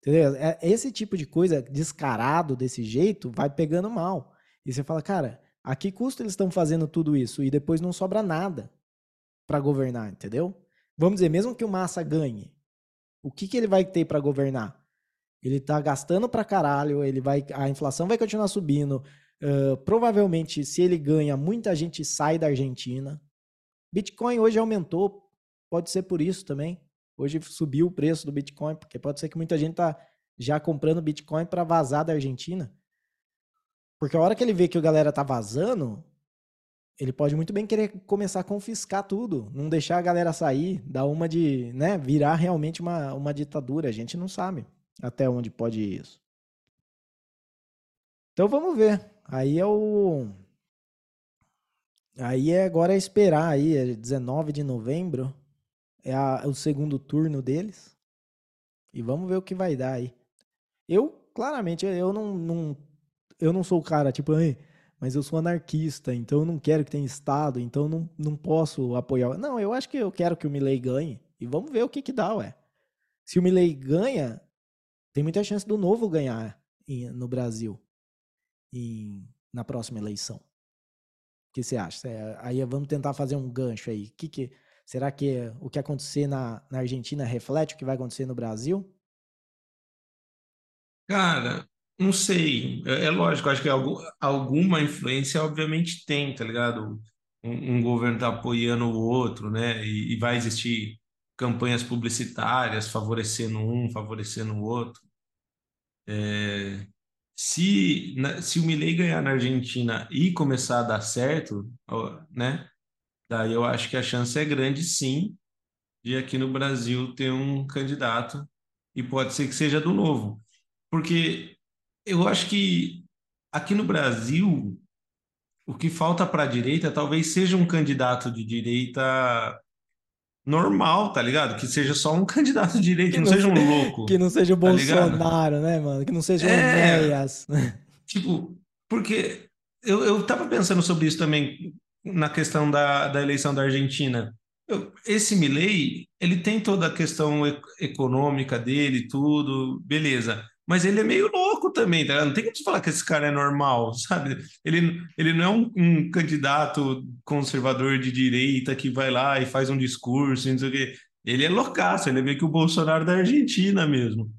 Entendeu? 0.00 0.34
É, 0.36 0.58
esse 0.62 0.90
tipo 0.90 1.16
de 1.16 1.26
coisa 1.26 1.62
descarado 1.62 2.56
desse 2.56 2.82
jeito 2.82 3.30
vai 3.30 3.48
pegando 3.50 3.90
mal. 3.90 4.32
E 4.64 4.72
você 4.72 4.82
fala, 4.82 5.02
cara, 5.02 5.40
a 5.62 5.76
que 5.76 5.92
custo 5.92 6.22
eles 6.22 6.32
estão 6.32 6.50
fazendo 6.50 6.88
tudo 6.88 7.16
isso? 7.16 7.44
E 7.44 7.50
depois 7.50 7.80
não 7.80 7.92
sobra 7.92 8.22
nada 8.22 8.72
para 9.46 9.60
governar, 9.60 10.10
entendeu? 10.10 10.54
Vamos 10.96 11.16
dizer, 11.16 11.28
mesmo 11.28 11.54
que 11.54 11.64
o 11.64 11.68
Massa 11.68 12.02
ganhe, 12.02 12.52
o 13.22 13.30
que, 13.30 13.46
que 13.46 13.56
ele 13.56 13.66
vai 13.66 13.84
ter 13.84 14.04
para 14.04 14.20
governar? 14.20 14.80
Ele 15.42 15.58
tá 15.58 15.80
gastando 15.80 16.28
pra 16.28 16.44
caralho, 16.44 17.02
ele 17.02 17.20
vai, 17.20 17.44
a 17.54 17.68
inflação 17.68 18.06
vai 18.06 18.18
continuar 18.18 18.48
subindo. 18.48 19.02
Uh, 19.42 19.76
provavelmente, 19.78 20.64
se 20.64 20.82
ele 20.82 20.98
ganha, 20.98 21.36
muita 21.36 21.74
gente 21.74 22.04
sai 22.04 22.38
da 22.38 22.48
Argentina. 22.48 23.20
Bitcoin 23.92 24.38
hoje 24.38 24.58
aumentou, 24.58 25.30
pode 25.70 25.90
ser 25.90 26.02
por 26.02 26.20
isso 26.20 26.44
também. 26.44 26.80
Hoje 27.16 27.40
subiu 27.42 27.86
o 27.86 27.90
preço 27.90 28.26
do 28.26 28.32
Bitcoin, 28.32 28.76
porque 28.76 28.98
pode 28.98 29.20
ser 29.20 29.28
que 29.28 29.36
muita 29.36 29.56
gente 29.58 29.74
tá 29.74 29.98
já 30.38 30.58
comprando 30.60 31.02
Bitcoin 31.02 31.44
para 31.44 31.64
vazar 31.64 32.04
da 32.04 32.12
Argentina. 32.12 32.74
Porque 33.98 34.16
a 34.16 34.20
hora 34.20 34.34
que 34.34 34.42
ele 34.42 34.54
vê 34.54 34.68
que 34.68 34.78
a 34.78 34.80
galera 34.80 35.12
tá 35.12 35.22
vazando, 35.22 36.02
ele 37.00 37.14
pode 37.14 37.34
muito 37.34 37.50
bem 37.50 37.66
querer 37.66 37.88
começar 38.06 38.40
a 38.40 38.44
confiscar 38.44 39.02
tudo, 39.02 39.50
não 39.54 39.70
deixar 39.70 39.96
a 39.96 40.02
galera 40.02 40.34
sair, 40.34 40.82
dar 40.84 41.06
uma 41.06 41.26
de, 41.26 41.72
né, 41.72 41.96
virar 41.96 42.34
realmente 42.34 42.82
uma, 42.82 43.14
uma 43.14 43.32
ditadura. 43.32 43.88
A 43.88 43.92
gente 43.92 44.18
não 44.18 44.28
sabe 44.28 44.66
até 45.02 45.28
onde 45.28 45.50
pode 45.50 45.80
ir 45.80 46.02
isso. 46.02 46.20
Então 48.34 48.46
vamos 48.46 48.76
ver. 48.76 49.00
Aí 49.24 49.58
é 49.58 49.64
o 49.64 50.28
Aí 52.18 52.50
é 52.50 52.64
agora 52.64 52.92
é 52.92 52.98
esperar 52.98 53.48
aí, 53.48 53.74
é 53.74 53.94
19 53.94 54.52
de 54.52 54.62
novembro, 54.62 55.34
é 56.04 56.12
a, 56.12 56.42
o 56.46 56.54
segundo 56.54 56.98
turno 56.98 57.40
deles. 57.40 57.96
E 58.92 59.00
vamos 59.00 59.26
ver 59.26 59.36
o 59.36 59.42
que 59.42 59.54
vai 59.54 59.74
dar 59.74 59.94
aí. 59.94 60.12
Eu, 60.86 61.18
claramente, 61.32 61.86
eu 61.86 62.12
não, 62.12 62.36
não 62.36 62.76
eu 63.38 63.54
não 63.54 63.64
sou 63.64 63.80
o 63.80 63.82
cara, 63.82 64.12
tipo, 64.12 64.32
mas 65.00 65.14
eu 65.14 65.22
sou 65.22 65.38
anarquista, 65.38 66.14
então 66.14 66.40
eu 66.40 66.44
não 66.44 66.58
quero 66.58 66.84
que 66.84 66.90
tenha 66.90 67.06
Estado, 67.06 67.58
então 67.58 67.84
eu 67.84 67.88
não, 67.88 68.10
não 68.18 68.36
posso 68.36 68.94
apoiar. 68.94 69.38
Não, 69.38 69.58
eu 69.58 69.72
acho 69.72 69.88
que 69.88 69.96
eu 69.96 70.12
quero 70.12 70.36
que 70.36 70.46
o 70.46 70.50
Milley 70.50 70.78
ganhe. 70.78 71.20
E 71.40 71.46
vamos 71.46 71.72
ver 71.72 71.82
o 71.82 71.88
que 71.88 72.02
que 72.02 72.12
dá, 72.12 72.34
ué. 72.34 72.54
Se 73.24 73.38
o 73.38 73.42
Milley 73.42 73.72
ganha, 73.74 74.40
tem 75.12 75.22
muita 75.22 75.42
chance 75.42 75.66
do 75.66 75.78
novo 75.78 76.08
ganhar 76.08 76.62
em, 76.86 77.10
no 77.10 77.26
Brasil 77.26 77.80
em, 78.72 79.26
na 79.52 79.64
próxima 79.64 79.98
eleição. 79.98 80.36
O 80.36 81.52
que 81.54 81.62
você 81.62 81.76
acha? 81.76 82.08
Aí 82.40 82.62
vamos 82.64 82.86
tentar 82.86 83.14
fazer 83.14 83.36
um 83.36 83.50
gancho 83.50 83.90
aí. 83.90 84.10
Que 84.10 84.28
que, 84.28 84.52
Será 84.90 85.12
que 85.12 85.52
o 85.60 85.70
que 85.70 85.78
acontecer 85.78 86.26
na, 86.26 86.66
na 86.68 86.80
Argentina 86.80 87.24
reflete 87.24 87.76
o 87.76 87.78
que 87.78 87.84
vai 87.84 87.94
acontecer 87.94 88.26
no 88.26 88.34
Brasil? 88.34 88.92
Cara, 91.08 91.68
não 92.00 92.12
sei. 92.12 92.82
É, 92.86 93.06
é 93.06 93.10
lógico, 93.10 93.48
acho 93.48 93.62
que 93.62 93.68
algum, 93.68 93.96
alguma 94.20 94.80
influência 94.80 95.42
obviamente 95.42 96.04
tem, 96.06 96.34
tá 96.34 96.44
ligado? 96.44 97.00
Um, 97.44 97.76
um 97.76 97.82
governo 97.82 98.18
tá 98.18 98.28
apoiando 98.28 98.86
o 98.86 98.98
outro, 98.98 99.50
né? 99.50 99.84
E, 99.84 100.14
e, 100.14 100.18
vai 100.18 100.36
existir 100.36 100.98
campanhas 101.36 101.82
publicitárias 101.82 102.88
favorecendo 102.88 103.58
um, 103.58 103.90
favorecendo 103.90 104.54
o 104.54 104.62
outro. 104.62 105.00
É, 106.06 106.86
se, 107.36 108.14
se 108.42 108.58
o 108.58 108.64
Milei 108.64 108.94
ganhar 108.94 109.22
na 109.22 109.30
Argentina 109.30 110.08
e 110.10 110.32
começar 110.32 110.80
a 110.80 110.82
dar 110.82 111.00
certo, 111.00 111.70
né? 112.30 112.68
Daí 113.28 113.52
eu 113.52 113.64
acho 113.64 113.88
que 113.88 113.96
a 113.96 114.02
chance 114.02 114.38
é 114.38 114.44
grande, 114.44 114.82
sim, 114.82 115.36
de 116.04 116.16
aqui 116.16 116.36
no 116.38 116.52
Brasil 116.52 117.14
ter 117.14 117.30
um 117.32 117.66
candidato 117.66 118.48
e 118.94 119.02
pode 119.02 119.32
ser 119.34 119.46
que 119.46 119.54
seja 119.54 119.80
do 119.80 119.92
novo. 119.92 120.42
Porque 120.90 121.56
eu 122.06 122.26
acho 122.26 122.48
que 122.48 123.04
aqui 123.52 123.74
no 123.74 123.84
Brasil 123.84 124.78
o 125.66 125.74
que 125.74 125.88
falta 125.88 126.26
para 126.26 126.44
a 126.44 126.46
direita 126.46 126.90
talvez 126.90 127.28
seja 127.28 127.56
um 127.56 127.66
candidato 127.66 128.30
de 128.30 128.44
direita 128.44 129.60
normal, 130.44 131.12
tá 131.12 131.22
ligado? 131.22 131.58
Que 131.58 131.66
seja 131.66 131.94
só 131.94 132.14
um 132.14 132.24
candidato 132.26 132.74
de 132.74 132.80
direita, 132.80 133.12
que 133.12 133.20
não, 133.20 133.26
seja 133.26 133.46
um 133.46 133.54
louco. 133.54 134.06
Que 134.06 134.18
não 134.18 134.30
seja 134.30 134.54
o 134.54 134.56
tá 134.56 134.60
Bolsonaro, 134.60 135.56
ligado? 135.56 135.62
né, 135.62 135.80
mano? 135.80 136.04
Que 136.04 136.12
não 136.12 136.22
seja 136.22 136.46
o 136.46 136.50
é, 136.50 137.10
Tipo, 138.06 138.56
porque 138.88 139.48
eu, 139.84 140.04
eu 140.04 140.26
tava 140.26 140.48
pensando 140.48 140.82
sobre 140.82 141.06
isso 141.06 141.18
também 141.18 141.72
na 142.04 142.28
questão 142.28 142.70
da, 142.70 143.08
da 143.08 143.22
eleição 143.22 143.54
da 143.54 143.62
Argentina. 143.62 144.34
esse 145.06 145.36
Milley, 145.36 146.08
ele 146.20 146.38
tem 146.38 146.58
toda 146.58 146.86
a 146.86 146.92
questão 146.92 147.42
econômica 147.78 148.58
dele, 148.58 149.06
tudo, 149.06 149.80
beleza. 149.84 150.44
Mas 150.70 150.84
ele 150.84 151.00
é 151.00 151.02
meio 151.02 151.28
louco 151.32 151.72
também, 151.72 152.06
tá? 152.06 152.24
Não 152.24 152.32
tem 152.32 152.48
te 152.52 152.62
falar 152.62 152.80
que 152.80 152.88
esse 152.88 153.04
cara 153.04 153.26
é 153.26 153.30
normal, 153.32 153.92
sabe? 153.98 154.36
Ele, 154.64 155.02
ele 155.18 155.32
não 155.32 155.44
é 155.44 155.48
um, 155.48 155.72
um, 155.76 156.10
candidato 156.12 157.04
conservador 157.24 157.98
de 157.98 158.12
direita 158.12 158.76
que 158.76 158.88
vai 158.88 159.10
lá 159.10 159.40
e 159.40 159.46
faz 159.46 159.68
um 159.68 159.76
discurso, 159.76 160.48
não 160.48 160.56
sei 160.56 160.68
o 160.68 160.70
quê. 160.70 160.94
Ele 161.24 161.44
é 161.44 161.48
loucaço, 161.48 162.08
ele 162.08 162.20
é 162.20 162.22
meio 162.22 162.38
que 162.38 162.44
o 162.44 162.48
Bolsonaro 162.48 163.04
da 163.04 163.16
Argentina 163.16 163.84
mesmo. 163.84 164.32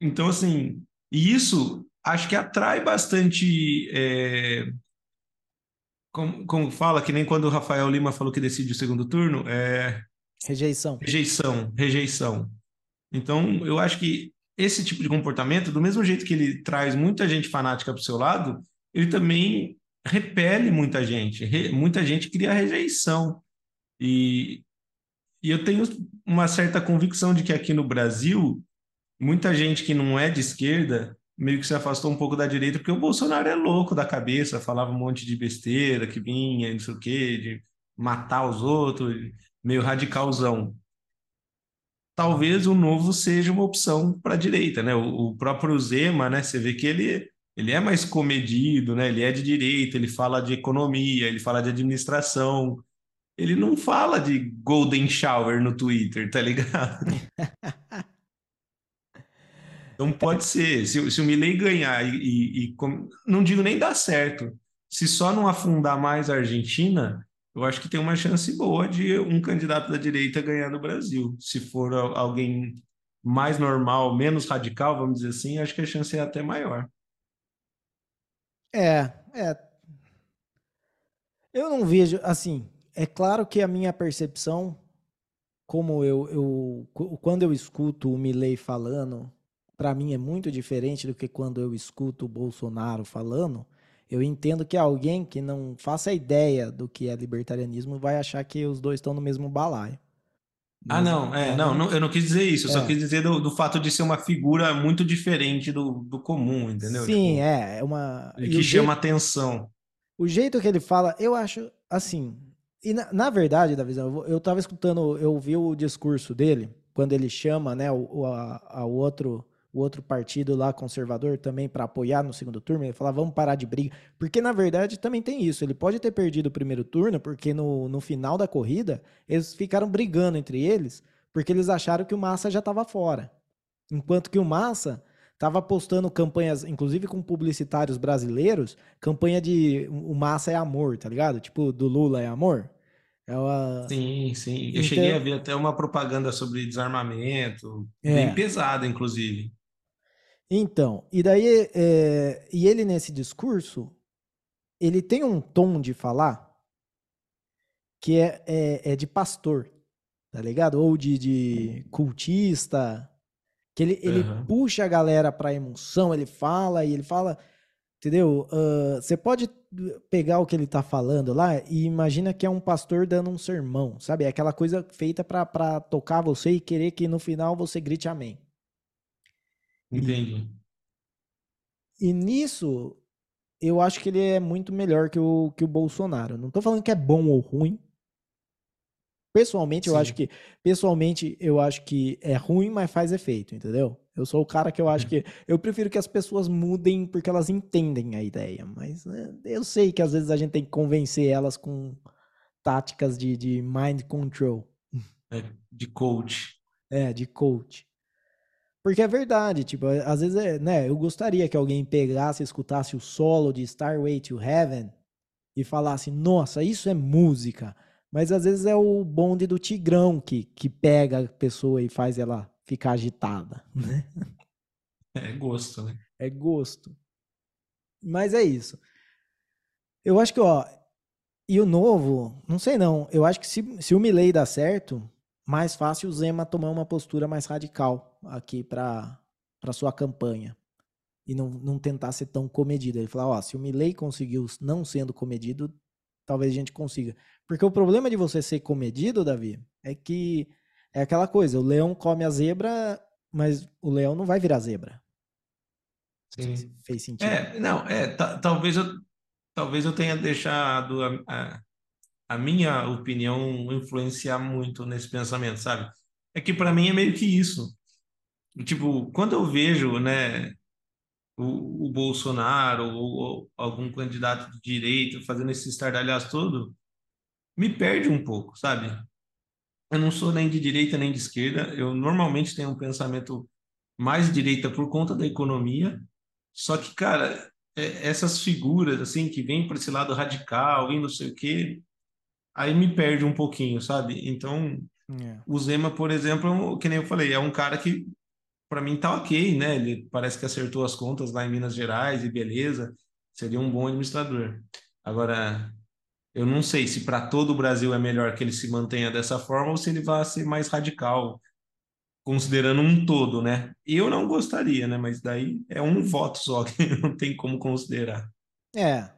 Então, 0.00 0.26
assim, 0.28 0.82
isso 1.08 1.86
acho 2.04 2.28
que 2.28 2.34
atrai 2.34 2.82
bastante 2.82 3.88
é, 3.94 4.66
como, 6.10 6.44
como 6.46 6.70
fala, 6.72 7.00
que 7.00 7.12
nem 7.12 7.24
quando 7.24 7.44
o 7.44 7.48
Rafael 7.48 7.88
Lima 7.88 8.10
falou 8.10 8.32
que 8.32 8.40
decide 8.40 8.72
o 8.72 8.74
segundo 8.74 9.08
turno, 9.08 9.48
é. 9.48 10.02
Rejeição. 10.44 10.98
Rejeição, 11.00 11.72
rejeição. 11.78 12.50
Então, 13.12 13.64
eu 13.64 13.78
acho 13.78 14.00
que 14.00 14.32
esse 14.62 14.84
tipo 14.84 15.02
de 15.02 15.08
comportamento, 15.08 15.72
do 15.72 15.80
mesmo 15.80 16.04
jeito 16.04 16.24
que 16.24 16.34
ele 16.34 16.62
traz 16.62 16.94
muita 16.94 17.28
gente 17.28 17.48
fanática 17.48 17.92
para 17.92 18.00
o 18.00 18.04
seu 18.04 18.16
lado, 18.16 18.62
ele 18.92 19.06
também 19.06 19.76
repele 20.06 20.70
muita 20.70 21.04
gente. 21.04 21.44
Re, 21.44 21.70
muita 21.70 22.04
gente 22.04 22.30
cria 22.30 22.52
rejeição. 22.52 23.42
E, 24.00 24.62
e 25.42 25.50
eu 25.50 25.64
tenho 25.64 25.84
uma 26.26 26.48
certa 26.48 26.80
convicção 26.80 27.34
de 27.34 27.42
que 27.42 27.52
aqui 27.52 27.72
no 27.72 27.86
Brasil, 27.86 28.62
muita 29.20 29.54
gente 29.54 29.84
que 29.84 29.94
não 29.94 30.18
é 30.18 30.30
de 30.30 30.40
esquerda 30.40 31.16
meio 31.40 31.58
que 31.58 31.66
se 31.66 31.74
afastou 31.74 32.10
um 32.10 32.16
pouco 32.16 32.36
da 32.36 32.46
direita, 32.46 32.78
porque 32.78 32.92
o 32.92 33.00
Bolsonaro 33.00 33.48
é 33.48 33.54
louco 33.54 33.94
da 33.94 34.04
cabeça, 34.04 34.60
falava 34.60 34.90
um 34.90 34.98
monte 34.98 35.24
de 35.24 35.34
besteira 35.34 36.06
que 36.06 36.20
vinha, 36.20 36.70
não 36.70 36.78
sei 36.78 36.92
o 36.92 36.98
quê, 36.98 37.38
de 37.38 37.64
matar 37.96 38.46
os 38.46 38.62
outros, 38.62 39.16
meio 39.64 39.80
radicalzão. 39.80 40.76
Talvez 42.20 42.66
o 42.66 42.74
novo 42.74 43.14
seja 43.14 43.50
uma 43.50 43.64
opção 43.64 44.12
para 44.12 44.34
a 44.34 44.36
direita, 44.36 44.82
né? 44.82 44.94
O, 44.94 45.28
o, 45.28 45.36
próprio 45.38 45.78
Zema, 45.78 46.28
né? 46.28 46.42
Você 46.42 46.58
vê 46.58 46.74
que 46.74 46.86
ele, 46.86 47.26
ele 47.56 47.72
é 47.72 47.80
mais 47.80 48.04
comedido, 48.04 48.94
né? 48.94 49.08
Ele 49.08 49.22
é 49.22 49.32
de 49.32 49.42
direita, 49.42 49.96
ele 49.96 50.06
fala 50.06 50.42
de 50.42 50.52
economia, 50.52 51.26
ele 51.26 51.38
fala 51.38 51.62
de 51.62 51.70
administração. 51.70 52.84
Ele 53.38 53.56
não 53.56 53.74
fala 53.74 54.18
de 54.18 54.38
golden 54.62 55.08
shower 55.08 55.62
no 55.62 55.74
Twitter, 55.74 56.30
tá 56.30 56.42
ligado? 56.42 57.06
Então 59.94 60.12
pode 60.12 60.44
ser, 60.44 60.86
se, 60.86 61.10
se 61.10 61.20
o 61.20 61.24
Milley 61.24 61.58
ganhar 61.58 62.02
e, 62.02 62.16
e, 62.16 62.64
e, 62.64 62.76
não 63.26 63.44
digo 63.44 63.60
nem 63.62 63.78
dar 63.78 63.94
certo, 63.94 64.58
se 64.88 65.06
só 65.06 65.30
não 65.30 65.46
afundar 65.46 66.00
mais 66.00 66.30
a 66.30 66.36
Argentina, 66.36 67.26
eu 67.54 67.64
acho 67.64 67.80
que 67.80 67.88
tem 67.88 67.98
uma 67.98 68.14
chance 68.16 68.56
boa 68.56 68.88
de 68.88 69.18
um 69.18 69.40
candidato 69.40 69.90
da 69.90 69.98
direita 69.98 70.40
ganhar 70.40 70.70
no 70.70 70.80
Brasil. 70.80 71.36
Se 71.40 71.58
for 71.58 71.92
alguém 71.94 72.74
mais 73.22 73.58
normal, 73.58 74.16
menos 74.16 74.46
radical, 74.46 74.98
vamos 74.98 75.20
dizer 75.20 75.30
assim, 75.30 75.58
acho 75.58 75.74
que 75.74 75.80
a 75.80 75.86
chance 75.86 76.16
é 76.16 76.20
até 76.20 76.42
maior. 76.42 76.88
É, 78.72 79.12
é. 79.34 79.70
Eu 81.52 81.68
não 81.68 81.84
vejo, 81.84 82.20
assim, 82.22 82.68
é 82.94 83.04
claro 83.04 83.44
que 83.44 83.60
a 83.60 83.68
minha 83.68 83.92
percepção, 83.92 84.78
como 85.66 86.04
eu, 86.04 86.28
eu 86.28 87.18
quando 87.20 87.42
eu 87.42 87.52
escuto 87.52 88.12
o 88.12 88.18
Milley 88.18 88.56
falando, 88.56 89.30
para 89.76 89.94
mim 89.94 90.14
é 90.14 90.18
muito 90.18 90.50
diferente 90.50 91.06
do 91.06 91.14
que 91.14 91.26
quando 91.26 91.60
eu 91.60 91.74
escuto 91.74 92.26
o 92.26 92.28
Bolsonaro 92.28 93.04
falando. 93.04 93.66
Eu 94.10 94.22
entendo 94.22 94.64
que 94.64 94.76
alguém 94.76 95.24
que 95.24 95.40
não 95.40 95.74
faça 95.78 96.12
ideia 96.12 96.70
do 96.72 96.88
que 96.88 97.08
é 97.08 97.14
libertarianismo 97.14 97.96
vai 97.98 98.16
achar 98.16 98.42
que 98.42 98.66
os 98.66 98.80
dois 98.80 98.98
estão 98.98 99.14
no 99.14 99.20
mesmo 99.20 99.48
balaio. 99.48 99.96
Ah, 100.88 101.00
não, 101.00 101.34
é, 101.34 101.54
não, 101.54 101.74
não, 101.74 101.90
eu 101.90 102.00
não 102.00 102.08
quis 102.08 102.24
dizer 102.24 102.42
isso, 102.42 102.66
eu 102.66 102.70
é. 102.70 102.72
só 102.72 102.86
quis 102.86 102.98
dizer 102.98 103.22
do, 103.22 103.38
do, 103.38 103.50
fato 103.50 103.78
de 103.78 103.90
ser 103.90 104.02
uma 104.02 104.16
figura 104.16 104.72
muito 104.72 105.04
diferente 105.04 105.70
do, 105.70 106.02
do 106.08 106.18
comum, 106.18 106.70
entendeu? 106.70 107.04
Sim, 107.04 107.34
tipo, 107.34 107.42
é, 107.42 107.78
é 107.78 107.84
uma. 107.84 108.32
Que 108.36 108.62
chama 108.62 108.62
jeito, 108.62 108.90
atenção. 108.90 109.70
O 110.16 110.26
jeito 110.26 110.60
que 110.60 110.66
ele 110.66 110.80
fala, 110.80 111.14
eu 111.18 111.34
acho 111.34 111.70
assim. 111.88 112.34
E 112.82 112.94
na, 112.94 113.12
na 113.12 113.28
verdade, 113.28 113.76
Davi, 113.76 113.94
eu, 113.94 114.24
eu 114.26 114.40
tava 114.40 114.58
escutando, 114.58 115.18
eu 115.18 115.34
ouvi 115.34 115.54
o 115.54 115.74
discurso 115.74 116.34
dele, 116.34 116.74
quando 116.94 117.12
ele 117.12 117.28
chama, 117.28 117.74
né, 117.74 117.92
o, 117.92 118.08
o, 118.10 118.26
a, 118.26 118.62
a 118.66 118.84
outro 118.86 119.44
o 119.72 119.80
outro 119.80 120.02
partido 120.02 120.56
lá 120.56 120.72
conservador 120.72 121.38
também 121.38 121.68
para 121.68 121.84
apoiar 121.84 122.22
no 122.22 122.32
segundo 122.32 122.60
turno, 122.60 122.84
ele 122.84 122.92
falava, 122.92 123.20
vamos 123.20 123.34
parar 123.34 123.54
de 123.54 123.66
briga. 123.66 123.94
Porque, 124.18 124.40
na 124.40 124.52
verdade, 124.52 124.98
também 124.98 125.22
tem 125.22 125.44
isso. 125.44 125.64
Ele 125.64 125.74
pode 125.74 126.00
ter 126.00 126.10
perdido 126.10 126.46
o 126.46 126.50
primeiro 126.50 126.82
turno, 126.82 127.20
porque 127.20 127.54
no, 127.54 127.88
no 127.88 128.00
final 128.00 128.36
da 128.36 128.48
corrida, 128.48 129.02
eles 129.28 129.54
ficaram 129.54 129.88
brigando 129.88 130.36
entre 130.36 130.60
eles, 130.60 131.02
porque 131.32 131.52
eles 131.52 131.68
acharam 131.68 132.04
que 132.04 132.14
o 132.14 132.18
Massa 132.18 132.50
já 132.50 132.58
estava 132.58 132.84
fora. 132.84 133.30
Enquanto 133.92 134.30
que 134.30 134.38
o 134.38 134.44
Massa 134.44 135.02
estava 135.34 135.62
postando 135.62 136.10
campanhas, 136.10 136.64
inclusive 136.64 137.06
com 137.06 137.22
publicitários 137.22 137.96
brasileiros, 137.96 138.76
campanha 139.00 139.40
de 139.40 139.88
o 139.90 140.14
Massa 140.14 140.50
é 140.50 140.54
amor, 140.54 140.98
tá 140.98 141.08
ligado? 141.08 141.40
Tipo, 141.40 141.72
do 141.72 141.86
Lula 141.86 142.20
é 142.20 142.26
amor. 142.26 142.68
É 143.26 143.36
uma... 143.36 143.86
Sim, 143.88 144.34
sim. 144.34 144.64
Eu 144.64 144.68
então... 144.70 144.82
cheguei 144.82 145.14
a 145.14 145.18
ver 145.20 145.34
até 145.34 145.54
uma 145.54 145.74
propaganda 145.74 146.32
sobre 146.32 146.66
desarmamento, 146.66 147.88
é. 148.02 148.14
bem 148.14 148.34
pesada, 148.34 148.84
inclusive. 148.86 149.52
Então, 150.50 151.04
e 151.12 151.22
daí, 151.22 151.70
é, 151.72 152.48
e 152.52 152.66
ele 152.66 152.84
nesse 152.84 153.12
discurso, 153.12 153.88
ele 154.80 155.00
tem 155.00 155.22
um 155.22 155.40
tom 155.40 155.80
de 155.80 155.94
falar 155.94 156.50
que 158.00 158.18
é, 158.18 158.42
é, 158.46 158.92
é 158.92 158.96
de 158.96 159.06
pastor, 159.06 159.70
tá 160.32 160.40
ligado? 160.40 160.82
Ou 160.82 160.96
de, 160.96 161.16
de 161.18 161.86
cultista, 161.90 163.08
que 163.76 163.82
ele, 163.82 164.00
ele 164.02 164.20
uhum. 164.20 164.44
puxa 164.46 164.84
a 164.84 164.88
galera 164.88 165.30
pra 165.30 165.54
emoção, 165.54 166.12
ele 166.12 166.26
fala 166.26 166.84
e 166.84 166.92
ele 166.92 167.02
fala, 167.04 167.38
entendeu? 167.98 168.48
Uh, 168.50 169.00
você 169.00 169.16
pode 169.16 169.48
pegar 170.10 170.40
o 170.40 170.46
que 170.46 170.56
ele 170.56 170.66
tá 170.66 170.82
falando 170.82 171.32
lá 171.32 171.62
e 171.68 171.84
imagina 171.84 172.34
que 172.34 172.44
é 172.44 172.50
um 172.50 172.58
pastor 172.58 173.06
dando 173.06 173.30
um 173.30 173.38
sermão, 173.38 174.00
sabe? 174.00 174.24
É 174.24 174.28
aquela 174.28 174.52
coisa 174.52 174.84
feita 174.90 175.22
para 175.22 175.80
tocar 175.80 176.22
você 176.22 176.50
e 176.50 176.60
querer 176.60 176.90
que 176.90 177.06
no 177.06 177.20
final 177.20 177.54
você 177.54 177.80
grite 177.80 178.08
amém. 178.08 178.36
Entendi. 179.90 180.48
E, 182.00 182.08
e, 182.08 182.12
nisso, 182.12 182.96
eu 183.60 183.80
acho 183.80 184.00
que 184.00 184.08
ele 184.08 184.20
é 184.20 184.40
muito 184.40 184.72
melhor 184.72 185.10
que 185.10 185.18
o, 185.18 185.52
que 185.56 185.64
o 185.64 185.68
Bolsonaro. 185.68 186.38
Não 186.38 186.50
tô 186.50 186.62
falando 186.62 186.82
que 186.82 186.90
é 186.90 186.94
bom 186.94 187.26
ou 187.26 187.40
ruim. 187.40 187.78
Pessoalmente, 189.32 189.88
Sim. 189.88 189.94
eu 189.94 189.96
acho 189.96 190.14
que 190.14 190.28
pessoalmente 190.62 191.36
eu 191.38 191.60
acho 191.60 191.84
que 191.84 192.18
é 192.20 192.34
ruim, 192.34 192.68
mas 192.68 192.90
faz 192.90 193.12
efeito, 193.12 193.54
entendeu? 193.54 193.96
Eu 194.16 194.26
sou 194.26 194.42
o 194.42 194.46
cara 194.46 194.72
que 194.72 194.82
eu 194.82 194.88
acho 194.88 195.06
que 195.06 195.24
eu 195.46 195.56
prefiro 195.56 195.88
que 195.88 195.98
as 195.98 196.08
pessoas 196.08 196.48
mudem 196.48 197.06
porque 197.06 197.30
elas 197.30 197.48
entendem 197.48 198.16
a 198.16 198.22
ideia, 198.22 198.66
mas 198.66 199.04
né, 199.06 199.32
eu 199.44 199.62
sei 199.62 199.92
que 199.92 200.02
às 200.02 200.12
vezes 200.12 200.30
a 200.30 200.36
gente 200.36 200.50
tem 200.50 200.64
que 200.64 200.70
convencer 200.70 201.28
elas 201.28 201.56
com 201.56 201.96
táticas 202.62 203.16
de, 203.16 203.36
de 203.36 203.62
mind 203.62 204.02
control. 204.02 204.68
É, 205.30 205.44
de 205.70 205.86
coach. 205.86 206.56
É, 206.90 207.12
de 207.12 207.24
coach. 207.24 207.86
Porque 208.82 209.02
é 209.02 209.08
verdade, 209.08 209.62
tipo, 209.62 209.86
às 209.86 210.20
vezes, 210.20 210.36
é, 210.36 210.58
né, 210.58 210.88
eu 210.88 210.96
gostaria 210.96 211.48
que 211.48 211.56
alguém 211.56 211.84
pegasse, 211.84 212.42
escutasse 212.42 212.96
o 212.96 213.00
solo 213.00 213.52
de 213.52 213.62
Starway 213.62 214.20
to 214.20 214.40
Heaven 214.40 214.90
e 215.54 215.62
falasse, 215.62 216.10
nossa, 216.10 216.62
isso 216.62 216.88
é 216.88 216.94
música. 216.94 217.76
Mas 218.10 218.32
às 218.32 218.44
vezes 218.44 218.64
é 218.64 218.74
o 218.74 219.04
bonde 219.04 219.46
do 219.46 219.58
Tigrão 219.58 220.18
que, 220.18 220.44
que 220.44 220.68
pega 220.68 221.20
a 221.20 221.28
pessoa 221.28 221.82
e 221.82 221.88
faz 221.88 222.18
ela 222.18 222.50
ficar 222.64 222.92
agitada, 222.92 223.62
né? 223.74 224.08
É 225.14 225.32
gosto, 225.32 225.82
né? 225.82 225.98
É 226.18 226.30
gosto. 226.30 226.96
Mas 228.02 228.32
é 228.32 228.42
isso. 228.42 228.78
Eu 230.02 230.18
acho 230.18 230.32
que, 230.32 230.40
ó, 230.40 230.64
e 231.46 231.60
o 231.60 231.66
novo, 231.66 232.42
não 232.48 232.58
sei 232.58 232.78
não, 232.78 233.06
eu 233.12 233.26
acho 233.26 233.38
que 233.38 233.46
se, 233.46 233.82
se 233.82 233.94
o 233.94 234.00
Milley 234.00 234.32
dá 234.32 234.46
certo, 234.46 235.02
mais 235.44 235.74
fácil 235.74 236.08
o 236.08 236.12
Zema 236.12 236.46
tomar 236.46 236.70
uma 236.70 236.86
postura 236.86 237.28
mais 237.28 237.44
radical 237.44 238.09
aqui 238.24 238.62
para 238.62 239.18
sua 239.72 239.92
campanha. 239.92 240.56
E 241.26 241.34
não, 241.34 241.48
não 241.48 241.78
tentar 241.78 242.12
ser 242.12 242.26
tão 242.26 242.48
comedido. 242.48 242.98
Ele 242.98 243.06
falar, 243.06 243.28
ó, 243.28 243.40
se 243.40 243.56
o 243.56 243.60
Milley 243.60 243.94
conseguiu 243.94 244.46
não 244.60 244.84
sendo 244.84 245.12
comedido, 245.12 245.72
talvez 246.26 246.52
a 246.52 246.54
gente 246.54 246.72
consiga. 246.72 247.14
Porque 247.46 247.64
o 247.64 247.70
problema 247.70 248.10
de 248.10 248.16
você 248.16 248.42
ser 248.42 248.60
comedido, 248.60 249.24
Davi, 249.24 249.62
é 249.82 249.94
que 249.94 250.48
é 250.92 251.02
aquela 251.02 251.28
coisa, 251.28 251.58
o 251.58 251.62
leão 251.62 251.94
come 251.94 252.24
a 252.24 252.30
zebra, 252.30 253.00
mas 253.32 253.68
o 253.80 253.90
leão 253.90 254.14
não 254.14 254.26
vai 254.26 254.40
virar 254.40 254.58
zebra. 254.58 255.00
Sim. 256.34 256.56
Se 256.56 256.72
fez 256.84 257.04
sentido. 257.04 257.28
É, 257.28 257.58
não, 257.58 257.86
é, 257.86 258.08
talvez 258.40 258.76
eu 258.76 258.84
talvez 259.54 259.84
eu 259.84 259.92
tenha 259.92 260.16
deixado 260.16 261.02
a, 261.02 261.22
a, 261.28 261.62
a 262.28 262.38
minha 262.38 262.88
opinião 262.88 263.72
influenciar 263.72 264.38
muito 264.38 264.86
nesse 264.86 265.08
pensamento, 265.08 265.58
sabe? 265.58 265.90
É 266.34 266.40
que 266.40 266.54
para 266.54 266.72
mim 266.72 266.88
é 266.88 266.92
meio 266.92 267.12
que 267.12 267.26
isso. 267.26 267.76
Tipo, 268.64 269.10
quando 269.12 269.32
eu 269.34 269.44
vejo, 269.44 269.98
né, 269.98 270.54
o, 271.36 271.86
o 271.86 271.90
Bolsonaro 271.90 272.84
ou, 272.84 273.12
ou, 273.16 273.50
algum 273.56 273.90
candidato 273.92 274.50
de 274.52 274.60
direita 274.60 275.24
fazendo 275.24 275.50
esse 275.50 275.68
estardalhaço 275.68 276.30
todo, 276.30 276.74
me 277.56 277.68
perde 277.68 278.08
um 278.08 278.22
pouco, 278.22 278.56
sabe? 278.58 278.90
Eu 279.90 279.98
não 279.98 280.10
sou 280.10 280.32
nem 280.32 280.48
de 280.48 280.60
direita 280.60 280.96
nem 280.96 281.12
de 281.12 281.18
esquerda, 281.18 281.74
eu 281.74 281.94
normalmente 281.94 282.54
tenho 282.54 282.70
um 282.70 282.76
pensamento 282.76 283.48
mais 283.98 284.32
direita 284.32 284.70
por 284.70 284.88
conta 284.88 285.14
da 285.14 285.26
economia, 285.26 286.00
só 286.52 286.76
que, 286.76 286.94
cara, 286.94 287.50
é, 287.76 288.08
essas 288.08 288.42
figuras, 288.42 289.00
assim, 289.00 289.28
que 289.28 289.42
vêm 289.42 289.66
para 289.66 289.76
esse 289.76 289.90
lado 289.90 290.14
radical, 290.14 290.88
vem 290.88 291.00
não 291.00 291.08
sei 291.08 291.30
o 291.30 291.34
quê, 291.34 291.82
aí 292.54 292.74
me 292.74 292.94
perde 292.94 293.24
um 293.24 293.34
pouquinho, 293.34 293.80
sabe? 293.80 294.28
Então, 294.28 294.78
é. 295.20 295.40
o 295.46 295.58
Zema, 295.58 295.90
por 295.90 296.10
exemplo, 296.10 296.78
que 296.78 296.88
nem 296.88 296.98
eu 296.98 297.06
falei, 297.06 297.32
é 297.32 297.38
um 297.38 297.50
cara 297.50 297.76
que 297.78 298.06
para 298.70 298.80
mim 298.80 298.96
tá 298.96 299.16
ok, 299.16 299.58
né? 299.58 299.74
Ele 299.74 300.08
parece 300.12 300.38
que 300.38 300.46
acertou 300.46 300.84
as 300.84 300.94
contas 300.94 301.32
lá 301.32 301.44
em 301.44 301.50
Minas 301.50 301.74
Gerais 301.74 302.24
e 302.24 302.30
beleza, 302.30 302.94
seria 303.34 303.58
um 303.58 303.68
bom 303.68 303.88
administrador. 303.88 304.62
Agora, 305.04 305.74
eu 306.32 306.46
não 306.46 306.62
sei 306.62 306.86
se 306.86 307.04
para 307.04 307.26
todo 307.26 307.50
o 307.50 307.56
Brasil 307.56 307.92
é 307.92 307.98
melhor 307.98 308.32
que 308.36 308.44
ele 308.44 308.52
se 308.52 308.70
mantenha 308.70 309.10
dessa 309.10 309.40
forma 309.40 309.72
ou 309.72 309.76
se 309.76 309.90
ele 309.90 310.02
vai 310.02 310.24
ser 310.24 310.44
mais 310.44 310.68
radical, 310.68 311.40
considerando 312.22 312.80
um 312.80 313.04
todo, 313.04 313.42
né? 313.42 313.72
Eu 313.84 314.08
não 314.08 314.28
gostaria, 314.28 314.86
né? 314.86 314.96
Mas 314.96 315.20
daí 315.20 315.60
é 315.68 315.82
um 315.82 316.00
voto 316.00 316.38
só 316.38 316.62
que 316.64 316.86
não 317.00 317.16
tem 317.16 317.36
como 317.36 317.58
considerar. 317.58 318.30
É, 318.74 319.10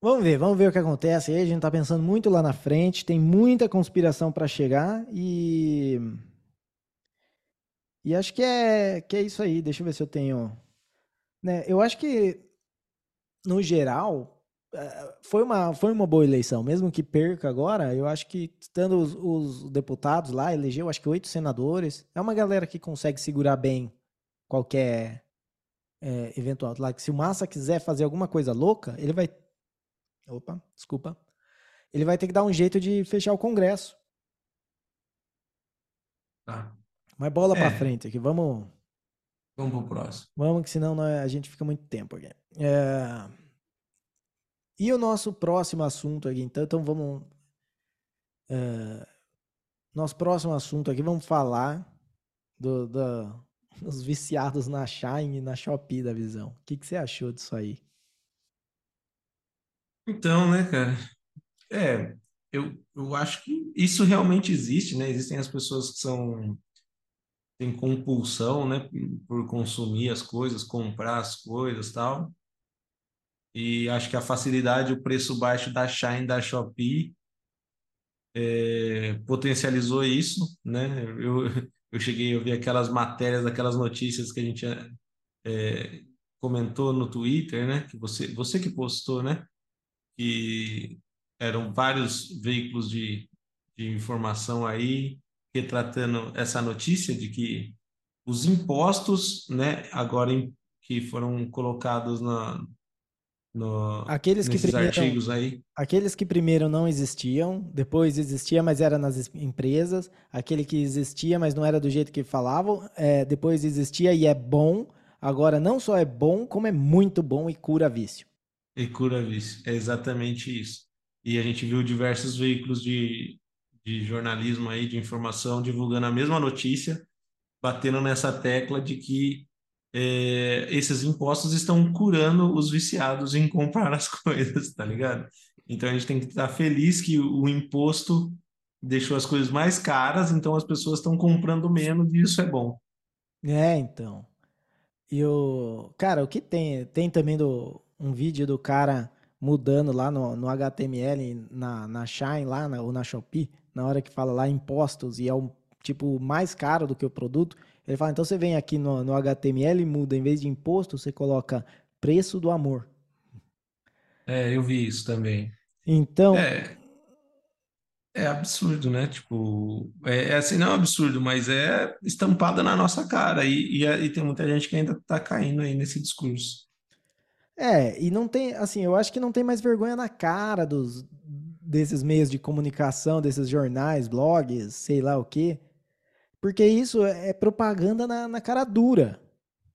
Vamos 0.00 0.22
ver, 0.22 0.36
vamos 0.38 0.56
ver 0.56 0.68
o 0.68 0.72
que 0.72 0.78
acontece 0.78 1.32
aí. 1.32 1.42
A 1.42 1.46
gente 1.46 1.62
tá 1.62 1.70
pensando 1.70 2.02
muito 2.02 2.30
lá 2.30 2.40
na 2.40 2.52
frente, 2.52 3.04
tem 3.04 3.18
muita 3.18 3.68
conspiração 3.68 4.30
para 4.30 4.46
chegar 4.46 5.04
e 5.10 5.98
e 8.06 8.14
acho 8.14 8.32
que 8.32 8.42
é 8.42 9.00
que 9.00 9.16
é 9.16 9.22
isso 9.22 9.42
aí. 9.42 9.60
Deixa 9.60 9.82
eu 9.82 9.84
ver 9.84 9.92
se 9.92 10.02
eu 10.02 10.06
tenho, 10.06 10.56
né? 11.42 11.64
Eu 11.66 11.80
acho 11.80 11.98
que 11.98 12.40
no 13.44 13.60
geral 13.60 14.40
eh, 14.72 15.18
foi 15.22 15.42
uma 15.42 15.74
foi 15.74 15.92
uma 15.92 16.06
boa 16.06 16.24
eleição, 16.24 16.62
mesmo 16.62 16.90
que 16.92 17.02
perca 17.02 17.48
agora. 17.48 17.94
Eu 17.94 18.06
acho 18.06 18.28
que 18.28 18.54
estando 18.60 18.98
os, 19.00 19.14
os 19.16 19.70
deputados 19.72 20.30
lá, 20.30 20.54
elegeu 20.54 20.88
acho 20.88 21.02
que 21.02 21.08
oito 21.08 21.26
senadores. 21.26 22.06
É 22.14 22.20
uma 22.20 22.34
galera 22.34 22.66
que 22.66 22.78
consegue 22.78 23.20
segurar 23.20 23.56
bem 23.56 23.92
qualquer 24.48 25.24
é, 26.00 26.32
eventual. 26.38 26.76
Lá, 26.78 26.94
se 26.96 27.10
o 27.10 27.14
Massa 27.14 27.46
quiser 27.46 27.80
fazer 27.80 28.04
alguma 28.04 28.28
coisa 28.28 28.52
louca, 28.52 28.94
ele 28.98 29.12
vai 29.12 29.28
Opa, 30.28 30.62
desculpa. 30.74 31.16
Ele 31.92 32.04
vai 32.04 32.18
ter 32.18 32.26
que 32.26 32.32
dar 32.32 32.44
um 32.44 32.52
jeito 32.52 32.80
de 32.80 33.04
fechar 33.04 33.32
o 33.32 33.38
Congresso. 33.38 33.96
Tá. 36.44 36.75
Mas 37.18 37.32
bola 37.32 37.56
é. 37.56 37.60
para 37.60 37.76
frente 37.78 38.06
aqui, 38.08 38.18
vamos. 38.18 38.66
Vamos 39.56 39.72
pro 39.72 39.88
próximo. 39.88 40.28
Vamos, 40.36 40.62
que 40.64 40.70
senão 40.70 40.94
nós- 40.94 41.18
a 41.20 41.26
gente 41.28 41.48
fica 41.48 41.64
muito 41.64 41.82
tempo 41.84 42.16
aqui. 42.16 42.26
É, 42.58 43.28
E 44.78 44.92
o 44.92 44.98
nosso 44.98 45.32
próximo 45.32 45.82
assunto 45.82 46.28
aqui, 46.28 46.42
então, 46.42 46.64
então 46.64 46.84
vamos. 46.84 47.22
é, 48.50 49.06
Nosso 49.94 50.14
próximo 50.16 50.52
assunto 50.52 50.90
aqui, 50.90 51.00
vamos 51.02 51.24
falar 51.24 51.90
do, 52.58 52.86
da- 52.86 53.44
dos 53.80 54.02
viciados 54.02 54.66
na 54.68 54.86
Shine 54.86 55.38
e 55.38 55.40
na 55.40 55.56
Shopee 55.56 56.02
da 56.02 56.12
visão. 56.12 56.48
O 56.50 56.64
que, 56.66 56.76
que 56.76 56.86
você 56.86 56.96
achou 56.96 57.32
disso 57.32 57.56
aí? 57.56 57.78
Então, 60.06 60.50
né, 60.50 60.70
cara? 60.70 60.92
É, 61.72 62.16
eu, 62.52 62.78
eu 62.94 63.14
acho 63.14 63.42
que 63.44 63.72
isso 63.74 64.04
realmente 64.04 64.52
existe, 64.52 64.96
né? 64.96 65.08
Existem 65.10 65.38
as 65.38 65.48
pessoas 65.48 65.90
que 65.92 65.98
são 65.98 66.56
têm 67.58 67.74
compulsão, 67.74 68.68
né, 68.68 68.88
por 69.26 69.46
consumir 69.46 70.10
as 70.10 70.22
coisas, 70.22 70.62
comprar 70.64 71.18
as 71.18 71.36
coisas, 71.36 71.92
tal. 71.92 72.32
E 73.54 73.88
acho 73.88 74.10
que 74.10 74.16
a 74.16 74.20
facilidade, 74.20 74.92
o 74.92 75.02
preço 75.02 75.38
baixo 75.38 75.72
da 75.72 75.88
Shine, 75.88 76.26
da 76.26 76.40
Shopee, 76.42 77.14
é, 78.34 79.14
potencializou 79.26 80.04
isso, 80.04 80.58
né? 80.62 81.04
Eu, 81.04 81.46
eu 81.90 81.98
cheguei 81.98 82.36
a 82.36 82.38
ver 82.38 82.52
aquelas 82.52 82.90
matérias, 82.90 83.46
aquelas 83.46 83.76
notícias 83.76 84.30
que 84.30 84.40
a 84.40 84.42
gente 84.42 84.66
é, 85.46 86.02
comentou 86.38 86.92
no 86.92 87.10
Twitter, 87.10 87.66
né? 87.66 87.86
Que 87.88 87.96
você, 87.96 88.26
você 88.28 88.60
que 88.60 88.68
postou, 88.68 89.22
né? 89.22 89.46
Que 90.18 90.98
eram 91.40 91.72
vários 91.72 92.38
veículos 92.42 92.90
de, 92.90 93.26
de 93.76 93.88
informação 93.88 94.66
aí 94.66 95.18
retratando 95.60 96.32
essa 96.34 96.60
notícia 96.62 97.14
de 97.14 97.28
que 97.28 97.74
os 98.26 98.44
impostos, 98.44 99.46
né? 99.48 99.88
Agora 99.92 100.32
em- 100.32 100.52
que 100.82 101.00
foram 101.00 101.48
colocados 101.50 102.20
na, 102.20 102.64
no, 103.54 104.04
Aqueles 104.08 104.48
que 104.48 104.58
primeiro- 104.58 104.86
artigos 104.88 105.28
aí. 105.30 105.62
Aqueles 105.74 106.14
que 106.14 106.26
primeiro 106.26 106.68
não 106.68 106.86
existiam, 106.86 107.60
depois 107.74 108.18
existia, 108.18 108.62
mas 108.62 108.80
era 108.80 108.98
nas 108.98 109.16
es- 109.16 109.30
empresas. 109.34 110.10
Aquele 110.30 110.64
que 110.64 110.76
existia, 110.76 111.38
mas 111.38 111.54
não 111.54 111.64
era 111.64 111.80
do 111.80 111.88
jeito 111.90 112.12
que 112.12 112.22
falavam, 112.22 112.88
é, 112.96 113.24
depois 113.24 113.64
existia 113.64 114.12
e 114.12 114.26
é 114.26 114.34
bom. 114.34 114.86
Agora 115.20 115.58
não 115.58 115.80
só 115.80 115.96
é 115.96 116.04
bom, 116.04 116.46
como 116.46 116.66
é 116.66 116.72
muito 116.72 117.22
bom 117.22 117.48
e 117.48 117.54
cura 117.54 117.88
vício. 117.88 118.26
E 118.76 118.86
cura 118.86 119.22
vício. 119.22 119.62
É 119.66 119.72
exatamente 119.74 120.60
isso. 120.60 120.84
E 121.24 121.38
a 121.38 121.42
gente 121.42 121.64
viu 121.66 121.82
diversos 121.82 122.36
veículos 122.36 122.82
de, 122.82 123.38
de 123.86 124.02
jornalismo 124.02 124.68
aí, 124.68 124.88
de 124.88 124.98
informação, 124.98 125.62
divulgando 125.62 126.06
a 126.06 126.10
mesma 126.10 126.40
notícia, 126.40 127.06
batendo 127.62 128.00
nessa 128.00 128.32
tecla 128.32 128.80
de 128.80 128.96
que 128.96 129.46
é, 129.94 130.66
esses 130.70 131.04
impostos 131.04 131.52
estão 131.52 131.92
curando 131.92 132.52
os 132.52 132.68
viciados 132.68 133.36
em 133.36 133.48
comprar 133.48 133.94
as 133.94 134.08
coisas, 134.10 134.74
tá 134.74 134.84
ligado? 134.84 135.28
Então 135.68 135.88
a 135.88 135.92
gente 135.92 136.06
tem 136.06 136.18
que 136.18 136.26
estar 136.26 136.48
feliz 136.48 137.00
que 137.00 137.16
o, 137.20 137.48
imposto 137.48 138.32
deixou 138.82 139.16
as 139.16 139.24
coisas 139.24 139.50
mais 139.50 139.78
caras, 139.78 140.32
então 140.32 140.56
as 140.56 140.64
pessoas 140.64 140.98
estão 140.98 141.16
comprando 141.16 141.70
menos 141.70 142.12
e 142.12 142.22
isso 142.22 142.40
é 142.40 142.46
bom. 142.46 142.76
É, 143.44 143.76
então. 143.76 144.26
E 145.08 145.24
o. 145.24 145.94
Cara, 145.96 146.24
o 146.24 146.28
que 146.28 146.40
tem? 146.40 146.84
Tem 146.86 147.08
também 147.08 147.36
do, 147.36 147.80
um 148.00 148.12
vídeo 148.12 148.46
do 148.48 148.58
cara 148.58 149.10
mudando 149.40 149.92
lá 149.92 150.10
no, 150.10 150.34
no 150.34 150.48
HTML, 150.48 151.46
na, 151.52 151.86
na 151.86 152.04
Shine, 152.04 152.44
lá, 152.44 152.68
na, 152.68 152.82
ou 152.82 152.92
na 152.92 153.04
Shopee, 153.04 153.48
na 153.76 153.84
hora 153.86 154.00
que 154.00 154.10
fala 154.10 154.32
lá 154.32 154.48
impostos 154.48 155.18
e 155.18 155.28
é 155.28 155.34
o 155.34 155.50
tipo 155.82 156.18
mais 156.18 156.54
caro 156.54 156.86
do 156.86 156.96
que 156.96 157.04
o 157.04 157.10
produto. 157.10 157.54
Ele 157.86 157.96
fala, 157.96 158.10
então 158.10 158.24
você 158.24 158.38
vem 158.38 158.56
aqui 158.56 158.78
no, 158.78 159.04
no 159.04 159.12
HTML 159.12 159.82
e 159.82 159.84
muda, 159.84 160.16
em 160.16 160.22
vez 160.22 160.40
de 160.40 160.48
imposto, 160.48 160.96
você 160.96 161.12
coloca 161.12 161.64
preço 162.00 162.40
do 162.40 162.50
amor. 162.50 162.88
É, 164.26 164.56
eu 164.56 164.62
vi 164.62 164.86
isso 164.86 165.04
também. 165.04 165.52
Então, 165.86 166.34
É, 166.34 166.74
é 168.14 168.26
absurdo, 168.26 168.88
né? 168.88 169.06
Tipo, 169.08 169.92
é, 170.06 170.30
é 170.30 170.36
assim, 170.36 170.56
não 170.56 170.72
é 170.72 170.74
absurdo, 170.74 171.20
mas 171.20 171.50
é 171.50 171.94
estampada 172.02 172.62
na 172.62 172.74
nossa 172.74 173.06
cara. 173.06 173.44
E, 173.44 173.82
e, 173.82 173.84
e 173.84 174.08
tem 174.08 174.24
muita 174.24 174.48
gente 174.48 174.70
que 174.70 174.74
ainda 174.74 174.98
tá 175.06 175.20
caindo 175.20 175.60
aí 175.60 175.74
nesse 175.74 176.00
discurso. 176.00 176.66
É, 177.58 178.02
e 178.02 178.10
não 178.10 178.26
tem, 178.26 178.54
assim, 178.54 178.82
eu 178.82 178.96
acho 178.96 179.12
que 179.12 179.20
não 179.20 179.30
tem 179.30 179.44
mais 179.44 179.60
vergonha 179.60 179.94
na 179.94 180.08
cara 180.08 180.64
dos 180.64 181.06
desses 181.66 182.02
meios 182.02 182.30
de 182.30 182.38
comunicação, 182.38 183.20
desses 183.20 183.48
jornais, 183.48 184.08
blogs, 184.08 184.74
sei 184.74 185.00
lá 185.00 185.18
o 185.18 185.24
quê, 185.24 185.60
porque 186.40 186.64
isso 186.64 187.04
é 187.04 187.32
propaganda 187.32 188.06
na, 188.06 188.28
na 188.28 188.40
cara 188.40 188.64
dura, 188.64 189.20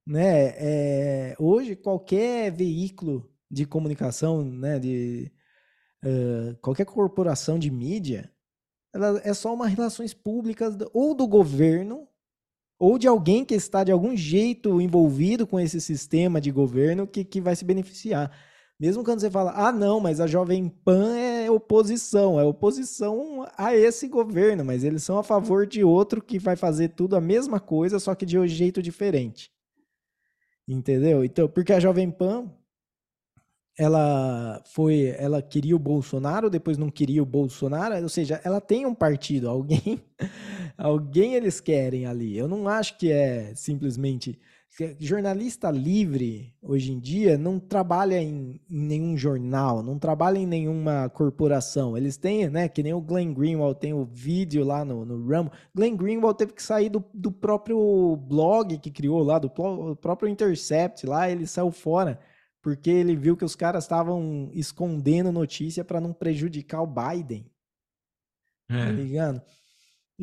né? 0.05 0.53
É, 0.57 1.35
hoje 1.39 1.75
qualquer 1.75 2.51
veículo 2.51 3.29
de 3.49 3.65
comunicação, 3.65 4.43
né, 4.43 4.79
de 4.79 5.31
eh, 6.03 6.55
qualquer 6.61 6.85
corporação 6.85 7.59
de 7.59 7.69
mídia, 7.69 8.31
ela 8.93 9.21
é 9.23 9.33
só 9.33 9.53
uma 9.53 9.67
relações 9.67 10.13
públicas 10.13 10.75
ou 10.93 11.13
do 11.13 11.27
governo 11.27 12.07
ou 12.79 12.97
de 12.97 13.07
alguém 13.07 13.45
que 13.45 13.53
está 13.53 13.83
de 13.83 13.91
algum 13.91 14.15
jeito 14.15 14.81
envolvido 14.81 15.45
com 15.45 15.59
esse 15.59 15.79
sistema 15.79 16.41
de 16.41 16.51
governo 16.51 17.05
que, 17.05 17.23
que 17.23 17.39
vai 17.39 17.55
se 17.55 17.63
beneficiar. 17.63 18.31
Mesmo 18.81 19.03
quando 19.03 19.19
você 19.19 19.29
fala, 19.29 19.53
ah, 19.55 19.71
não, 19.71 19.99
mas 19.99 20.19
a 20.19 20.25
Jovem 20.25 20.67
Pan 20.67 21.15
é 21.15 21.51
oposição, 21.51 22.39
é 22.39 22.43
oposição 22.43 23.47
a 23.55 23.75
esse 23.75 24.07
governo, 24.07 24.65
mas 24.65 24.83
eles 24.83 25.03
são 25.03 25.19
a 25.19 25.23
favor 25.23 25.67
de 25.67 25.83
outro 25.83 26.19
que 26.19 26.39
vai 26.39 26.55
fazer 26.55 26.87
tudo 26.89 27.15
a 27.15 27.21
mesma 27.21 27.59
coisa, 27.59 27.99
só 27.99 28.15
que 28.15 28.25
de 28.25 28.39
um 28.39 28.47
jeito 28.47 28.81
diferente. 28.81 29.51
Entendeu? 30.67 31.23
Então, 31.23 31.47
porque 31.47 31.71
a 31.73 31.79
Jovem 31.79 32.09
Pan 32.09 32.51
ela 33.77 34.59
foi, 34.65 35.13
ela 35.15 35.43
queria 35.43 35.75
o 35.75 35.79
Bolsonaro, 35.79 36.49
depois 36.49 36.75
não 36.75 36.89
queria 36.89 37.21
o 37.21 37.25
Bolsonaro, 37.25 38.01
ou 38.01 38.09
seja, 38.09 38.41
ela 38.43 38.59
tem 38.59 38.87
um 38.87 38.95
partido, 38.95 39.45
alguém, 39.47 40.03
alguém 40.75 41.35
eles 41.35 41.61
querem 41.61 42.07
ali. 42.07 42.35
Eu 42.35 42.47
não 42.47 42.67
acho 42.67 42.97
que 42.97 43.11
é 43.11 43.53
simplesmente 43.53 44.39
jornalista 44.99 45.69
livre 45.69 46.55
hoje 46.61 46.93
em 46.93 46.99
dia 46.99 47.37
não 47.37 47.59
trabalha 47.59 48.21
em, 48.21 48.59
em 48.69 48.81
nenhum 48.81 49.17
jornal, 49.17 49.83
não 49.83 49.99
trabalha 49.99 50.37
em 50.37 50.45
nenhuma 50.45 51.09
corporação. 51.09 51.97
Eles 51.97 52.15
têm, 52.15 52.49
né, 52.49 52.69
que 52.69 52.81
nem 52.81 52.93
o 52.93 53.01
Glenn 53.01 53.33
Greenwald 53.33 53.79
tem 53.79 53.93
o 53.93 54.05
vídeo 54.05 54.63
lá 54.63 54.85
no, 54.85 55.05
no 55.05 55.17
Rumble. 55.17 55.51
Glenn 55.75 55.95
Greenwald 55.97 56.37
teve 56.37 56.53
que 56.53 56.63
sair 56.63 56.89
do, 56.89 57.03
do 57.13 57.31
próprio 57.31 58.15
blog 58.15 58.77
que 58.77 58.89
criou 58.89 59.21
lá, 59.23 59.37
do 59.39 59.49
próprio 59.49 60.29
Intercept 60.29 61.05
lá, 61.05 61.29
ele 61.29 61.45
saiu 61.45 61.71
fora 61.71 62.19
porque 62.61 62.89
ele 62.91 63.15
viu 63.15 63.35
que 63.35 63.43
os 63.43 63.55
caras 63.55 63.83
estavam 63.83 64.49
escondendo 64.53 65.31
notícia 65.31 65.83
para 65.83 65.99
não 65.99 66.13
prejudicar 66.13 66.81
o 66.81 66.87
Biden, 66.87 67.45
tá 68.69 68.75
É. 68.87 68.91
ligado? 68.91 69.41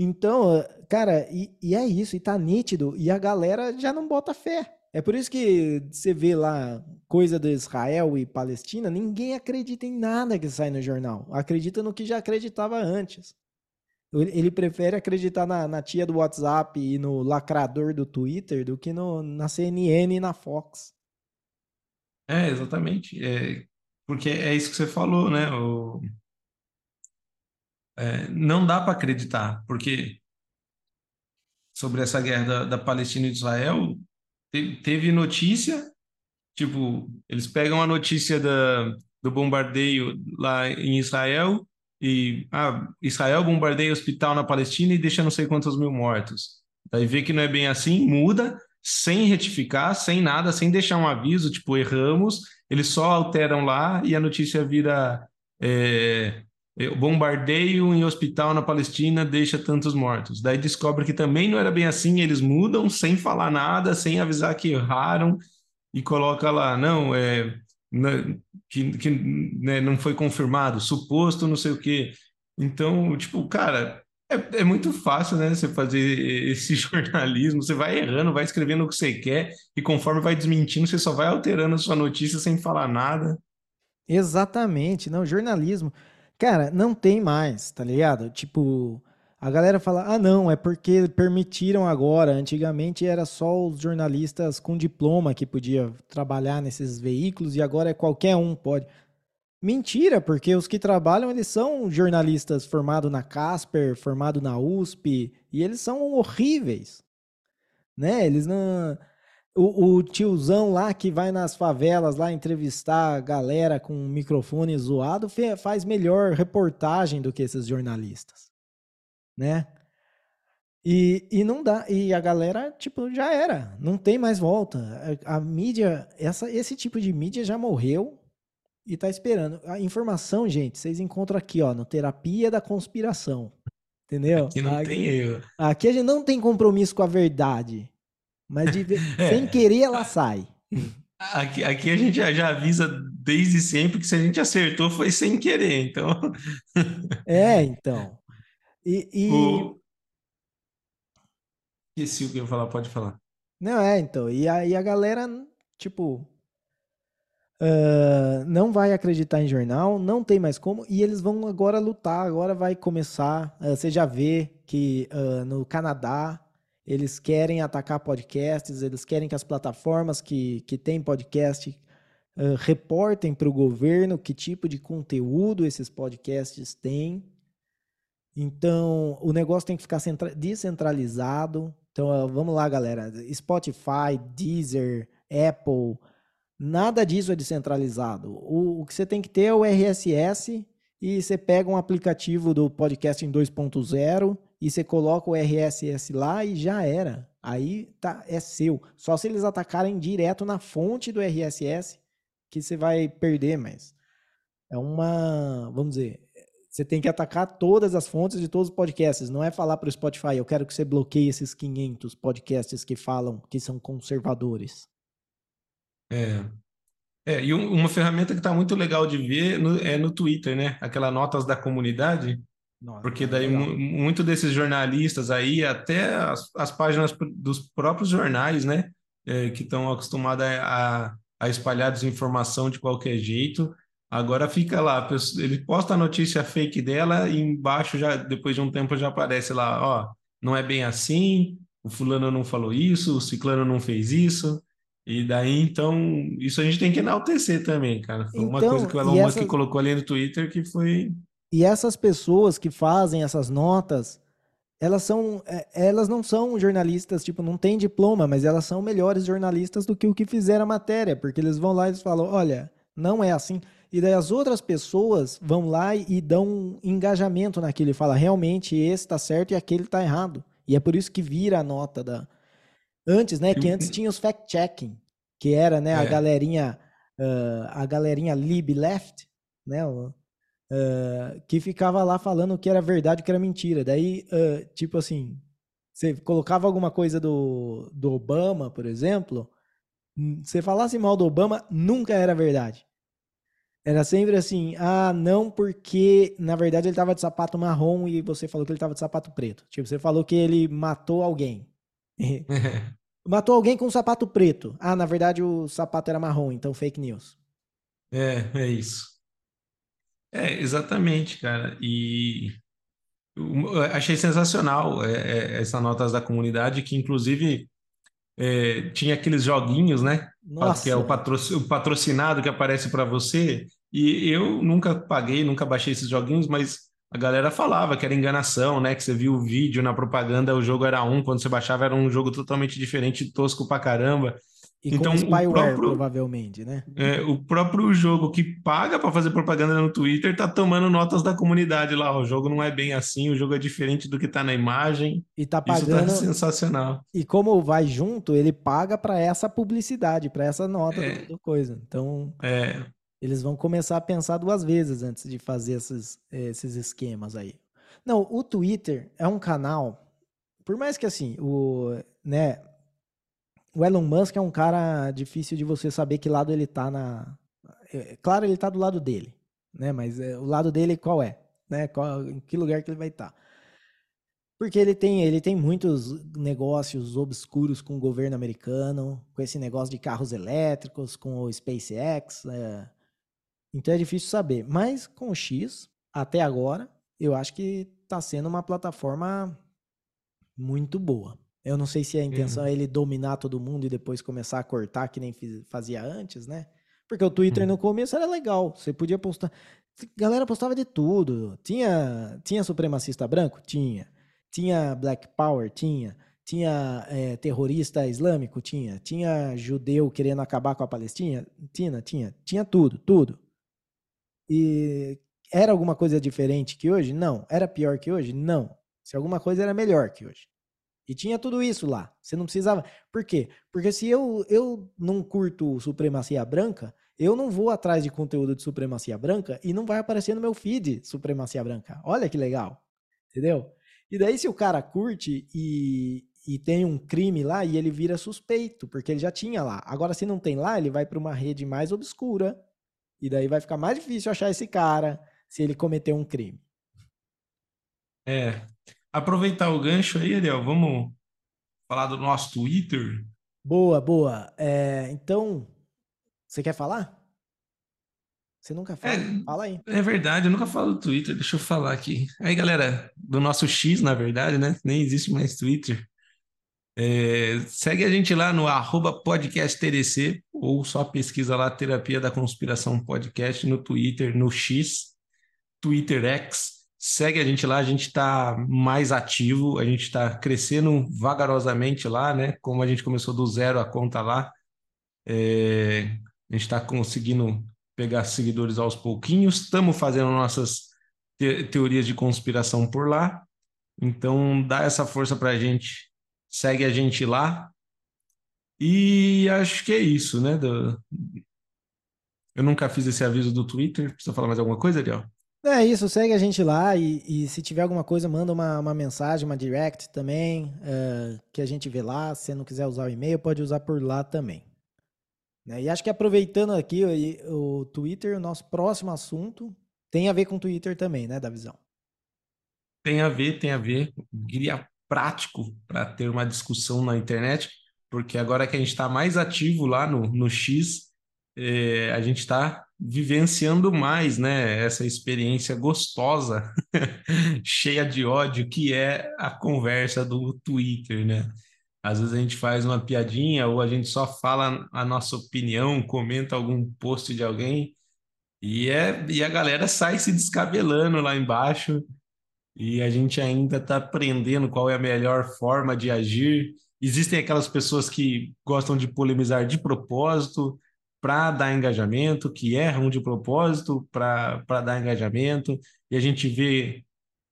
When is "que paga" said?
338.30-338.98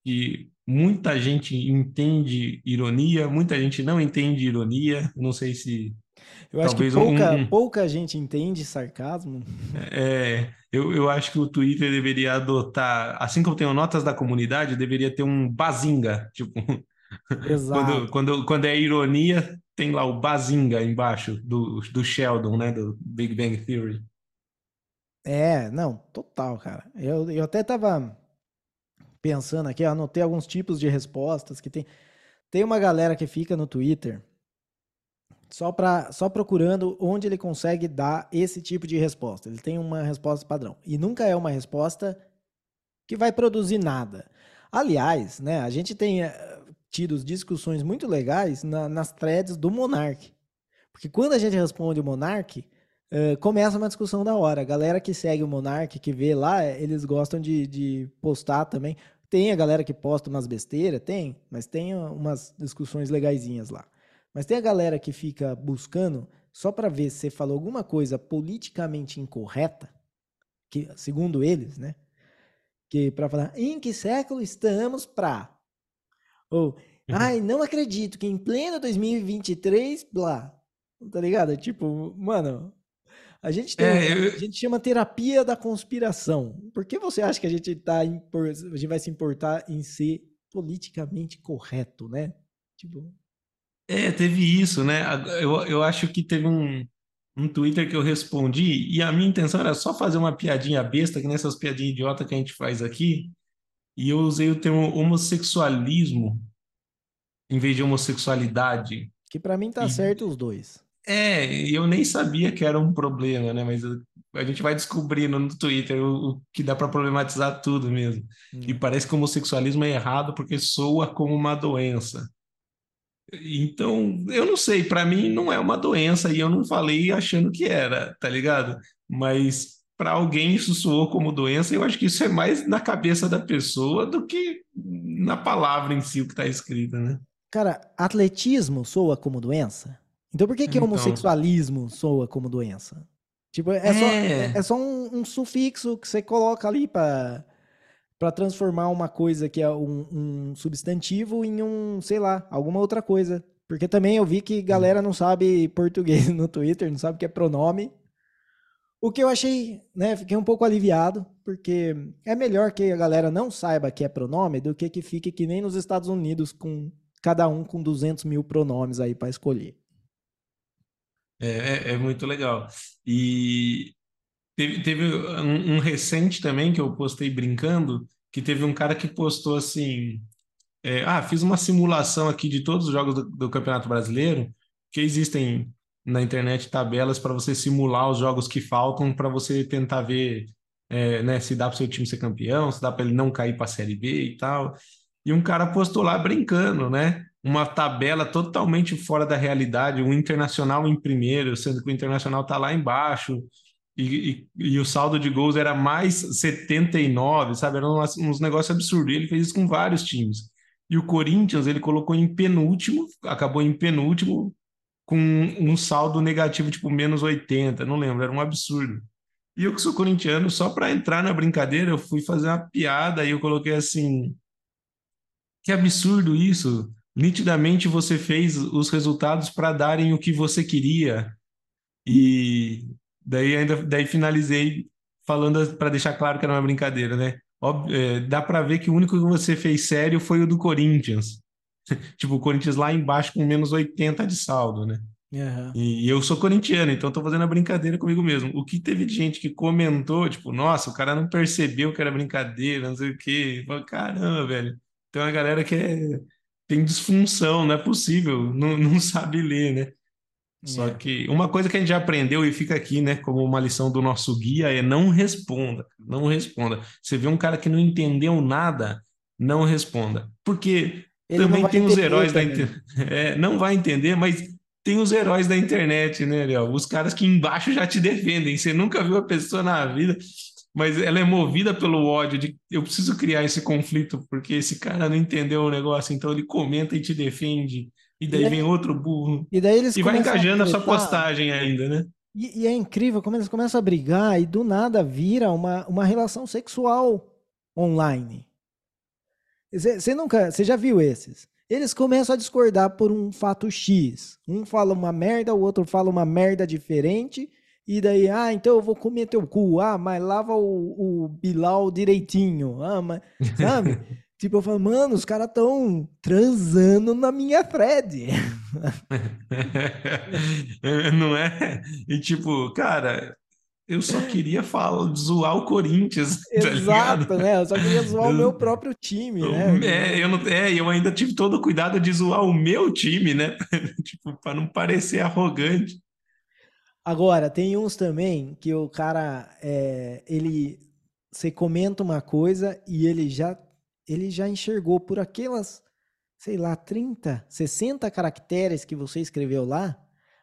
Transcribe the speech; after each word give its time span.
que 0.04 0.48
muita 0.66 1.18
gente 1.20 1.56
entende 1.56 2.60
ironia, 2.64 3.28
muita 3.28 3.58
gente 3.58 3.82
não 3.82 4.00
entende 4.00 4.46
ironia, 4.46 5.10
não 5.16 5.32
sei 5.32 5.54
se. 5.54 5.94
Eu 6.52 6.60
acho 6.60 6.74
que 6.74 6.90
pouca, 6.90 7.32
um, 7.32 7.46
pouca 7.46 7.88
gente 7.88 8.16
entende 8.16 8.64
sarcasmo. 8.64 9.44
É, 9.92 10.48
eu, 10.72 10.92
eu 10.92 11.10
acho 11.10 11.30
que 11.30 11.38
o 11.38 11.46
Twitter 11.46 11.90
deveria 11.90 12.34
adotar, 12.34 13.16
assim 13.20 13.42
como 13.42 13.56
tem 13.56 13.72
notas 13.72 14.02
da 14.02 14.14
comunidade, 14.14 14.76
deveria 14.76 15.14
ter 15.14 15.22
um 15.22 15.48
bazinga, 15.48 16.28
tipo. 16.34 16.52
Exato. 17.48 17.80
quando, 17.80 18.10
quando, 18.10 18.44
quando 18.46 18.64
é 18.64 18.78
ironia, 18.78 19.58
tem 19.76 19.92
lá 19.92 20.04
o 20.04 20.18
Bazinga 20.18 20.82
embaixo 20.82 21.36
do, 21.44 21.80
do 21.92 22.02
Sheldon, 22.02 22.56
né? 22.56 22.72
Do 22.72 22.96
Big 22.98 23.34
Bang 23.34 23.64
Theory. 23.64 24.02
É, 25.22 25.70
não, 25.70 25.98
total, 26.12 26.58
cara. 26.58 26.90
Eu, 26.94 27.30
eu 27.30 27.44
até 27.44 27.62
tava 27.62 28.16
pensando 29.20 29.68
aqui, 29.68 29.84
anotei 29.84 30.22
alguns 30.22 30.46
tipos 30.46 30.80
de 30.80 30.88
respostas 30.88 31.60
que 31.60 31.68
tem. 31.68 31.84
Tem 32.50 32.64
uma 32.64 32.78
galera 32.78 33.14
que 33.14 33.26
fica 33.26 33.56
no 33.56 33.66
Twitter 33.66 34.22
só, 35.50 35.72
pra, 35.72 36.12
só 36.12 36.28
procurando 36.28 36.96
onde 37.00 37.26
ele 37.26 37.36
consegue 37.36 37.88
dar 37.88 38.28
esse 38.32 38.62
tipo 38.62 38.86
de 38.86 38.96
resposta. 38.96 39.48
Ele 39.48 39.58
tem 39.58 39.78
uma 39.78 40.02
resposta 40.02 40.46
padrão. 40.46 40.76
E 40.84 40.96
nunca 40.96 41.26
é 41.26 41.36
uma 41.36 41.50
resposta 41.50 42.16
que 43.06 43.16
vai 43.16 43.32
produzir 43.32 43.78
nada. 43.78 44.30
Aliás, 44.70 45.40
né, 45.40 45.60
a 45.60 45.70
gente 45.70 45.94
tem 45.94 46.22
eh, 46.22 46.55
tido 46.96 47.22
discussões 47.22 47.82
muito 47.82 48.06
legais 48.06 48.62
na, 48.62 48.88
nas 48.88 49.12
threads 49.12 49.54
do 49.54 49.70
Monark. 49.70 50.32
Porque 50.90 51.10
quando 51.10 51.34
a 51.34 51.38
gente 51.38 51.54
responde 51.54 52.00
o 52.00 52.04
Monark, 52.04 52.66
uh, 53.12 53.36
começa 53.38 53.76
uma 53.76 53.88
discussão 53.88 54.24
da 54.24 54.34
hora. 54.34 54.62
A 54.62 54.64
galera 54.64 54.98
que 54.98 55.12
segue 55.12 55.42
o 55.42 55.46
Monark, 55.46 55.98
que 55.98 56.10
vê 56.10 56.34
lá, 56.34 56.64
eles 56.64 57.04
gostam 57.04 57.38
de, 57.38 57.66
de 57.66 58.10
postar 58.22 58.64
também. 58.64 58.96
Tem 59.28 59.52
a 59.52 59.56
galera 59.56 59.84
que 59.84 59.92
posta 59.92 60.30
umas 60.30 60.46
besteiras, 60.46 61.02
tem, 61.02 61.36
mas 61.50 61.66
tem 61.66 61.94
umas 61.94 62.54
discussões 62.58 63.10
legaisinhas 63.10 63.68
lá. 63.68 63.84
Mas 64.32 64.46
tem 64.46 64.56
a 64.56 64.62
galera 64.62 64.98
que 64.98 65.12
fica 65.12 65.54
buscando 65.54 66.26
só 66.50 66.72
para 66.72 66.88
ver 66.88 67.10
se 67.10 67.18
você 67.18 67.30
falou 67.30 67.58
alguma 67.58 67.84
coisa 67.84 68.18
politicamente 68.18 69.20
incorreta, 69.20 69.90
que 70.70 70.88
segundo 70.96 71.44
eles, 71.44 71.76
né? 71.76 71.94
Que 72.88 73.10
para 73.10 73.28
falar 73.28 73.52
em 73.54 73.78
que 73.78 73.92
século 73.92 74.40
estamos 74.40 75.04
para 75.04 75.55
ou, 76.50 76.76
uhum. 77.08 77.16
ai, 77.16 77.40
não 77.40 77.62
acredito 77.62 78.18
que 78.18 78.26
em 78.26 78.38
pleno 78.38 78.80
2023, 78.80 80.06
blá. 80.12 80.52
Tá 81.10 81.20
ligado? 81.20 81.56
Tipo, 81.56 82.14
mano, 82.16 82.72
a 83.42 83.50
gente, 83.50 83.76
tem, 83.76 83.86
é, 83.86 84.12
eu... 84.12 84.32
a 84.32 84.38
gente 84.38 84.56
chama 84.56 84.80
terapia 84.80 85.44
da 85.44 85.56
conspiração. 85.56 86.58
Por 86.72 86.84
que 86.84 86.98
você 86.98 87.22
acha 87.22 87.40
que 87.40 87.46
a 87.46 87.50
gente 87.50 87.74
tá 87.76 88.00
a 88.00 88.04
gente 88.04 88.86
vai 88.86 88.98
se 88.98 89.10
importar 89.10 89.64
em 89.68 89.82
ser 89.82 90.22
politicamente 90.50 91.38
correto, 91.38 92.08
né? 92.08 92.32
Tipo. 92.76 93.12
É, 93.88 94.10
teve 94.10 94.42
isso, 94.60 94.82
né? 94.82 95.02
Eu, 95.40 95.64
eu 95.66 95.82
acho 95.82 96.08
que 96.08 96.22
teve 96.22 96.46
um, 96.46 96.84
um 97.36 97.46
Twitter 97.46 97.88
que 97.88 97.94
eu 97.94 98.02
respondi 98.02 98.88
e 98.90 99.00
a 99.02 99.12
minha 99.12 99.28
intenção 99.28 99.60
era 99.60 99.74
só 99.74 99.96
fazer 99.96 100.18
uma 100.18 100.36
piadinha 100.36 100.82
besta, 100.82 101.20
que 101.20 101.28
nessas 101.28 101.56
piadinhas 101.56 101.92
idiota 101.92 102.24
que 102.24 102.34
a 102.34 102.38
gente 102.38 102.54
faz 102.54 102.82
aqui, 102.82 103.30
e 103.96 104.10
eu 104.10 104.18
usei 104.18 104.50
o 104.50 104.60
termo 104.60 104.94
homossexualismo 104.94 106.40
em 107.50 107.58
vez 107.58 107.76
de 107.76 107.82
homossexualidade. 107.82 109.10
Que 109.30 109.38
para 109.38 109.56
mim 109.56 109.70
tá 109.70 109.86
e, 109.86 109.90
certo 109.90 110.26
os 110.26 110.36
dois. 110.36 110.84
É, 111.06 111.46
eu 111.70 111.86
nem 111.86 112.04
sabia 112.04 112.50
que 112.50 112.64
era 112.64 112.78
um 112.78 112.92
problema, 112.92 113.52
né? 113.52 113.62
Mas 113.62 113.82
a 114.34 114.44
gente 114.44 114.62
vai 114.62 114.74
descobrindo 114.74 115.38
no 115.38 115.56
Twitter 115.56 116.02
o, 116.02 116.30
o 116.30 116.42
que 116.52 116.62
dá 116.62 116.74
para 116.74 116.88
problematizar 116.88 117.62
tudo 117.62 117.90
mesmo. 117.90 118.24
Hum. 118.52 118.60
E 118.66 118.74
parece 118.74 119.06
que 119.06 119.14
o 119.14 119.16
homossexualismo 119.16 119.84
é 119.84 119.90
errado 119.90 120.34
porque 120.34 120.58
soa 120.58 121.06
como 121.06 121.34
uma 121.34 121.54
doença. 121.54 122.28
Então, 123.32 124.24
eu 124.28 124.46
não 124.46 124.56
sei, 124.56 124.84
para 124.84 125.04
mim 125.04 125.28
não 125.28 125.52
é 125.52 125.58
uma 125.58 125.76
doença 125.76 126.32
e 126.32 126.38
eu 126.38 126.48
não 126.48 126.64
falei 126.64 127.10
achando 127.10 127.50
que 127.50 127.64
era, 127.64 128.16
tá 128.20 128.28
ligado? 128.28 128.78
Mas 129.08 129.75
para 129.96 130.10
alguém 130.10 130.54
isso 130.54 130.74
soou 130.74 131.08
como 131.10 131.32
doença, 131.32 131.74
eu 131.74 131.82
acho 131.82 131.98
que 131.98 132.06
isso 132.06 132.22
é 132.22 132.28
mais 132.28 132.66
na 132.68 132.78
cabeça 132.80 133.28
da 133.28 133.38
pessoa 133.38 134.06
do 134.06 134.26
que 134.26 134.62
na 134.74 135.36
palavra 135.36 135.94
em 135.94 136.00
si 136.00 136.20
o 136.20 136.26
que 136.26 136.32
está 136.32 136.46
escrito, 136.46 136.96
né? 136.96 137.18
Cara, 137.50 137.80
atletismo 137.96 138.84
soa 138.84 139.16
como 139.16 139.40
doença? 139.40 139.98
Então 140.34 140.46
por 140.46 140.54
que, 140.54 140.68
que 140.68 140.76
então... 140.76 140.86
homossexualismo 140.86 141.88
soa 141.88 142.28
como 142.28 142.48
doença? 142.48 143.06
Tipo, 143.50 143.72
é, 143.72 143.78
é... 143.78 143.94
só, 143.94 144.06
é, 144.06 144.58
é 144.58 144.62
só 144.62 144.76
um, 144.76 145.20
um, 145.20 145.24
sufixo 145.24 145.96
que 145.96 146.06
você 146.06 146.20
coloca 146.20 146.68
ali 146.68 146.86
para 146.86 147.44
para 148.18 148.32
transformar 148.32 148.88
uma 148.88 149.08
coisa 149.08 149.48
que 149.48 149.60
é 149.60 149.70
um, 149.70 150.06
um, 150.10 150.54
substantivo 150.54 151.44
em 151.44 151.62
um, 151.62 152.00
sei 152.00 152.18
lá, 152.18 152.46
alguma 152.50 152.80
outra 152.80 153.02
coisa. 153.02 153.44
Porque 153.68 153.86
também 153.86 154.16
eu 154.16 154.24
vi 154.24 154.40
que 154.40 154.62
galera 154.62 155.02
não 155.02 155.12
sabe 155.12 155.68
português 155.68 156.28
no 156.28 156.48
Twitter, 156.48 156.90
não 156.90 156.98
sabe 156.98 157.16
o 157.16 157.18
que 157.18 157.24
é 157.24 157.28
pronome. 157.28 157.92
O 159.00 159.12
que 159.12 159.22
eu 159.22 159.28
achei, 159.28 159.82
né, 159.94 160.16
fiquei 160.16 160.36
um 160.36 160.44
pouco 160.44 160.64
aliviado, 160.64 161.26
porque 161.44 161.94
é 162.24 162.34
melhor 162.34 162.72
que 162.72 162.90
a 162.90 162.96
galera 162.96 163.30
não 163.30 163.50
saiba 163.50 163.90
que 163.90 164.04
é 164.04 164.08
pronome 164.08 164.60
do 164.60 164.74
que 164.74 164.88
que 164.88 165.02
fique 165.02 165.30
que 165.30 165.46
nem 165.46 165.60
nos 165.60 165.74
Estados 165.74 166.08
Unidos, 166.08 166.52
com 166.52 166.90
cada 167.22 167.46
um 167.48 167.62
com 167.62 167.82
200 167.82 168.24
mil 168.24 168.42
pronomes 168.42 169.00
aí 169.00 169.14
para 169.14 169.28
escolher. 169.28 169.76
É, 171.40 171.48
é, 171.48 171.90
é, 171.92 171.96
muito 171.98 172.26
legal. 172.26 172.68
E 173.04 173.92
teve, 174.56 174.82
teve 174.82 175.04
um, 175.04 175.74
um, 175.74 175.78
recente 175.78 176.40
também 176.40 176.72
que 176.72 176.80
eu 176.80 176.96
postei 176.96 177.28
brincando, 177.28 178.08
que 178.32 178.40
teve 178.40 178.64
um 178.64 178.72
cara 178.72 178.94
que 178.94 179.06
postou 179.06 179.56
assim: 179.56 180.22
é, 180.82 181.04
Ah, 181.04 181.22
fiz 181.22 181.42
uma 181.42 181.58
simulação 181.58 182.28
aqui 182.28 182.48
de 182.48 182.64
todos 182.64 182.86
os 182.86 182.92
jogos 182.92 183.14
do, 183.14 183.28
do 183.28 183.50
Campeonato 183.50 183.88
Brasileiro, 183.88 184.50
que 184.90 185.00
existem 185.00 185.70
na 186.06 186.22
internet 186.22 186.70
tabelas 186.70 187.18
para 187.18 187.34
você 187.34 187.54
simular 187.54 188.08
os 188.08 188.18
jogos 188.18 188.46
que 188.46 188.60
faltam 188.60 189.12
para 189.12 189.28
você 189.28 189.64
tentar 189.64 190.02
ver 190.02 190.46
é, 190.88 191.22
né, 191.22 191.40
se 191.40 191.56
dá 191.56 191.66
para 191.68 191.74
o 191.74 191.76
seu 191.76 191.88
time 191.88 192.06
ser 192.06 192.18
campeão, 192.18 192.70
se 192.70 192.80
dá 192.80 192.92
para 192.92 193.04
ele 193.04 193.14
não 193.14 193.30
cair 193.30 193.56
para 193.56 193.64
a 193.64 193.68
Série 193.68 193.96
B 193.96 194.22
e 194.22 194.36
tal. 194.36 194.74
E 195.24 195.32
um 195.32 195.42
cara 195.42 195.66
postou 195.66 196.02
lá 196.02 196.16
brincando, 196.16 196.88
né? 196.88 197.24
Uma 197.42 197.66
tabela 197.66 198.24
totalmente 198.24 198.96
fora 198.96 199.26
da 199.26 199.36
realidade, 199.36 200.02
um 200.02 200.12
internacional 200.12 200.86
em 200.86 200.98
primeiro, 200.98 201.56
sendo 201.56 201.82
que 201.82 201.90
o 201.90 201.92
internacional 201.92 202.42
está 202.42 202.56
lá 202.56 202.72
embaixo, 202.72 203.42
e, 203.96 204.48
e, 204.56 204.72
e, 204.74 204.78
o 204.78 204.84
saldo 204.84 205.18
de 205.18 205.30
gols 205.30 205.56
era 205.56 205.74
mais 205.74 206.14
79, 206.40 207.54
sabe? 207.54 207.78
Eram 207.78 208.00
uns, 208.00 208.16
uns 208.18 208.40
negócios 208.40 208.76
absurdos. 208.76 209.12
E 209.12 209.16
ele 209.16 209.26
fez 209.26 209.46
isso 209.46 209.54
com 209.54 209.66
vários 209.66 210.04
times. 210.04 210.50
E 210.90 210.98
o 210.98 211.06
Corinthians 211.06 211.66
ele 211.66 211.80
colocou 211.80 212.14
em 212.14 212.32
penúltimo, 212.32 213.06
acabou 213.24 213.62
em 213.62 213.72
penúltimo, 213.72 214.54
com 215.06 215.16
um 215.16 215.76
saldo 215.76 216.20
negativo, 216.20 216.70
tipo 216.70 216.90
menos 216.90 217.22
80, 217.22 217.86
não 217.86 217.96
lembro, 217.96 218.24
era 218.24 218.32
um 218.32 218.40
absurdo. 218.40 219.00
E 219.56 219.64
eu 219.64 219.74
que 219.74 219.80
sou 219.80 219.94
corintiano, 219.94 220.50
só 220.50 220.70
para 220.70 220.90
entrar 220.90 221.22
na 221.22 221.32
brincadeira, 221.32 221.90
eu 221.90 221.98
fui 221.98 222.20
fazer 222.20 222.48
uma 222.48 222.58
piada 222.58 223.24
e 223.24 223.30
eu 223.30 223.40
coloquei 223.40 223.74
assim: 223.74 224.36
que 225.64 225.72
absurdo 225.72 226.34
isso! 226.36 226.92
Nitidamente 227.14 227.88
você 227.88 228.18
fez 228.18 228.58
os 228.58 228.90
resultados 228.90 229.48
para 229.48 229.72
darem 229.72 230.12
o 230.12 230.18
que 230.18 230.32
você 230.32 230.62
queria. 230.62 231.34
E 232.06 232.86
daí 233.24 233.56
ainda 233.56 233.82
daí 233.82 234.06
finalizei 234.06 234.86
falando 235.26 235.76
para 235.76 235.88
deixar 235.88 236.12
claro 236.14 236.38
que 236.38 236.44
era 236.44 236.52
uma 236.54 236.62
brincadeira, 236.62 237.16
né? 237.16 237.38
É, 237.90 238.20
dá 238.20 238.42
para 238.42 238.62
ver 238.62 238.78
que 238.80 238.90
o 238.90 238.94
único 238.94 239.16
que 239.16 239.24
você 239.24 239.56
fez 239.56 239.88
sério 239.88 240.20
foi 240.20 240.42
o 240.42 240.46
do 240.46 240.58
Corinthians. 240.58 241.40
tipo, 242.16 242.34
o 242.34 242.40
Corinthians 242.40 242.76
lá 242.76 242.92
embaixo 242.92 243.32
com 243.32 243.44
menos 243.44 243.72
80 243.72 244.26
de 244.26 244.36
saldo, 244.36 244.86
né? 244.86 245.00
Uhum. 245.32 245.72
E, 245.74 246.06
e, 246.06 246.08
eu 246.08 246.22
sou 246.22 246.36
corintiano, 246.36 246.92
então 246.92 247.10
tô 247.10 247.22
fazendo 247.22 247.42
a 247.42 247.48
brincadeira 247.48 247.98
comigo 247.98 248.22
mesmo. 248.22 248.50
O 248.54 248.64
que 248.64 248.78
teve 248.78 249.04
de 249.04 249.14
gente 249.14 249.40
que 249.40 249.50
comentou, 249.50 250.28
tipo, 250.28 250.52
nossa, 250.52 250.90
o 250.90 250.94
cara 250.94 251.14
não 251.14 251.28
percebeu 251.28 251.92
que 251.92 252.00
era 252.00 252.10
brincadeira, 252.10 252.88
não 252.88 252.96
sei 252.96 253.10
o 253.10 253.18
quê. 253.18 253.64
Falei, 253.66 253.84
Caramba, 253.84 254.46
velho. 254.46 254.80
Tem 255.10 255.20
uma 255.20 255.30
galera 255.30 255.64
que 255.64 255.74
é, 255.74 256.20
tem 256.68 256.84
disfunção, 256.84 257.66
não 257.66 257.74
é 257.74 257.78
possível, 257.78 258.52
não, 258.54 258.76
não 258.76 259.00
sabe 259.00 259.42
ler, 259.42 259.74
né? 259.74 259.92
Só 260.64 260.88
é. 260.88 260.94
que 260.94 261.28
uma 261.28 261.48
coisa 261.48 261.68
que 261.68 261.76
a 261.76 261.80
gente 261.80 261.88
já 261.88 261.98
aprendeu 261.98 262.44
e 262.44 262.52
fica 262.52 262.74
aqui, 262.74 263.00
né, 263.00 263.16
como 263.16 263.44
uma 263.44 263.60
lição 263.60 263.90
do 263.90 264.02
nosso 264.02 264.36
guia 264.38 264.68
é 264.68 264.82
não 264.82 265.10
responda, 265.10 265.86
não 265.98 266.26
responda. 266.26 266.80
Você 267.02 267.16
vê 267.16 267.28
um 267.28 267.36
cara 267.36 267.56
que 267.56 267.68
não 267.68 267.78
entendeu 267.78 268.40
nada, 268.40 269.02
não 269.38 269.64
responda. 269.64 270.28
Porque 270.42 271.04
ele 271.28 271.44
também 271.44 271.66
tem 271.68 271.84
os 271.84 271.96
heróis 271.96 272.32
da 272.32 272.42
internet. 272.42 272.82
É, 273.10 273.36
não 273.36 273.58
vai 273.58 273.74
entender, 273.74 274.16
mas 274.16 274.42
tem 274.82 274.98
os 274.98 275.12
heróis 275.12 275.46
da 275.46 275.56
internet, 275.56 276.24
né, 276.24 276.46
Léo? 276.46 276.72
Os 276.72 276.86
caras 276.86 277.12
que 277.12 277.26
embaixo 277.26 277.72
já 277.72 277.86
te 277.86 278.00
defendem. 278.00 278.56
Você 278.56 278.72
nunca 278.72 279.02
viu 279.02 279.16
a 279.16 279.22
pessoa 279.22 279.62
na 279.62 279.84
vida, 279.86 280.16
mas 280.74 281.00
ela 281.00 281.18
é 281.18 281.24
movida 281.24 281.74
pelo 281.74 282.06
ódio 282.06 282.38
de 282.38 282.56
eu 282.70 282.82
preciso 282.82 283.16
criar 283.16 283.42
esse 283.42 283.62
conflito, 283.62 284.24
porque 284.30 284.54
esse 284.54 284.78
cara 284.78 285.08
não 285.08 285.16
entendeu 285.16 285.62
o 285.62 285.70
negócio, 285.70 286.14
então 286.14 286.30
ele 286.30 286.44
comenta 286.44 286.94
e 286.94 287.00
te 287.00 287.14
defende. 287.14 287.88
E 288.20 288.26
daí 288.26 288.44
e 288.44 288.48
vem 288.48 288.62
outro 288.62 288.94
burro. 288.94 289.46
E 289.50 289.60
daí 289.60 289.78
eles 289.78 289.96
E 289.96 290.02
vai 290.02 290.18
engajando 290.18 290.62
a, 290.62 290.66
a 290.66 290.68
sua 290.68 290.80
postagem 290.80 291.50
ainda, 291.50 291.88
né? 291.88 292.04
E, 292.34 292.62
e, 292.62 292.66
é 292.66 292.72
incrível 292.72 293.22
como 293.22 293.36
eles 293.36 293.48
começam 293.48 293.78
a 293.78 293.82
brigar 293.82 294.40
e 294.40 294.46
do 294.46 294.62
nada 294.62 295.02
vira 295.02 295.50
uma, 295.50 295.86
uma 295.86 296.04
relação 296.04 296.46
sexual 296.46 297.26
online. 297.76 298.46
Você 299.72 300.14
nunca, 300.14 300.50
você 300.50 300.64
já 300.64 300.76
viu 300.76 301.00
esses? 301.00 301.48
Eles 301.68 301.92
começam 301.92 302.34
a 302.34 302.36
discordar 302.36 302.90
por 302.90 303.10
um 303.10 303.32
fato 303.32 303.70
X. 303.70 304.38
Um 304.46 304.64
fala 304.64 304.92
uma 304.92 305.12
merda, 305.12 305.52
o 305.52 305.60
outro 305.60 305.84
fala 305.84 306.08
uma 306.08 306.24
merda 306.24 306.66
diferente. 306.66 307.50
E 307.86 308.00
daí, 308.00 308.28
ah, 308.28 308.52
então 308.52 308.76
eu 308.76 308.82
vou 308.82 308.94
comer 308.94 309.26
teu 309.26 309.46
cu. 309.46 309.80
Ah, 309.80 309.98
mas 309.98 310.22
lava 310.22 310.54
o, 310.54 311.24
o 311.24 311.28
Bilal 311.28 311.90
direitinho. 311.90 312.82
Ah, 312.82 313.02
mas, 313.02 313.20
sabe? 313.58 313.98
tipo, 314.38 314.56
eu 314.56 314.62
falo, 314.62 314.78
mano, 314.78 315.14
os 315.14 315.24
caras 315.24 315.50
tão 315.52 316.08
transando 316.22 317.14
na 317.14 317.32
minha 317.32 317.64
thread. 317.64 318.28
Não 321.18 321.36
é? 321.36 321.82
E 322.08 322.20
tipo, 322.20 322.72
cara, 322.74 323.36
eu 323.88 324.02
só 324.02 324.20
queria 324.22 324.62
falar, 324.62 325.14
zoar 325.14 325.56
o 325.56 325.64
Corinthians. 325.64 326.40
Tá 326.60 326.68
Exato, 326.68 327.26
tá 327.26 327.36
né? 327.36 327.60
Eu 327.60 327.66
só 327.66 327.74
queria 327.76 328.02
zoar 328.02 328.30
eu, 328.30 328.34
o 328.34 328.36
meu 328.36 328.52
próprio 328.52 328.94
time, 328.94 329.42
né? 329.42 329.86
É 329.86 330.18
eu, 330.18 330.28
não, 330.28 330.38
é, 330.48 330.72
eu 330.72 330.88
ainda 330.88 331.12
tive 331.12 331.34
todo 331.34 331.54
o 331.54 331.60
cuidado 331.60 332.00
de 332.00 332.12
zoar 332.12 332.42
o 332.42 332.52
meu 332.52 332.92
time, 332.92 333.34
né? 333.34 333.56
tipo, 334.02 334.36
para 334.40 334.54
não 334.54 334.66
parecer 334.66 335.20
arrogante. 335.20 336.00
Agora, 337.04 337.48
tem 337.48 337.76
uns 337.76 337.94
também 337.94 338.56
que 338.60 338.74
o 338.74 338.88
cara, 338.88 339.48
é, 339.62 340.24
ele, 340.26 340.80
você 341.30 341.50
comenta 341.52 342.02
uma 342.02 342.20
coisa 342.20 342.82
e 342.88 343.06
ele 343.06 343.28
já, 343.28 343.56
ele 344.08 344.30
já 344.30 344.48
enxergou 344.48 344.98
por 344.98 345.20
aquelas, 345.20 345.80
sei 346.36 346.56
lá, 346.56 346.74
30, 346.74 347.44
60 347.48 348.10
caracteres 348.10 348.84
que 348.84 348.96
você 348.96 349.20
escreveu 349.20 349.64
lá, 349.64 349.96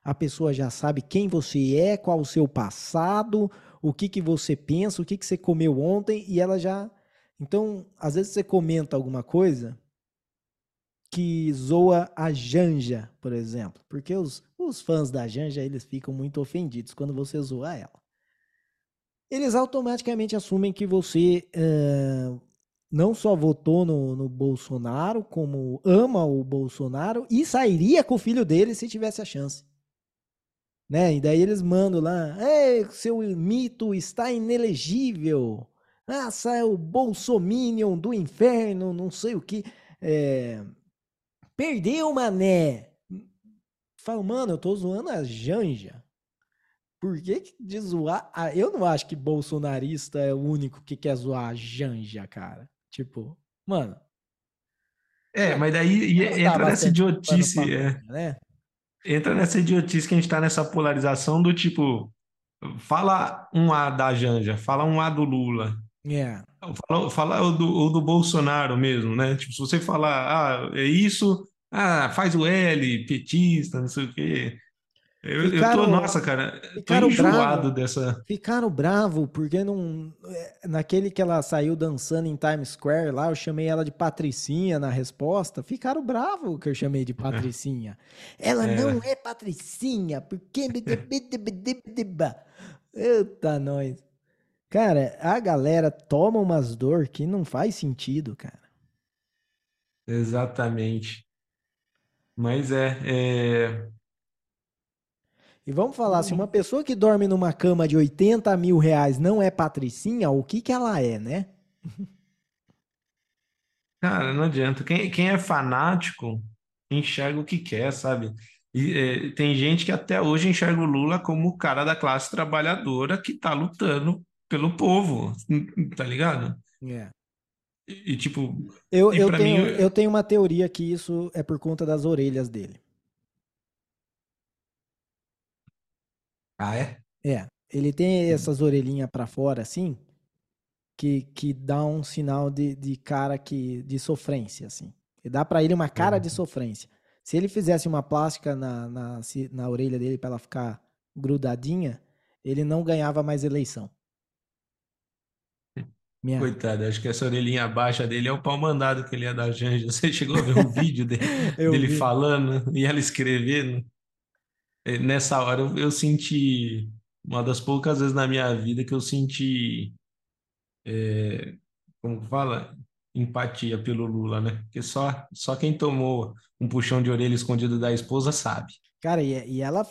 a 0.04 0.14
pessoa 0.14 0.54
já 0.54 0.70
sabe 0.70 1.02
quem 1.02 1.28
você 1.28 1.76
é, 1.78 1.98
qual 1.98 2.20
o 2.20 2.26
seu 2.26 2.48
passado, 2.48 3.50
o 3.82 3.94
que, 3.94 4.10
que 4.10 4.22
você 4.22 4.56
pensa, 4.56 5.02
o 5.02 5.06
que, 5.06 5.18
que 5.18 5.26
você 5.26 5.38
comeu 5.38 5.80
ontem, 5.80 6.26
e 6.28 6.40
ela 6.40 6.60
já. 6.60 6.92
Então, 7.40 7.86
às 7.98 8.16
vezes 8.16 8.34
você 8.34 8.44
comenta 8.44 8.96
alguma 8.96 9.24
coisa 9.24 9.78
que 11.10 11.54
zoa 11.54 12.12
a 12.16 12.34
Janja, 12.34 13.10
por 13.22 13.32
exemplo, 13.32 13.84
porque 13.88 14.16
os, 14.16 14.44
os 14.58 14.82
fãs 14.82 15.12
da 15.12 15.28
Janja 15.28 15.62
eles 15.62 15.84
ficam 15.84 16.14
muito 16.14 16.42
ofendidos 16.42 16.94
quando 16.94 17.14
você 17.14 17.40
zoa 17.40 17.76
ela. 17.76 18.02
Eles 19.30 19.56
automaticamente 19.56 20.36
assumem 20.36 20.74
que 20.74 20.86
você 20.86 21.48
uh, 21.56 22.42
não 22.92 23.14
só 23.14 23.36
votou 23.36 23.86
no, 23.86 24.16
no 24.16 24.28
Bolsonaro, 24.28 25.24
como 25.24 25.82
ama 25.84 26.26
o 26.26 26.44
Bolsonaro 26.44 27.26
e 27.30 27.46
sairia 27.46 28.04
com 28.04 28.16
o 28.16 28.20
filho 28.20 28.44
dele 28.44 28.76
se 28.76 28.88
tivesse 28.90 29.22
a 29.22 29.26
chance. 29.26 29.64
Né? 30.94 31.16
E 31.16 31.20
daí 31.20 31.42
eles 31.42 31.60
mandam 31.60 32.00
lá, 32.00 32.38
Ei, 32.40 32.86
seu 32.92 33.18
mito 33.36 33.96
está 33.96 34.32
inelegível. 34.32 35.68
Nossa, 36.08 36.56
é 36.56 36.64
o 36.64 36.78
Bolsominion 36.78 37.98
do 37.98 38.14
inferno, 38.14 38.94
não 38.94 39.10
sei 39.10 39.34
o 39.34 39.42
que. 39.42 39.64
É... 40.00 40.64
Perdeu, 41.58 42.14
mané. 42.14 42.92
Fala, 43.98 44.22
mano, 44.22 44.54
eu 44.54 44.58
tô 44.60 44.76
zoando 44.76 45.10
a 45.10 45.24
Janja. 45.24 46.04
Por 47.02 47.20
que 47.20 47.42
de 47.60 47.80
zoar? 47.80 48.30
Ah, 48.32 48.56
eu 48.56 48.72
não 48.72 48.86
acho 48.86 49.08
que 49.08 49.16
bolsonarista 49.16 50.20
é 50.20 50.32
o 50.32 50.40
único 50.40 50.80
que 50.84 50.96
quer 50.96 51.16
zoar 51.16 51.50
a 51.50 51.56
Janja, 51.56 52.28
cara. 52.28 52.70
Tipo, 52.92 53.36
mano. 53.66 54.00
É, 55.34 55.56
mas 55.56 55.74
daí 55.74 56.22
entra 56.22 56.66
nessa 56.66 56.88
idiotice, 56.88 57.60
é, 57.60 58.00
né? 58.04 58.38
Entra 59.06 59.34
nessa 59.36 59.60
idiotice 59.60 60.08
que 60.08 60.14
a 60.14 60.18
gente 60.18 60.30
tá 60.30 60.40
nessa 60.42 60.64
polarização 60.64 61.42
do 61.42 61.54
tipo, 61.54 62.12
fala 62.78 63.48
um 63.54 63.72
A 63.74 63.90
da 63.90 64.14
Janja, 64.14 64.58
fala 64.58 64.84
um 64.84 65.00
A 65.02 65.10
do 65.10 65.24
Lula, 65.24 65.76
É. 66.08 66.42
fala, 66.88 67.10
fala 67.10 67.42
o 67.42 67.52
do, 67.52 67.68
o 67.74 67.90
do 67.90 68.02
Bolsonaro 68.02 68.78
mesmo, 68.78 69.16
né? 69.16 69.36
Tipo, 69.36 69.54
se 69.54 69.60
você 69.60 69.80
falar, 69.80 70.68
ah, 70.68 70.72
é 70.78 70.84
isso, 70.84 71.44
ah, 71.72 72.10
faz 72.10 72.36
o 72.36 72.46
L, 72.46 73.06
petista, 73.06 73.80
não 73.80 73.88
sei 73.88 74.06
o 74.06 74.14
quê. 74.14 74.58
Eu, 75.24 75.54
eu 75.54 75.70
tô, 75.70 75.88
Ficaram, 75.88 75.88
nossa, 75.88 76.22
cara, 76.22 76.62
tô 76.86 76.96
ficaram 76.96 77.10
enjoado 77.10 77.72
bravo, 77.72 77.72
dessa. 77.72 78.26
ficaram 78.28 78.70
bravo 78.70 79.28
porque 79.28 79.64
não, 79.64 80.14
é, 80.26 80.68
naquele 80.68 81.12
que 81.12 81.22
ela 81.22 81.42
saiu 81.42 81.76
dançando 81.76 82.28
em 82.28 82.36
Times 82.36 82.70
Square 82.70 83.12
lá, 83.12 83.30
eu 83.30 83.36
chamei 83.36 83.68
ela 83.68 83.86
de 83.86 83.92
Patricinha 83.92 84.80
na 84.80 84.90
resposta. 84.90 85.64
Ficaram 85.64 86.06
bravo 86.06 86.60
que 86.60 86.70
eu 86.70 86.76
chamei 86.76 87.06
de 87.06 87.14
Patricinha. 87.14 87.98
Ela 88.40 88.68
não 88.68 89.00
É, 89.00 89.04
é 89.04 89.16
Patricinha, 89.16 90.22
porque 90.22 90.68
Eita, 92.94 93.60
nós. 93.60 94.04
Cara, 94.70 95.18
a 95.22 95.40
galera 95.40 95.92
toma 95.92 96.40
umas 96.40 96.76
dor 96.76 97.08
que 97.10 97.26
não 97.28 97.46
faz 97.46 97.76
sentido, 97.76 98.36
cara. 98.36 98.60
exatamente. 100.08 101.26
Mas 102.36 102.72
é, 102.72 102.98
é, 103.06 103.92
E 105.66 105.72
vamos 105.72 105.96
falar, 105.96 106.24
se 106.24 106.34
uma 106.34 106.48
pessoa 106.48 106.84
que 106.84 106.94
dorme 106.94 107.28
numa 107.28 107.54
cama 107.54 107.88
de 107.88 107.96
80 107.96 108.56
mil 108.58 108.78
reais 108.78 109.18
não 109.18 109.42
é 109.42 109.50
patricinha, 109.50 110.30
o 110.30 110.44
que 110.44 110.62
que 110.62 110.72
ela 110.74 111.00
é, 111.00 111.18
né? 111.18 111.48
cara, 114.02 114.34
não 114.34 114.44
adianta. 114.44 114.84
Quem, 114.84 115.10
quem 115.10 115.30
é 115.30 115.38
fanático 115.38 116.44
enxerga 116.92 117.40
o 117.40 117.46
que 117.46 117.58
quer, 117.58 117.92
sabe? 117.94 118.34
E 118.74 118.98
é, 118.98 119.30
tem 119.32 119.56
gente 119.56 119.86
que 119.86 119.92
até 119.92 120.20
hoje 120.20 120.50
enxerga 120.50 120.82
o 120.82 120.86
Lula 120.86 121.18
como 121.18 121.48
o 121.48 121.58
cara 121.58 121.86
da 121.86 121.96
classe 121.96 122.30
trabalhadora 122.30 123.22
que 123.22 123.34
tá 123.34 123.54
lutando 123.54 124.22
pelo 124.50 124.76
povo, 124.76 125.32
tá 125.96 126.04
ligado? 126.04 126.56
É. 126.84 127.10
E, 127.88 128.14
e, 128.14 128.18
tipo, 128.18 128.68
Eu, 128.92 129.14
eu 129.14 129.28
pra 129.28 129.38
mim, 129.38 129.44
tenho, 129.44 129.66
eu 129.68 129.90
tenho 129.90 130.10
uma 130.10 130.24
teoria 130.24 130.68
que 130.68 130.92
isso 130.92 131.32
é 131.34 131.42
por 131.42 131.58
conta 131.58 131.86
das 131.86 132.04
orelhas 132.04 132.50
dele. 132.50 132.83
Ah, 136.58 136.76
é? 136.76 137.04
É, 137.26 137.48
ele 137.70 137.94
tem 137.94 138.32
essas 138.32 138.62
orelhinhas 138.62 139.10
pra 139.12 139.26
fora 139.28 139.62
assim, 139.62 139.98
que, 140.98 141.24
que 141.36 141.54
dá 141.54 141.84
um 141.86 142.04
sinal 142.04 142.50
de, 142.50 142.76
de 142.76 142.96
cara 142.98 143.38
que 143.38 143.82
de 143.84 144.00
sofrência 144.00 144.68
assim. 144.68 144.94
E 145.24 145.30
dá 145.30 145.44
pra 145.46 145.64
ele 145.64 145.74
uma 145.74 145.90
cara 145.90 146.20
de 146.20 146.30
Uhum. 146.30 146.36
sofrência. 146.36 146.90
Se 147.24 147.38
ele 147.38 147.48
fizesse 147.48 147.88
uma 147.88 148.04
plástica 148.04 148.56
na, 148.56 148.90
na, 148.90 149.22
na 149.52 149.70
orelha 149.70 149.98
dele 149.98 150.18
pra 150.18 150.30
ela 150.30 150.40
ficar 150.40 150.82
grudadinha, 151.16 152.02
ele 152.44 152.64
não 152.64 152.84
ganhava 152.84 153.24
mais 153.24 153.44
eleição. 153.44 153.90
Minha, 156.22 156.40
Coitado, 156.40 156.84
acho 156.86 157.00
que 157.02 157.08
essa 157.08 157.26
orelhinha 157.26 157.68
baixa 157.68 158.08
dele 158.08 158.28
é 158.28 158.32
o 158.32 158.42
pau 158.42 158.58
mandado 158.58 159.06
que 159.08 159.16
ele 159.16 159.26
ia 159.26 159.34
dar 159.34 159.52
Janja. 159.52 159.86
Você 159.92 160.12
chegou 160.12 160.38
a 160.40 160.42
ver 160.42 160.56
um 160.56 160.68
vídeo 160.72 161.06
dele, 161.06 161.22
dele 161.70 161.88
vi. 161.88 161.88
falando 161.88 162.76
e 162.76 162.86
ela 162.86 163.00
escrevendo? 163.00 163.86
Eh, 164.86 164.98
Nessa 165.00 165.42
hora 165.42 165.62
eu, 165.62 165.78
eu 165.78 165.92
senti, 165.92 166.90
uma 167.24 167.44
das 167.44 167.60
poucas 167.60 168.00
vezes 168.00 168.14
na 168.14 168.28
minha 168.28 168.54
vida 168.56 168.84
que 168.86 168.94
eu 168.94 169.02
senti, 169.02 169.94
eh, 170.86 171.56
como 172.02 172.22
fala? 172.24 172.76
Empatia 173.16 173.82
pelo 173.82 174.06
Lula, 174.06 174.42
né? 174.42 174.52
Porque 174.64 174.82
só, 174.82 175.28
só 175.34 175.56
quem 175.56 175.78
tomou 175.78 176.34
um 176.60 176.68
puxão 176.68 177.02
de 177.02 177.12
orelha 177.12 177.36
escondido 177.36 177.80
da 177.80 177.92
esposa 177.92 178.32
sabe. 178.32 178.74
Cara, 179.02 179.22
e, 179.22 179.34
e 179.50 179.62
ela 179.62 179.86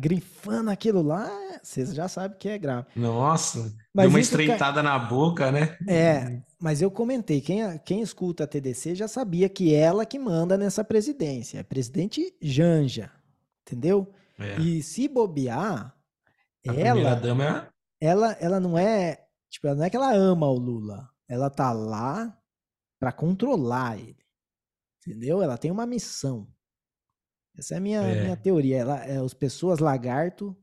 grifando 0.00 0.70
aquilo 0.70 1.02
lá, 1.02 1.30
vocês 1.62 1.94
já 1.94 2.08
sabem 2.08 2.36
que 2.38 2.48
é 2.48 2.58
grave. 2.58 2.86
Nossa, 2.94 3.62
deu 3.62 3.72
Mas 3.94 4.08
uma 4.10 4.20
isso, 4.20 4.32
ca- 4.32 4.42
estreitada 4.42 4.82
na 4.82 4.98
boca, 4.98 5.50
né? 5.52 5.76
É, 5.86 6.42
mas 6.58 6.82
eu 6.82 6.90
comentei, 6.90 7.40
quem, 7.40 7.62
quem 7.84 8.00
escuta 8.02 8.44
a 8.44 8.46
TDC 8.46 8.94
já 8.94 9.08
sabia 9.08 9.48
que 9.48 9.74
ela 9.74 10.04
que 10.06 10.18
manda 10.18 10.56
nessa 10.56 10.84
presidência, 10.84 11.58
é 11.58 11.62
presidente 11.62 12.34
Janja, 12.40 13.10
entendeu? 13.62 14.12
É, 14.40 14.58
E 14.60 14.82
se 14.82 15.06
bobear, 15.08 15.94
a 16.66 16.74
ela, 16.74 17.14
dama 17.14 17.44
é. 17.44 17.70
ela, 18.00 18.32
ela 18.32 18.58
não 18.60 18.76
é, 18.78 19.26
tipo, 19.50 19.66
ela 19.66 19.76
não 19.76 19.84
é 19.84 19.90
que 19.90 19.96
ela 19.96 20.12
ama 20.14 20.46
o 20.48 20.58
Lula, 20.58 21.08
ela 21.28 21.50
tá 21.50 21.72
lá 21.72 22.36
pra 22.98 23.12
controlar 23.12 23.98
ele, 23.98 24.18
entendeu? 24.98 25.42
Ela 25.42 25.58
tem 25.58 25.70
uma 25.70 25.86
missão. 25.86 26.50
Essa 27.56 27.74
é 27.74 27.78
a 27.78 27.80
minha, 27.80 28.02
minha 28.02 28.32
É, 28.32 28.36
teoria. 28.36 28.78
Ela, 28.78 29.04
é 29.04 29.18
as 29.18 29.34
pessoas 29.34 29.78
lagarto 29.80 30.56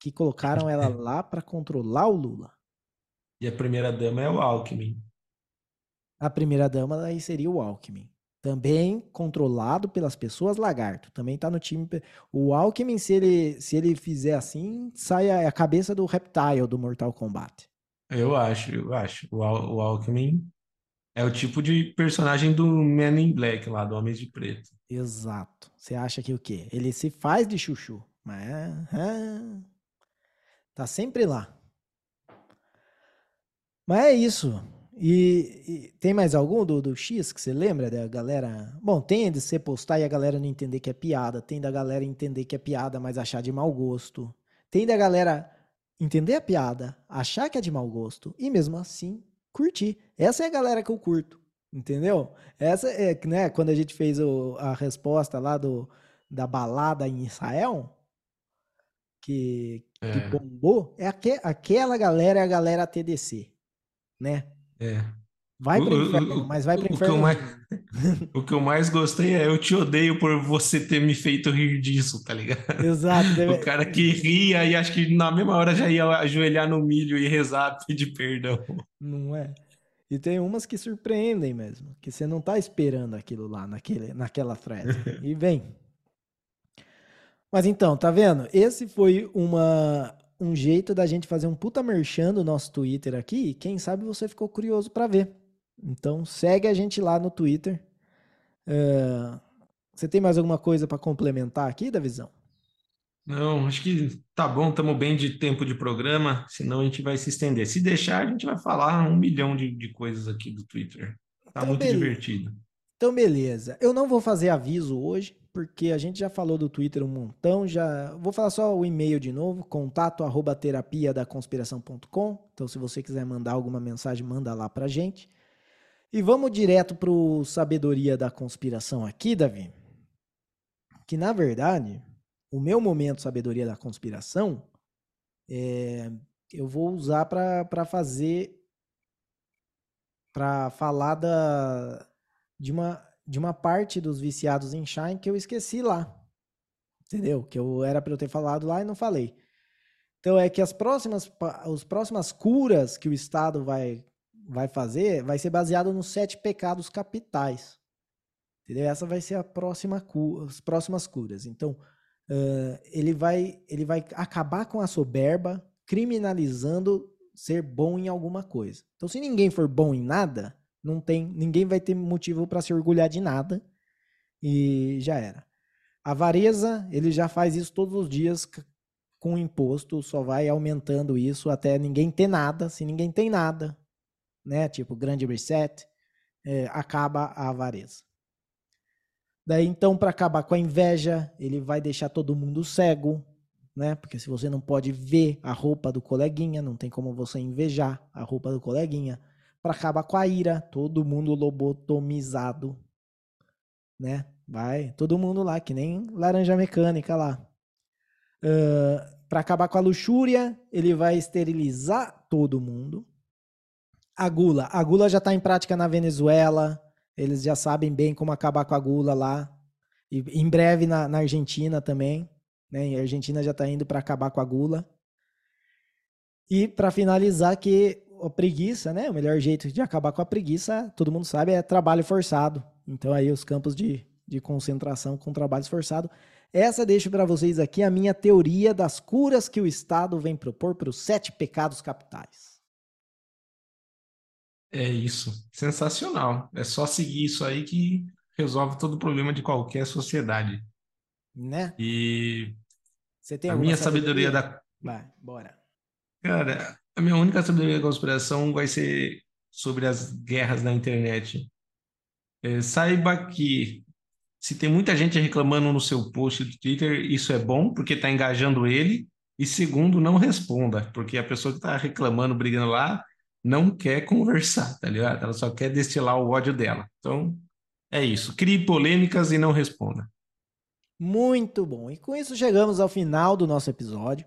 que 0.00 0.12
colocaram 0.12 0.68
ela 0.70 0.88
lá 0.88 1.22
pra 1.22 1.42
controlar 1.42 2.06
o 2.08 2.16
Lula. 2.16 2.52
e 3.40 3.46
a 3.48 3.52
primeira 3.52 3.92
dama 3.92 4.22
é 4.22 4.30
o 4.30 4.40
Alckmin. 4.40 5.02
A 6.20 6.30
primeira 6.30 6.68
dama 6.68 7.02
aí 7.04 7.20
seria 7.20 7.50
o 7.50 7.60
Alckmin. 7.60 8.10
Também 8.44 9.00
controlado 9.10 9.88
pelas 9.88 10.14
pessoas 10.14 10.58
lagarto. 10.58 11.10
Também 11.12 11.38
tá 11.38 11.50
no 11.50 11.58
time. 11.58 11.88
O 12.30 12.52
Alckmin, 12.52 12.98
se 12.98 13.14
ele, 13.14 13.58
se 13.58 13.74
ele 13.74 13.96
fizer 13.96 14.34
assim, 14.34 14.92
sai 14.94 15.30
a, 15.30 15.48
a 15.48 15.50
cabeça 15.50 15.94
do 15.94 16.04
Reptile 16.04 16.66
do 16.68 16.78
Mortal 16.78 17.10
Kombat. 17.10 17.70
Eu 18.10 18.36
acho, 18.36 18.74
eu 18.74 18.92
acho. 18.92 19.26
O, 19.30 19.42
Al- 19.42 19.74
o 19.74 19.80
Alckmin 19.80 20.46
é 21.14 21.24
o 21.24 21.32
tipo 21.32 21.62
de 21.62 21.94
personagem 21.96 22.52
do 22.52 22.66
Man 22.66 23.18
in 23.18 23.32
Black 23.32 23.66
lá, 23.70 23.82
do 23.86 23.94
Homens 23.94 24.18
de 24.18 24.26
Preto. 24.26 24.68
Exato. 24.90 25.70
Você 25.74 25.94
acha 25.94 26.22
que 26.22 26.34
o 26.34 26.38
quê? 26.38 26.68
Ele 26.70 26.92
se 26.92 27.08
faz 27.08 27.48
de 27.48 27.56
chuchu. 27.58 28.04
Mas 28.22 28.46
é- 28.46 28.88
é, 28.92 29.40
tá 30.74 30.86
sempre 30.86 31.24
lá. 31.24 31.58
Mas 33.86 34.04
é 34.04 34.12
isso. 34.12 34.62
E, 34.96 35.62
e 35.66 35.88
tem 35.98 36.14
mais 36.14 36.34
algum 36.34 36.64
do, 36.64 36.80
do 36.80 36.94
X 36.94 37.32
que 37.32 37.40
você 37.40 37.52
lembra 37.52 37.90
da 37.90 38.06
galera? 38.06 38.72
Bom, 38.82 39.00
tem 39.00 39.30
de 39.30 39.40
você 39.40 39.58
postar 39.58 39.98
e 39.98 40.04
a 40.04 40.08
galera 40.08 40.38
não 40.38 40.46
entender 40.46 40.78
que 40.80 40.90
é 40.90 40.92
piada. 40.92 41.42
Tem 41.42 41.60
da 41.60 41.70
galera 41.70 42.04
entender 42.04 42.44
que 42.44 42.54
é 42.54 42.58
piada, 42.58 43.00
mas 43.00 43.18
achar 43.18 43.40
de 43.42 43.50
mau 43.52 43.72
gosto. 43.72 44.32
Tem 44.70 44.86
da 44.86 44.96
galera 44.96 45.50
entender 46.00 46.34
a 46.34 46.40
piada, 46.40 46.96
achar 47.08 47.48
que 47.48 47.58
é 47.58 47.60
de 47.60 47.70
mau 47.70 47.88
gosto 47.88 48.34
e 48.38 48.50
mesmo 48.50 48.76
assim 48.76 49.22
curtir. 49.52 49.98
Essa 50.16 50.44
é 50.44 50.46
a 50.46 50.50
galera 50.50 50.82
que 50.82 50.90
eu 50.90 50.98
curto. 50.98 51.40
Entendeu? 51.72 52.32
Essa 52.58 52.88
é, 52.90 53.18
né, 53.26 53.50
quando 53.50 53.70
a 53.70 53.74
gente 53.74 53.94
fez 53.94 54.20
o- 54.20 54.56
a 54.60 54.74
resposta 54.74 55.40
lá 55.40 55.58
do, 55.58 55.88
da 56.30 56.46
balada 56.46 57.06
em 57.08 57.24
Israel, 57.24 57.90
que, 59.20 59.84
que 60.10 60.20
É, 60.20 60.28
bombou, 60.28 60.94
é 60.98 61.06
aque- 61.06 61.40
aquela 61.42 61.96
galera 61.96 62.40
é 62.40 62.42
a 62.42 62.46
galera 62.46 62.86
TDC, 62.86 63.50
né? 64.20 64.52
É. 64.80 65.00
Vai 65.58 65.80
O, 65.80 65.84
pro 65.86 65.94
o, 65.96 66.02
inferno, 66.08 66.34
o, 66.42 66.48
mas 66.48 66.64
vai 66.64 66.76
pro 66.76 66.84
o 66.86 66.88
que 66.88 66.94
inferno 66.94 67.18
mais, 67.18 67.38
o 68.34 68.42
que 68.42 68.52
eu 68.52 68.60
mais 68.60 68.88
gostei 68.90 69.34
é 69.34 69.46
eu 69.46 69.56
te 69.56 69.74
odeio 69.74 70.18
por 70.18 70.42
você 70.42 70.84
ter 70.84 71.00
me 71.00 71.14
feito 71.14 71.48
rir 71.50 71.80
disso, 71.80 72.22
tá 72.24 72.34
ligado? 72.34 72.84
Exato, 72.84 73.28
O 73.32 73.34
deve- 73.36 73.58
cara 73.58 73.86
que 73.86 74.10
ria 74.10 74.64
e 74.64 74.74
acho 74.74 74.92
que 74.92 75.14
na 75.14 75.30
mesma 75.30 75.54
hora 75.56 75.74
já 75.74 75.88
ia 75.88 76.06
ajoelhar 76.08 76.68
no 76.68 76.80
milho 76.82 77.16
e 77.16 77.28
rezar, 77.28 77.78
pedir 77.86 78.12
perdão. 78.12 78.58
não 79.00 79.34
é? 79.36 79.54
E 80.10 80.18
tem 80.18 80.38
umas 80.40 80.66
que 80.66 80.76
surpreendem 80.76 81.54
mesmo, 81.54 81.96
que 82.00 82.10
você 82.12 82.26
não 82.26 82.40
tá 82.40 82.58
esperando 82.58 83.14
aquilo 83.14 83.46
lá 83.48 83.66
naquele, 83.66 84.12
naquela 84.12 84.56
thread. 84.56 84.88
E 85.22 85.34
vem. 85.34 85.62
Mas 87.52 87.64
então, 87.64 87.96
tá 87.96 88.10
vendo? 88.10 88.48
Esse 88.52 88.88
foi 88.88 89.30
uma, 89.32 90.14
um 90.40 90.54
jeito 90.54 90.94
da 90.94 91.06
gente 91.06 91.26
fazer 91.26 91.46
um 91.46 91.54
puta 91.54 91.82
merchan 91.82 92.32
do 92.34 92.44
nosso 92.44 92.72
Twitter 92.72 93.14
aqui. 93.14 93.48
E 93.50 93.54
quem 93.54 93.78
sabe 93.78 94.04
você 94.04 94.28
ficou 94.28 94.48
curioso 94.48 94.90
pra 94.90 95.06
ver. 95.06 95.32
Então 95.82 96.24
segue 96.24 96.68
a 96.68 96.74
gente 96.74 97.00
lá 97.00 97.18
no 97.18 97.30
Twitter. 97.30 97.82
É, 98.66 99.38
Você 99.94 100.08
tem 100.08 100.20
mais 100.20 100.38
alguma 100.38 100.58
coisa 100.58 100.86
pra 100.86 100.98
complementar 100.98 101.68
aqui, 101.68 101.90
Davizão? 101.90 102.30
Não, 103.26 103.66
acho 103.66 103.82
que 103.82 104.22
tá 104.34 104.46
bom, 104.46 104.68
estamos 104.68 104.98
bem 104.98 105.16
de 105.16 105.38
tempo 105.38 105.64
de 105.64 105.74
programa, 105.74 106.44
senão 106.48 106.80
a 106.80 106.84
gente 106.84 107.00
vai 107.00 107.16
se 107.16 107.30
estender. 107.30 107.66
Se 107.66 107.80
deixar, 107.80 108.26
a 108.26 108.30
gente 108.30 108.44
vai 108.44 108.58
falar 108.58 109.08
um 109.08 109.16
milhão 109.16 109.56
de, 109.56 109.70
de 109.70 109.92
coisas 109.92 110.28
aqui 110.28 110.50
do 110.50 110.62
Twitter. 110.64 111.16
Tá 111.54 111.62
Então, 111.62 111.66
muito 111.66 111.86
beleza. 111.86 111.98
divertido. 111.98 112.54
Então, 112.96 113.14
beleza. 113.14 113.78
Eu 113.80 113.92
não 113.94 114.08
vou 114.08 114.20
fazer 114.20 114.50
aviso 114.50 114.98
hoje, 114.98 115.36
porque 115.54 115.92
a 115.92 115.98
gente 115.98 116.18
já 116.18 116.28
falou 116.28 116.58
do 116.58 116.68
Twitter 116.68 117.00
um 117.04 117.08
montão, 117.08 117.64
já 117.64 118.12
vou 118.16 118.32
falar 118.32 118.50
só 118.50 118.76
o 118.76 118.84
e-mail 118.84 119.20
de 119.20 119.30
novo, 119.30 119.64
contato 119.64 120.24
arroba 120.24 120.52
terapia 120.52 121.14
da 121.14 121.24
conspiração.com. 121.24 122.50
Então, 122.52 122.66
se 122.66 122.76
você 122.76 123.00
quiser 123.00 123.24
mandar 123.24 123.52
alguma 123.52 123.78
mensagem, 123.78 124.26
manda 124.26 124.52
lá 124.52 124.68
pra 124.68 124.88
gente. 124.88 125.30
E 126.12 126.20
vamos 126.20 126.50
direto 126.50 126.96
pro 126.96 127.44
sabedoria 127.44 128.16
da 128.16 128.32
conspiração 128.32 129.06
aqui, 129.06 129.36
Davi. 129.36 129.72
Que 131.06 131.16
na 131.16 131.32
verdade, 131.32 132.02
o 132.50 132.58
meu 132.58 132.80
momento 132.80 133.22
sabedoria 133.22 133.64
da 133.64 133.76
conspiração 133.76 134.60
é, 135.48 136.10
eu 136.52 136.66
vou 136.66 136.92
usar 136.92 137.26
pra 137.26 137.84
fazer 137.84 138.60
para 140.32 140.68
falar 140.70 141.14
da 141.14 142.08
de 142.58 142.72
uma 142.72 143.13
de 143.26 143.38
uma 143.38 143.54
parte 143.54 144.00
dos 144.00 144.20
viciados 144.20 144.74
em 144.74 144.84
Shine 144.84 145.18
que 145.18 145.30
eu 145.30 145.36
esqueci 145.36 145.82
lá. 145.82 146.14
Entendeu? 147.06 147.42
Que 147.42 147.58
eu 147.58 147.84
era 147.84 148.00
para 148.00 148.12
eu 148.12 148.18
ter 148.18 148.28
falado 148.28 148.66
lá 148.66 148.80
e 148.80 148.84
não 148.84 148.94
falei. 148.94 149.34
Então 150.20 150.38
é 150.38 150.48
que 150.48 150.62
as 150.62 150.72
próximas, 150.72 151.30
as 151.40 151.84
próximas 151.84 152.32
curas 152.32 152.96
que 152.96 153.08
o 153.08 153.12
Estado 153.12 153.62
vai, 153.62 154.04
vai 154.48 154.68
fazer 154.68 155.22
vai 155.22 155.38
ser 155.38 155.50
baseado 155.50 155.92
nos 155.92 156.08
sete 156.08 156.38
pecados 156.38 156.88
capitais. 156.88 157.78
Entendeu? 158.64 158.88
Essa 158.88 159.04
vai 159.04 159.20
ser 159.20 159.34
a 159.34 159.44
próxima 159.44 160.00
cura, 160.00 160.46
as 160.46 160.60
próximas 160.60 161.06
curas. 161.06 161.44
Então, 161.44 161.72
uh, 162.30 162.78
ele, 162.90 163.12
vai, 163.12 163.60
ele 163.68 163.84
vai 163.84 164.02
acabar 164.14 164.64
com 164.64 164.80
a 164.80 164.86
soberba, 164.86 165.62
criminalizando 165.84 167.06
ser 167.34 167.60
bom 167.60 167.98
em 167.98 168.08
alguma 168.08 168.42
coisa. 168.42 168.82
Então, 168.96 169.06
se 169.06 169.20
ninguém 169.20 169.50
for 169.50 169.68
bom 169.68 169.94
em 169.94 170.02
nada, 170.02 170.56
não 170.84 171.00
tem, 171.00 171.26
ninguém 171.26 171.64
vai 171.64 171.80
ter 171.80 171.94
motivo 171.94 172.46
para 172.46 172.60
se 172.60 172.74
orgulhar 172.74 173.08
de 173.08 173.20
nada 173.20 173.64
e 174.42 174.98
já 175.00 175.16
era. 175.16 175.44
A 176.04 176.10
avareza, 176.10 176.86
ele 176.92 177.10
já 177.10 177.26
faz 177.26 177.56
isso 177.56 177.72
todos 177.72 177.94
os 177.94 178.08
dias 178.08 178.46
com 179.18 179.38
imposto, 179.38 180.02
só 180.02 180.22
vai 180.22 180.48
aumentando 180.48 181.16
isso 181.16 181.48
até 181.48 181.78
ninguém 181.78 182.10
ter 182.10 182.28
nada. 182.28 182.68
Se 182.68 182.84
ninguém 182.84 183.10
tem 183.10 183.30
nada, 183.30 183.74
né, 184.44 184.68
tipo 184.68 184.94
grande 184.94 185.24
reset, 185.24 185.86
é, 186.44 186.66
acaba 186.66 187.24
a 187.34 187.48
avareza. 187.48 188.02
Daí 189.46 189.66
então, 189.66 189.96
para 189.96 190.10
acabar 190.10 190.42
com 190.42 190.54
a 190.54 190.58
inveja, 190.58 191.32
ele 191.38 191.60
vai 191.60 191.80
deixar 191.80 192.10
todo 192.10 192.36
mundo 192.36 192.62
cego, 192.62 193.24
né? 193.74 193.94
Porque 193.94 194.18
se 194.18 194.28
você 194.28 194.48
não 194.48 194.60
pode 194.60 194.92
ver 194.92 195.38
a 195.42 195.52
roupa 195.52 195.90
do 195.90 196.00
coleguinha, 196.00 196.62
não 196.62 196.76
tem 196.76 196.90
como 196.90 197.14
você 197.14 197.38
invejar 197.38 198.06
a 198.12 198.22
roupa 198.22 198.50
do 198.50 198.60
coleguinha. 198.60 199.20
Para 199.64 199.72
acabar 199.72 200.02
com 200.02 200.18
a 200.18 200.26
ira, 200.26 200.60
todo 200.60 201.02
mundo 201.02 201.34
lobotomizado, 201.34 202.78
né? 203.98 204.26
Vai, 204.46 204.92
todo 204.92 205.16
mundo 205.16 205.42
lá, 205.42 205.58
que 205.58 205.72
nem 205.72 206.06
laranja 206.12 206.54
mecânica 206.54 207.16
lá. 207.16 207.42
Uh, 208.44 209.00
para 209.26 209.40
acabar 209.40 209.68
com 209.68 209.78
a 209.78 209.80
luxúria, 209.80 210.60
ele 210.70 210.94
vai 210.94 211.16
esterilizar 211.16 212.26
todo 212.28 212.60
mundo. 212.60 213.06
A 214.14 214.28
gula. 214.28 214.68
A 214.70 214.84
gula 214.84 215.08
já 215.08 215.16
está 215.16 215.32
em 215.32 215.40
prática 215.40 215.74
na 215.74 215.88
Venezuela. 215.88 216.78
Eles 217.16 217.42
já 217.42 217.56
sabem 217.56 217.90
bem 217.90 218.14
como 218.14 218.32
acabar 218.32 218.66
com 218.66 218.74
a 218.74 218.78
gula 218.78 219.14
lá. 219.14 219.50
E 220.10 220.20
em 220.38 220.46
breve 220.50 220.86
na, 220.86 221.08
na 221.08 221.18
Argentina 221.20 221.80
também. 221.80 222.28
Né? 222.70 222.98
A 222.98 223.00
Argentina 223.00 223.42
já 223.42 223.52
está 223.52 223.66
indo 223.66 223.86
para 223.86 223.98
acabar 223.98 224.30
com 224.30 224.42
a 224.42 224.44
gula. 224.44 224.86
E 226.50 226.68
para 226.68 226.90
finalizar, 226.90 227.56
que 227.56 228.03
a 228.26 228.30
preguiça, 228.30 228.92
né? 228.92 229.10
O 229.10 229.14
melhor 229.14 229.38
jeito 229.38 229.70
de 229.70 229.80
acabar 229.80 230.12
com 230.12 230.22
a 230.22 230.26
preguiça, 230.26 230.92
todo 230.96 231.12
mundo 231.12 231.24
sabe, 231.24 231.52
é 231.52 231.62
trabalho 231.62 232.04
forçado. 232.04 232.62
Então 232.86 233.12
aí 233.12 233.30
os 233.30 233.44
campos 233.44 233.74
de, 233.74 234.06
de 234.26 234.40
concentração 234.40 235.16
com 235.16 235.32
trabalho 235.32 235.64
forçado. 235.64 236.10
Essa 236.52 236.86
deixo 236.86 237.10
para 237.10 237.24
vocês 237.24 237.58
aqui 237.58 237.82
a 237.82 237.90
minha 237.90 238.14
teoria 238.14 238.72
das 238.72 239.00
curas 239.00 239.48
que 239.48 239.60
o 239.60 239.66
Estado 239.66 240.18
vem 240.18 240.36
propor 240.36 240.74
para 240.74 240.88
os 240.88 240.98
sete 240.98 241.32
pecados 241.32 241.82
capitais. 241.82 242.60
É 244.70 244.88
isso. 244.88 245.32
Sensacional. 245.52 246.50
É 246.54 246.64
só 246.64 246.86
seguir 246.86 247.24
isso 247.24 247.44
aí 247.44 247.64
que 247.64 248.06
resolve 248.36 248.78
todo 248.78 248.94
o 248.94 248.98
problema 248.98 249.32
de 249.32 249.42
qualquer 249.42 249.86
sociedade. 249.86 250.64
Né? 251.34 251.74
E 251.78 252.54
você 253.20 253.38
tem 253.38 253.50
a 253.50 253.56
minha 253.56 253.76
sabedoria? 253.76 254.30
sabedoria 254.30 254.52
da. 254.52 254.62
Vai, 254.80 255.10
bora. 255.18 255.58
Cara, 256.22 256.78
a 256.96 257.00
minha 257.00 257.16
única 257.16 257.42
sabedoria 257.42 257.76
da 257.76 257.82
conspiração 257.82 258.52
vai 258.52 258.66
ser 258.66 259.20
sobre 259.50 259.86
as 259.86 260.12
guerras 260.12 260.62
na 260.62 260.72
internet. 260.72 261.50
É, 262.42 262.60
saiba 262.60 263.26
que 263.26 263.84
se 264.40 264.54
tem 264.56 264.68
muita 264.68 264.96
gente 264.96 265.18
reclamando 265.18 265.72
no 265.72 265.80
seu 265.80 266.12
post 266.12 266.44
do 266.44 266.58
Twitter, 266.58 267.00
isso 267.00 267.32
é 267.32 267.38
bom, 267.38 267.72
porque 267.72 267.94
está 267.94 268.10
engajando 268.10 268.66
ele. 268.66 269.08
E 269.38 269.46
segundo, 269.46 270.00
não 270.00 270.16
responda, 270.16 270.90
porque 270.92 271.16
a 271.16 271.24
pessoa 271.24 271.52
que 271.52 271.58
está 271.58 271.76
reclamando, 271.76 272.34
brigando 272.34 272.70
lá, 272.70 273.02
não 273.42 273.74
quer 273.74 274.02
conversar, 274.02 274.78
tá 274.78 274.88
ligado? 274.88 275.24
Ela 275.24 275.32
só 275.32 275.50
quer 275.50 275.70
destilar 275.70 276.18
o 276.18 276.30
ódio 276.30 276.52
dela. 276.52 276.86
Então, 276.98 277.36
é 277.90 278.04
isso. 278.04 278.36
Crie 278.36 278.64
polêmicas 278.64 279.32
e 279.32 279.38
não 279.38 279.50
responda. 279.50 280.08
Muito 280.98 281.64
bom. 281.66 281.90
E 281.90 281.96
com 281.96 282.14
isso 282.14 282.36
chegamos 282.36 282.80
ao 282.80 282.88
final 282.88 283.36
do 283.36 283.46
nosso 283.46 283.70
episódio. 283.70 284.26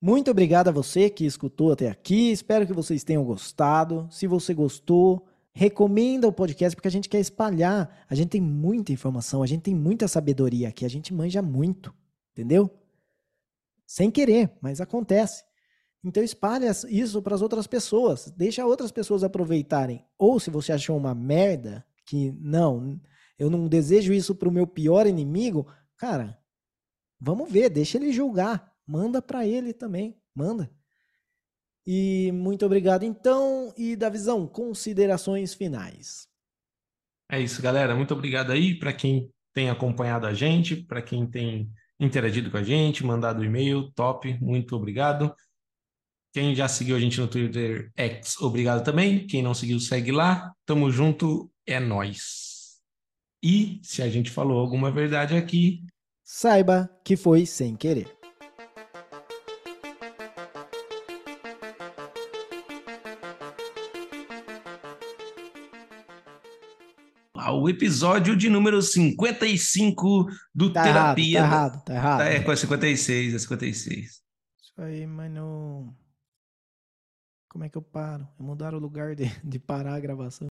Muito 0.00 0.30
obrigado 0.30 0.68
a 0.68 0.72
você 0.72 1.10
que 1.10 1.26
escutou 1.26 1.72
até 1.72 1.88
aqui. 1.88 2.30
Espero 2.30 2.66
que 2.66 2.72
vocês 2.72 3.04
tenham 3.04 3.24
gostado. 3.24 4.08
Se 4.10 4.26
você 4.26 4.54
gostou, 4.54 5.26
recomenda 5.52 6.26
o 6.26 6.32
podcast 6.32 6.74
porque 6.74 6.88
a 6.88 6.90
gente 6.90 7.08
quer 7.08 7.20
espalhar. 7.20 8.04
A 8.08 8.14
gente 8.14 8.30
tem 8.30 8.40
muita 8.40 8.92
informação, 8.92 9.42
a 9.42 9.46
gente 9.46 9.62
tem 9.62 9.74
muita 9.74 10.08
sabedoria 10.08 10.68
aqui, 10.68 10.84
a 10.84 10.88
gente 10.88 11.12
manja 11.12 11.42
muito, 11.42 11.92
entendeu? 12.32 12.70
Sem 13.86 14.10
querer, 14.10 14.50
mas 14.62 14.80
acontece. 14.80 15.44
Então 16.02 16.22
espalhe 16.22 16.64
isso 16.88 17.20
para 17.20 17.34
as 17.34 17.42
outras 17.42 17.66
pessoas, 17.66 18.32
deixa 18.34 18.64
outras 18.64 18.90
pessoas 18.90 19.22
aproveitarem. 19.22 20.02
Ou 20.18 20.40
se 20.40 20.48
você 20.48 20.72
achou 20.72 20.96
uma 20.96 21.14
merda, 21.14 21.84
que 22.06 22.32
não, 22.40 22.98
eu 23.38 23.50
não 23.50 23.68
desejo 23.68 24.14
isso 24.14 24.34
para 24.34 24.48
o 24.48 24.52
meu 24.52 24.66
pior 24.66 25.06
inimigo, 25.06 25.66
Cara, 26.00 26.38
vamos 27.20 27.52
ver, 27.52 27.68
deixa 27.68 27.98
ele 27.98 28.10
julgar. 28.10 28.69
Manda 28.90 29.22
para 29.22 29.46
ele 29.46 29.72
também, 29.72 30.16
manda. 30.34 30.68
E 31.86 32.32
muito 32.32 32.66
obrigado 32.66 33.04
então. 33.04 33.72
E 33.76 33.94
da 33.94 34.08
visão, 34.08 34.48
considerações 34.48 35.54
finais. 35.54 36.26
É 37.30 37.40
isso, 37.40 37.62
galera. 37.62 37.94
Muito 37.94 38.12
obrigado 38.12 38.50
aí 38.50 38.76
para 38.76 38.92
quem 38.92 39.32
tem 39.54 39.70
acompanhado 39.70 40.26
a 40.26 40.34
gente, 40.34 40.74
para 40.74 41.00
quem 41.00 41.24
tem 41.24 41.70
interagido 42.00 42.50
com 42.50 42.56
a 42.56 42.64
gente, 42.64 43.06
mandado 43.06 43.44
e-mail, 43.44 43.92
top, 43.92 44.36
muito 44.40 44.74
obrigado. 44.74 45.32
Quem 46.32 46.52
já 46.52 46.66
seguiu 46.66 46.96
a 46.96 47.00
gente 47.00 47.20
no 47.20 47.28
Twitter 47.28 47.92
X, 47.96 48.40
obrigado 48.40 48.84
também. 48.84 49.24
Quem 49.24 49.40
não 49.40 49.54
seguiu, 49.54 49.78
segue 49.78 50.10
lá. 50.10 50.52
Tamo 50.66 50.90
junto, 50.90 51.48
é 51.64 51.78
nós. 51.78 52.80
E 53.40 53.78
se 53.84 54.02
a 54.02 54.10
gente 54.10 54.32
falou 54.32 54.58
alguma 54.58 54.90
verdade 54.90 55.36
aqui, 55.36 55.84
saiba 56.24 56.90
que 57.04 57.16
foi 57.16 57.46
sem 57.46 57.76
querer. 57.76 58.19
O 67.52 67.68
episódio 67.68 68.36
de 68.36 68.48
número 68.48 68.80
55 68.80 70.26
do 70.54 70.72
tá 70.72 70.84
Terapia. 70.84 71.38
Errado, 71.38 71.84
tá 71.84 71.94
errado, 71.94 72.18
tá 72.18 72.26
errado. 72.26 72.36
É, 72.36 72.40
com 72.40 72.50
a 72.50 72.56
56, 72.56 73.34
é 73.34 73.38
56. 73.38 74.06
Isso 74.06 74.22
aí, 74.78 75.06
mano. 75.06 75.94
Como 77.48 77.64
é 77.64 77.68
que 77.68 77.76
eu 77.76 77.82
paro? 77.82 78.28
Mudaram 78.38 78.78
o 78.78 78.80
lugar 78.80 79.16
de, 79.16 79.24
de 79.42 79.58
parar 79.58 79.94
a 79.94 80.00
gravação. 80.00 80.48